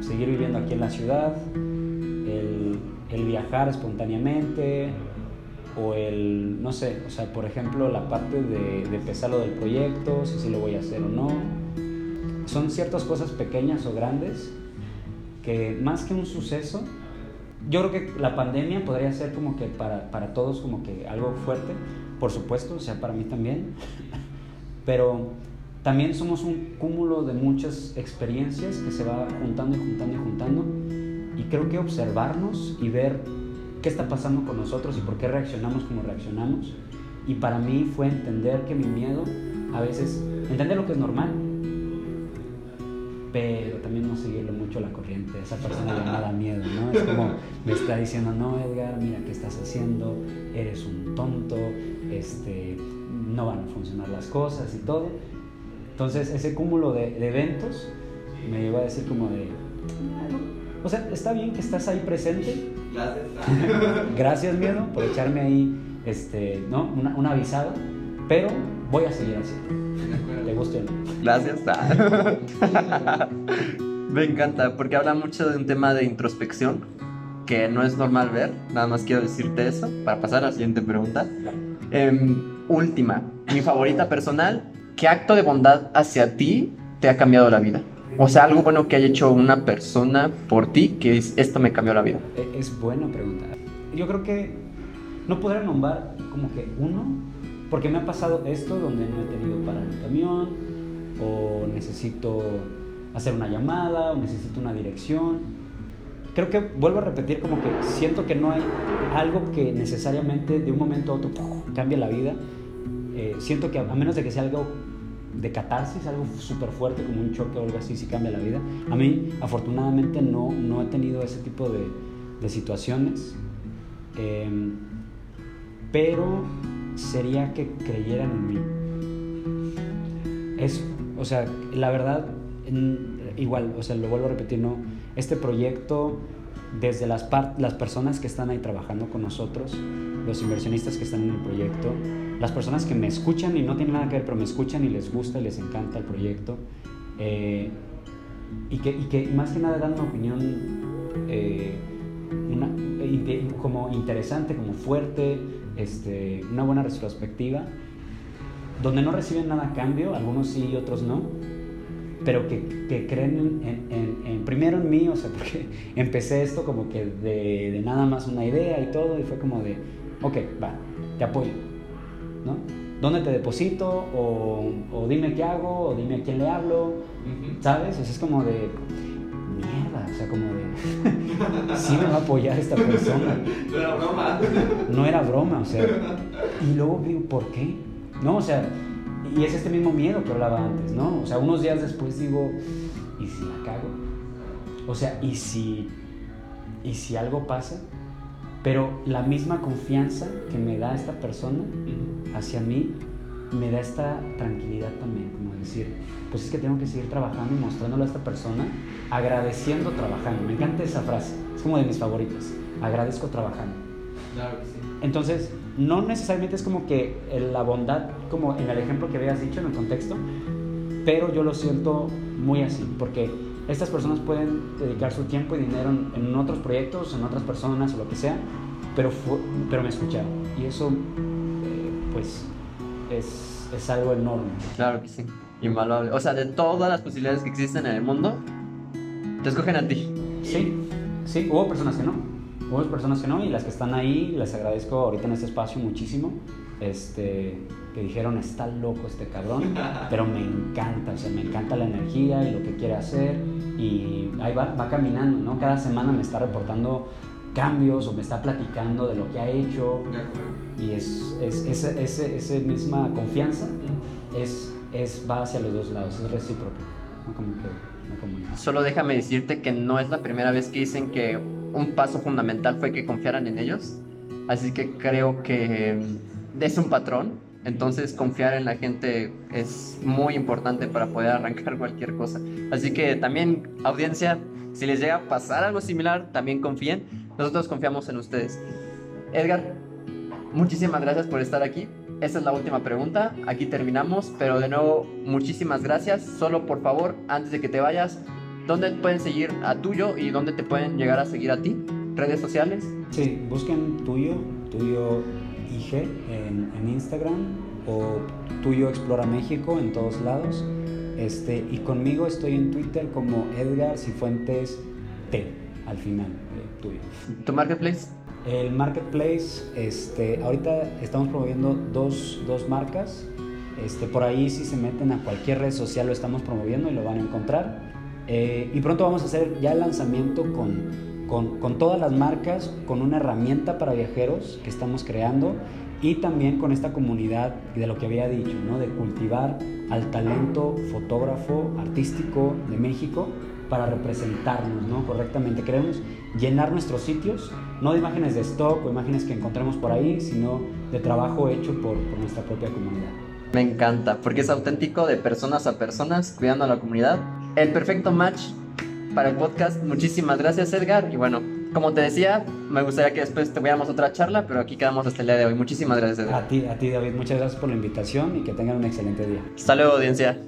seguir 0.00 0.30
viviendo 0.30 0.58
aquí 0.58 0.72
en 0.72 0.80
la 0.80 0.90
ciudad, 0.90 1.36
el, 1.54 2.78
el 3.10 3.24
viajar 3.24 3.68
espontáneamente, 3.68 4.90
o 5.80 5.94
el, 5.94 6.60
no 6.62 6.72
sé, 6.72 7.02
o 7.06 7.10
sea, 7.10 7.32
por 7.32 7.44
ejemplo, 7.44 7.88
la 7.90 8.08
parte 8.08 8.42
de, 8.42 8.84
de 8.90 8.98
pesar 8.98 9.30
lo 9.30 9.38
del 9.38 9.50
proyecto, 9.50 10.24
si 10.24 10.38
sí 10.38 10.50
lo 10.50 10.58
voy 10.58 10.74
a 10.74 10.80
hacer 10.80 11.02
o 11.02 11.08
no, 11.08 11.28
son 12.50 12.70
ciertas 12.70 13.04
cosas 13.04 13.30
pequeñas 13.30 13.86
o 13.86 13.94
grandes 13.94 14.52
que 15.42 15.78
más 15.80 16.04
que 16.04 16.14
un 16.14 16.26
suceso, 16.26 16.82
yo 17.70 17.88
creo 17.88 17.92
que 17.92 18.20
la 18.20 18.34
pandemia 18.34 18.84
podría 18.84 19.12
ser 19.12 19.32
como 19.32 19.56
que 19.56 19.66
para, 19.66 20.10
para 20.10 20.34
todos 20.34 20.60
como 20.60 20.82
que 20.82 21.06
algo 21.06 21.32
fuerte, 21.44 21.72
por 22.18 22.30
supuesto, 22.30 22.74
o 22.74 22.80
sea, 22.80 23.00
para 23.00 23.12
mí 23.12 23.24
también, 23.24 23.74
pero 24.84 25.28
también 25.82 26.12
somos 26.14 26.42
un 26.42 26.74
cúmulo 26.78 27.22
de 27.22 27.34
muchas 27.34 27.96
experiencias 27.96 28.76
que 28.78 28.90
se 28.90 29.04
va 29.04 29.28
juntando 29.40 29.76
y 29.76 29.78
juntando 29.78 30.14
y 30.14 30.18
juntando, 30.18 30.64
y 31.36 31.44
creo 31.44 31.68
que 31.68 31.78
observarnos 31.78 32.76
y 32.82 32.88
ver 32.88 33.20
qué 33.80 33.88
está 33.88 34.08
pasando 34.08 34.44
con 34.44 34.56
nosotros 34.56 34.98
y 34.98 35.00
por 35.00 35.16
qué 35.16 35.28
reaccionamos 35.28 35.84
como 35.84 36.02
reaccionamos, 36.02 36.74
y 37.26 37.34
para 37.34 37.58
mí 37.58 37.90
fue 37.94 38.08
entender 38.08 38.62
que 38.62 38.74
mi 38.74 38.86
miedo, 38.86 39.24
a 39.72 39.80
veces, 39.80 40.22
entender 40.50 40.76
lo 40.76 40.86
que 40.86 40.92
es 40.92 40.98
normal, 40.98 41.49
pero 43.32 43.76
también 43.78 44.08
no 44.08 44.16
seguirle 44.16 44.52
mucho 44.52 44.80
la 44.80 44.92
corriente. 44.92 45.38
Esa 45.42 45.56
persona 45.56 45.94
ya 45.96 46.12
me 46.12 46.20
da 46.20 46.32
miedo, 46.32 46.64
¿no? 46.64 46.90
Es 46.92 47.02
como 47.02 47.34
me 47.64 47.72
está 47.72 47.96
diciendo, 47.96 48.32
no, 48.32 48.58
Edgar, 48.60 48.96
mira 49.00 49.18
qué 49.24 49.32
estás 49.32 49.58
haciendo, 49.60 50.16
eres 50.54 50.84
un 50.84 51.14
tonto, 51.14 51.56
este, 52.10 52.76
no 53.34 53.46
van 53.46 53.60
a 53.60 53.66
funcionar 53.66 54.08
las 54.08 54.26
cosas 54.26 54.74
y 54.74 54.78
todo. 54.78 55.08
Entonces, 55.92 56.30
ese 56.30 56.54
cúmulo 56.54 56.92
de, 56.92 57.10
de 57.10 57.28
eventos 57.28 57.88
me 58.50 58.62
llevó 58.62 58.78
a 58.78 58.82
decir 58.82 59.06
como 59.06 59.28
de, 59.28 59.48
o 60.82 60.88
sea, 60.88 61.08
está 61.12 61.32
bien 61.32 61.52
que 61.52 61.60
estás 61.60 61.88
ahí 61.88 62.02
presente. 62.04 62.72
Gracias. 62.92 63.26
Gracias, 64.16 64.56
miedo, 64.56 64.86
por 64.92 65.04
echarme 65.04 65.40
ahí, 65.40 65.76
este, 66.06 66.64
¿no? 66.68 66.90
Una, 66.96 67.14
una 67.16 67.32
avisada, 67.32 67.74
pero 68.28 68.48
voy 68.90 69.04
a 69.04 69.12
seguir 69.12 69.36
haciendo. 69.36 70.44
¿Te 70.44 70.54
gusta 70.54 70.78
Gracias. 71.22 71.60
Me 74.10 74.24
encanta, 74.24 74.76
porque 74.76 74.96
habla 74.96 75.14
mucho 75.14 75.48
de 75.48 75.56
un 75.56 75.66
tema 75.66 75.94
de 75.94 76.04
introspección 76.04 76.80
que 77.46 77.68
no 77.68 77.84
es 77.84 77.96
normal 77.96 78.30
ver. 78.30 78.52
Nada 78.72 78.86
más 78.86 79.02
quiero 79.02 79.22
decirte 79.22 79.68
eso 79.68 79.88
para 80.04 80.20
pasar 80.20 80.42
a 80.44 80.48
la 80.48 80.52
siguiente 80.52 80.82
pregunta. 80.82 81.26
Em, 81.90 82.66
última, 82.68 83.22
mi 83.52 83.60
favorita 83.60 84.08
personal. 84.08 84.64
¿Qué 84.96 85.08
acto 85.08 85.34
de 85.34 85.42
bondad 85.42 85.90
hacia 85.94 86.36
ti 86.36 86.72
te 87.00 87.08
ha 87.08 87.16
cambiado 87.16 87.48
la 87.50 87.60
vida? 87.60 87.80
O 88.18 88.28
sea, 88.28 88.44
algo 88.44 88.62
bueno 88.62 88.88
que 88.88 88.96
haya 88.96 89.06
hecho 89.06 89.32
una 89.32 89.64
persona 89.64 90.30
por 90.48 90.72
ti 90.72 90.96
que 91.00 91.16
es, 91.16 91.32
esto 91.36 91.58
me 91.60 91.72
cambió 91.72 91.94
la 91.94 92.02
vida. 92.02 92.18
E, 92.36 92.58
es 92.58 92.78
buena 92.80 93.06
pregunta. 93.06 93.46
Yo 93.94 94.06
creo 94.06 94.22
que 94.22 94.54
no 95.26 95.40
podré 95.40 95.64
nombrar 95.64 96.16
como 96.30 96.52
que 96.52 96.68
uno, 96.78 97.04
porque 97.70 97.88
me 97.88 97.98
ha 97.98 98.04
pasado 98.04 98.42
esto 98.46 98.78
donde 98.78 99.08
no 99.08 99.22
he 99.22 99.24
tenido 99.24 99.58
para 99.64 99.82
el 99.82 100.00
camión, 100.00 100.48
o 101.22 101.66
necesito 101.72 102.42
hacer 103.14 103.34
una 103.34 103.48
llamada, 103.48 104.12
o 104.12 104.16
necesito 104.16 104.60
una 104.60 104.72
dirección. 104.72 105.60
Creo 106.34 106.50
que 106.50 106.60
vuelvo 106.60 106.98
a 106.98 107.02
repetir 107.02 107.40
como 107.40 107.60
que 107.60 107.68
siento 107.82 108.26
que 108.26 108.34
no 108.34 108.50
hay 108.50 108.62
algo 109.14 109.50
que 109.52 109.72
necesariamente 109.72 110.60
de 110.60 110.72
un 110.72 110.78
momento 110.78 111.12
a 111.12 111.14
otro 111.16 111.30
cambie 111.74 111.96
la 111.96 112.08
vida. 112.08 112.34
Eh, 113.14 113.36
siento 113.38 113.70
que 113.70 113.78
a 113.78 113.84
menos 113.84 114.16
de 114.16 114.24
que 114.24 114.30
sea 114.30 114.42
algo 114.42 114.66
de 115.34 115.52
catarsis, 115.52 116.06
algo 116.06 116.26
súper 116.38 116.70
fuerte 116.70 117.04
como 117.04 117.20
un 117.20 117.32
choque 117.32 117.58
o 117.58 117.62
algo 117.62 117.78
así, 117.78 117.96
si 117.96 118.06
cambia 118.06 118.30
la 118.32 118.38
vida. 118.38 118.60
A 118.90 118.96
mí, 118.96 119.30
afortunadamente, 119.40 120.22
no, 120.22 120.52
no 120.52 120.82
he 120.82 120.86
tenido 120.86 121.22
ese 121.22 121.40
tipo 121.40 121.68
de, 121.68 121.86
de 122.40 122.48
situaciones, 122.48 123.34
em, 124.16 124.72
pero 125.92 126.44
sería 126.96 127.52
que 127.54 127.68
creyeran 127.70 128.30
en 128.30 128.46
mí. 128.46 128.58
Eso, 130.58 130.82
o 131.18 131.24
sea, 131.24 131.46
la 131.74 131.90
verdad, 131.90 132.26
igual, 133.36 133.74
o 133.78 133.82
sea, 133.82 133.96
lo 133.96 134.08
vuelvo 134.08 134.26
a 134.26 134.30
repetir, 134.30 134.58
no, 134.58 134.76
este 135.16 135.36
proyecto, 135.36 136.18
desde 136.80 137.06
las, 137.06 137.28
las 137.58 137.74
personas 137.74 138.20
que 138.20 138.26
están 138.26 138.50
ahí 138.50 138.58
trabajando 138.58 139.08
con 139.10 139.22
nosotros, 139.22 139.76
los 140.26 140.42
inversionistas 140.42 140.96
que 140.96 141.04
están 141.04 141.22
en 141.22 141.30
el 141.30 141.40
proyecto, 141.40 141.92
las 142.38 142.52
personas 142.52 142.84
que 142.84 142.94
me 142.94 143.06
escuchan 143.06 143.56
y 143.56 143.62
no 143.62 143.76
tienen 143.76 143.94
nada 143.94 144.08
que 144.08 144.16
ver, 144.16 144.24
pero 144.24 144.36
me 144.36 144.44
escuchan 144.44 144.84
y 144.84 144.88
les 144.88 145.12
gusta 145.12 145.40
y 145.40 145.42
les 145.42 145.58
encanta 145.58 145.98
el 145.98 146.04
proyecto. 146.04 146.56
Eh, 147.18 147.70
y, 148.70 148.78
que, 148.78 148.90
y, 148.90 149.04
que, 149.04 149.26
más 149.28 149.50
que 149.50 149.58
nada 149.60 149.78
dan 149.78 149.92
una 149.92 150.04
opinión 150.04 150.40
eh, 151.28 151.74
como 153.60 153.90
interesante, 153.92 154.54
como 154.54 154.72
fuerte, 154.72 155.38
este, 155.76 156.42
una 156.50 156.64
buena 156.64 156.82
retrospectiva, 156.82 157.64
donde 158.82 159.02
no 159.02 159.12
reciben 159.12 159.48
nada 159.48 159.68
a 159.68 159.72
cambio, 159.72 160.14
algunos 160.14 160.48
sí 160.48 160.70
y 160.72 160.76
otros 160.76 161.02
no, 161.02 161.22
pero 162.24 162.48
que, 162.48 162.86
que 162.88 163.06
creen 163.06 163.60
en, 163.90 164.26
en, 164.26 164.44
primero 164.44 164.78
en 164.78 164.90
mí, 164.90 165.08
o 165.08 165.16
sea, 165.16 165.30
porque 165.36 165.66
empecé 165.96 166.42
esto 166.42 166.64
como 166.64 166.88
que 166.88 167.04
de, 167.06 167.70
de 167.72 167.80
nada 167.80 168.06
más 168.06 168.26
una 168.26 168.44
idea 168.44 168.80
y 168.80 168.90
todo, 168.90 169.18
y 169.18 169.22
fue 169.22 169.38
como 169.38 169.62
de, 169.62 169.76
ok, 170.22 170.36
va, 170.62 170.74
te 171.18 171.24
apoyo 171.24 171.70
¿no? 172.44 172.56
¿Dónde 173.00 173.20
te 173.20 173.30
deposito? 173.30 173.88
O, 174.14 174.70
o, 174.92 175.08
dime 175.08 175.34
qué 175.34 175.42
hago, 175.42 175.88
o 175.88 175.94
dime 175.94 176.16
a 176.16 176.22
quién 176.22 176.38
le 176.38 176.48
hablo, 176.48 176.94
¿sabes? 177.60 177.98
O 177.98 178.02
sea, 178.02 178.10
es 178.10 178.18
como 178.18 178.44
de, 178.44 178.68
mierda, 179.56 180.06
o 180.10 180.14
sea, 180.14 180.28
como 180.28 180.44
de, 180.46 180.64
sí 181.76 181.96
me 181.96 182.04
va 182.04 182.16
a 182.16 182.18
apoyar 182.18 182.58
esta 182.58 182.76
persona. 182.76 183.38
No 183.70 183.78
era 183.78 183.94
broma. 183.94 184.40
No 184.90 185.06
era 185.06 185.22
broma, 185.22 185.60
o 185.60 185.64
sea, 185.64 185.84
y 186.60 186.74
luego 186.74 187.02
digo, 187.06 187.20
¿por 187.22 187.46
qué? 187.46 187.76
No, 188.22 188.36
o 188.36 188.42
sea, 188.42 188.68
y 189.36 189.44
es 189.44 189.54
este 189.54 189.70
mismo 189.70 189.92
miedo 189.92 190.22
que 190.24 190.32
hablaba 190.32 190.64
antes, 190.64 190.92
¿no? 190.92 191.20
O 191.22 191.26
sea, 191.26 191.38
unos 191.38 191.62
días 191.62 191.80
después 191.80 192.18
digo, 192.18 192.50
¿y 193.18 193.26
si 193.26 193.42
la 193.42 193.64
cago? 193.64 193.88
O 194.86 194.94
sea, 194.94 195.18
¿y 195.22 195.34
si, 195.36 195.88
y 196.84 196.94
si 196.94 197.16
algo 197.16 197.46
pasa? 197.46 197.80
Pero 198.62 198.90
la 199.06 199.22
misma 199.22 199.60
confianza 199.60 200.26
que 200.50 200.58
me 200.58 200.78
da 200.78 200.94
esta 200.94 201.12
persona 201.12 201.60
hacia 202.34 202.60
mí 202.60 202.94
me 203.52 203.70
da 203.70 203.80
esta 203.80 204.20
tranquilidad 204.36 204.90
también, 205.00 205.30
decir, 205.60 205.94
pues 206.30 206.44
es 206.44 206.50
que 206.50 206.58
tengo 206.58 206.78
que 206.78 206.86
seguir 206.86 207.08
trabajando 207.08 207.54
y 207.54 207.58
mostrándolo 207.58 208.04
a 208.04 208.06
esta 208.06 208.22
persona, 208.22 208.66
agradeciendo 209.10 209.90
trabajando. 209.90 210.42
Me 210.42 210.54
encanta 210.54 210.82
esa 210.82 211.02
frase, 211.02 211.34
es 211.54 211.62
como 211.62 211.78
de 211.78 211.84
mis 211.84 211.98
favoritas, 211.98 212.52
agradezco 212.82 213.28
trabajando. 213.28 213.74
Claro 214.34 214.60
que 214.60 214.66
sí. 214.66 214.72
Entonces, 215.02 215.50
no 215.78 216.02
necesariamente 216.02 216.56
es 216.56 216.62
como 216.62 216.86
que 216.86 217.16
la 217.52 217.62
bondad, 217.62 218.10
como 218.30 218.56
en 218.56 218.68
el 218.68 218.78
ejemplo 218.78 219.08
que 219.10 219.16
habías 219.16 219.40
dicho 219.40 219.60
en 219.60 219.66
el 219.66 219.72
contexto, 219.72 220.16
pero 221.04 221.32
yo 221.32 221.42
lo 221.42 221.54
siento 221.54 222.08
muy 222.38 222.62
así, 222.62 222.84
porque 222.98 223.30
estas 223.68 223.88
personas 223.88 224.18
pueden 224.18 224.76
dedicar 224.78 225.12
su 225.12 225.24
tiempo 225.24 225.56
y 225.56 225.60
dinero 225.60 225.90
en, 225.90 226.34
otros 226.34 226.58
proyectos, 226.58 227.14
en 227.14 227.24
otras 227.24 227.42
personas 227.42 227.94
o 227.94 227.98
lo 227.98 228.08
que 228.08 228.16
sea, 228.16 228.36
pero, 228.96 229.10
pero 229.70 229.82
me 229.82 229.88
escucharon. 229.88 230.28
Y 230.60 230.66
eso, 230.66 230.88
eh, 230.88 231.90
pues, 232.12 232.44
es, 233.10 233.68
es, 233.74 233.90
algo 233.90 234.12
enorme. 234.12 234.50
Claro 234.76 235.00
que 235.00 235.08
sí, 235.08 235.24
invaluable. 235.62 236.10
O 236.12 236.20
sea, 236.20 236.34
de 236.34 236.46
todas 236.46 236.90
las 236.90 237.00
posibilidades 237.00 237.42
que 237.42 237.50
existen 237.50 237.86
en 237.86 237.96
el 237.96 238.02
mundo, 238.02 238.38
te 239.42 239.48
escogen 239.48 239.76
a 239.76 239.86
ti. 239.86 240.12
Sí, 240.42 240.74
sí, 241.24 241.48
hubo 241.50 241.68
personas 241.68 241.96
que 241.96 242.04
no. 242.04 242.14
Hubo 242.70 242.82
personas 242.84 243.20
que 243.20 243.26
no 243.26 243.44
y 243.44 243.48
las 243.48 243.64
que 243.64 243.70
están 243.70 243.94
ahí, 243.94 244.34
les 244.36 244.54
agradezco 244.54 244.96
ahorita 244.98 245.24
en 245.26 245.32
este 245.32 245.46
espacio 245.46 245.80
muchísimo. 245.80 246.32
Este, 246.80 247.58
que 247.94 248.02
dijeron, 248.02 248.38
está 248.38 248.66
loco 248.66 249.06
este 249.06 249.26
cabrón, 249.28 249.74
pero 250.10 250.24
me 250.24 250.40
encanta, 250.40 251.12
o 251.12 251.18
sea, 251.18 251.30
me 251.30 251.42
encanta 251.42 251.76
la 251.76 251.84
energía 251.84 252.42
y 252.48 252.52
lo 252.52 252.62
que 252.62 252.76
quiere 252.76 252.94
hacer 252.94 253.36
y 253.76 254.30
ahí 254.40 254.54
va, 254.54 254.74
va 254.74 254.88
caminando, 254.88 255.38
¿no? 255.38 255.58
Cada 255.58 255.76
semana 255.76 256.12
me 256.12 256.22
está 256.22 256.38
reportando 256.38 257.08
cambios 257.54 258.06
o 258.06 258.12
me 258.12 258.22
está 258.22 258.40
platicando 258.40 259.08
de 259.08 259.16
lo 259.16 259.30
que 259.32 259.40
ha 259.40 259.48
hecho 259.48 260.02
y 260.78 260.92
es, 260.92 261.36
es, 261.42 261.64
esa 261.64 262.54
misma 262.60 263.10
confianza 263.14 263.66
es, 264.36 264.72
es, 264.92 265.24
va 265.28 265.42
hacia 265.42 265.60
los 265.60 265.72
dos 265.72 265.90
lados, 265.90 266.20
es 266.20 266.30
recíproco, 266.30 266.72
Solo 268.56 268.82
déjame 268.82 269.14
decirte 269.14 269.60
que 269.60 269.72
no 269.72 270.00
es 270.00 270.08
la 270.08 270.18
primera 270.18 270.50
vez 270.50 270.68
que 270.68 270.80
dicen 270.80 271.10
que 271.10 271.36
un 271.36 271.92
paso 271.94 272.18
fundamental 272.20 272.78
fue 272.80 272.92
que 272.92 273.06
confiaran 273.06 273.46
en 273.46 273.58
ellos, 273.58 273.96
así 274.48 274.72
que 274.72 274.92
creo 274.92 275.42
que 275.42 276.00
es 276.60 276.78
un 276.78 276.88
patrón 276.88 277.50
entonces 277.64 278.14
confiar 278.14 278.54
en 278.54 278.64
la 278.64 278.76
gente 278.76 279.32
es 279.52 279.98
muy 280.02 280.34
importante 280.34 280.86
para 280.86 281.06
poder 281.06 281.30
arrancar 281.30 281.76
cualquier 281.78 282.16
cosa. 282.16 282.40
Así 282.70 282.92
que 282.92 283.16
también 283.16 283.68
audiencia, 283.84 284.38
si 284.72 284.86
les 284.86 285.00
llega 285.00 285.16
a 285.16 285.20
pasar 285.22 285.64
algo 285.64 285.80
similar, 285.80 286.30
también 286.32 286.60
confíen. 286.60 287.04
Nosotros 287.38 287.68
confiamos 287.68 288.08
en 288.08 288.16
ustedes. 288.16 288.58
Edgar, 289.32 289.74
muchísimas 290.52 291.00
gracias 291.00 291.26
por 291.26 291.40
estar 291.40 291.62
aquí. 291.62 291.86
Esta 292.20 292.38
es 292.38 292.44
la 292.44 292.52
última 292.52 292.80
pregunta. 292.80 293.34
Aquí 293.46 293.64
terminamos, 293.64 294.30
pero 294.38 294.60
de 294.60 294.68
nuevo, 294.68 295.06
muchísimas 295.24 295.82
gracias. 295.82 296.22
Solo 296.22 296.66
por 296.66 296.82
favor, 296.82 297.14
antes 297.28 297.50
de 297.50 297.62
que 297.62 297.70
te 297.70 297.80
vayas, 297.80 298.18
¿dónde 298.66 298.90
pueden 298.90 299.20
seguir 299.20 299.50
a 299.64 299.74
tuyo 299.76 300.18
y 300.18 300.28
dónde 300.28 300.52
te 300.52 300.62
pueden 300.62 300.98
llegar 300.98 301.18
a 301.18 301.24
seguir 301.24 301.50
a 301.50 301.62
ti? 301.62 301.82
¿Redes 302.16 302.40
sociales? 302.40 302.84
Sí, 303.10 303.42
busquen 303.48 304.04
tuyo, 304.04 304.34
tuyo 304.70 305.22
IG 305.70 305.94
en, 305.94 306.70
en, 306.76 306.88
Instagram 306.90 307.56
o 307.86 308.18
Tuyo 308.62 308.90
Explora 308.90 309.24
México 309.24 309.78
en 309.78 309.92
todos 309.94 310.20
lados. 310.20 310.62
Este, 311.16 311.64
y 311.70 311.78
conmigo 311.78 312.26
estoy 312.26 312.54
en 312.54 312.70
Twitter 312.70 313.08
como 313.12 313.46
Edgar 313.58 313.96
Cifuentes 313.96 314.78
T 315.30 315.70
al 315.86 315.96
final, 315.96 316.26
eh, 316.26 316.82
tuyo. 316.82 317.00
¿Tu 317.44 317.52
marketplace? 317.52 318.08
El 318.46 318.72
marketplace, 318.72 319.62
este, 319.76 320.42
ahorita 320.42 321.00
estamos 321.02 321.28
promoviendo 321.28 321.78
dos, 321.92 322.42
dos 322.46 322.68
marcas. 322.68 323.26
Este, 323.84 324.06
por 324.06 324.22
ahí 324.22 324.50
si 324.50 324.64
se 324.64 324.76
meten 324.76 325.12
a 325.12 325.22
cualquier 325.24 325.58
red 325.58 325.72
social 325.72 326.06
lo 326.06 326.12
estamos 326.12 326.42
promoviendo 326.42 326.90
y 326.90 326.94
lo 326.94 327.04
van 327.04 327.18
a 327.18 327.20
encontrar. 327.20 327.92
Eh, 328.26 328.70
y 328.72 328.80
pronto 328.80 329.04
vamos 329.04 329.22
a 329.22 329.24
hacer 329.26 329.60
ya 329.60 329.72
el 329.72 329.80
lanzamiento 329.80 330.52
con 330.52 331.10
con, 331.30 331.60
con 331.60 331.78
todas 331.78 331.98
las 331.98 332.12
marcas, 332.12 332.74
con 332.86 333.00
una 333.00 333.18
herramienta 333.18 333.78
para 333.78 333.94
viajeros 333.94 334.60
que 334.64 334.68
estamos 334.68 335.04
creando 335.04 335.54
y 336.02 336.16
también 336.16 336.58
con 336.58 336.72
esta 336.72 336.92
comunidad 336.92 337.54
de 337.76 337.86
lo 337.86 337.96
que 337.96 338.06
había 338.06 338.28
dicho, 338.28 338.56
¿no? 338.68 338.78
de 338.78 338.88
cultivar 338.88 339.58
al 339.90 340.10
talento 340.10 340.74
fotógrafo 340.90 341.70
artístico 341.78 342.56
de 342.68 342.76
México 342.76 343.28
para 343.68 343.86
representarnos 343.86 344.82
¿no? 344.88 345.06
correctamente. 345.06 345.62
Queremos 345.62 346.02
llenar 346.38 346.72
nuestros 346.72 347.02
sitios, 347.02 347.52
no 347.80 347.92
de 347.92 347.98
imágenes 347.98 348.34
de 348.34 348.40
stock 348.42 348.84
o 348.84 348.90
imágenes 348.90 349.24
que 349.24 349.34
encontremos 349.34 349.76
por 349.76 349.92
ahí, 349.92 350.20
sino 350.20 350.60
de 350.92 351.00
trabajo 351.00 351.48
hecho 351.48 351.72
por, 351.80 351.96
por 351.96 352.18
nuestra 352.18 352.42
propia 352.42 352.68
comunidad. 352.68 353.10
Me 353.52 353.62
encanta, 353.62 354.18
porque 354.22 354.42
es 354.42 354.50
auténtico 354.50 355.06
de 355.06 355.16
personas 355.16 355.66
a 355.66 355.78
personas, 355.78 356.36
cuidando 356.38 356.64
a 356.64 356.68
la 356.68 356.78
comunidad. 356.78 357.18
El 357.56 357.72
perfecto 357.72 358.12
match 358.12 358.40
para 359.14 359.30
el 359.30 359.36
podcast. 359.36 359.82
Muchísimas 359.82 360.38
gracias, 360.38 360.72
Edgar. 360.72 361.08
Y 361.12 361.16
bueno, 361.16 361.42
como 361.72 361.92
te 361.92 362.00
decía, 362.00 362.44
me 362.70 362.82
gustaría 362.82 363.12
que 363.12 363.20
después 363.20 363.52
tuviéramos 363.52 363.88
otra 363.88 364.12
charla, 364.12 364.46
pero 364.46 364.60
aquí 364.60 364.76
quedamos 364.76 365.06
hasta 365.06 365.22
el 365.22 365.28
día 365.28 365.36
de 365.36 365.46
hoy. 365.46 365.54
Muchísimas 365.54 365.98
gracias, 365.98 366.20
Edgar. 366.20 366.44
A 366.44 366.48
ti, 366.48 366.64
a 366.66 366.78
ti 366.78 366.90
David, 366.90 367.12
muchas 367.14 367.38
gracias 367.38 367.60
por 367.60 367.70
la 367.70 367.76
invitación 367.76 368.36
y 368.36 368.44
que 368.44 368.52
tengan 368.52 368.76
un 368.76 368.84
excelente 368.84 369.26
día. 369.26 369.42
Hasta 369.56 369.74
luego, 369.74 369.92
audiencia. 369.92 370.38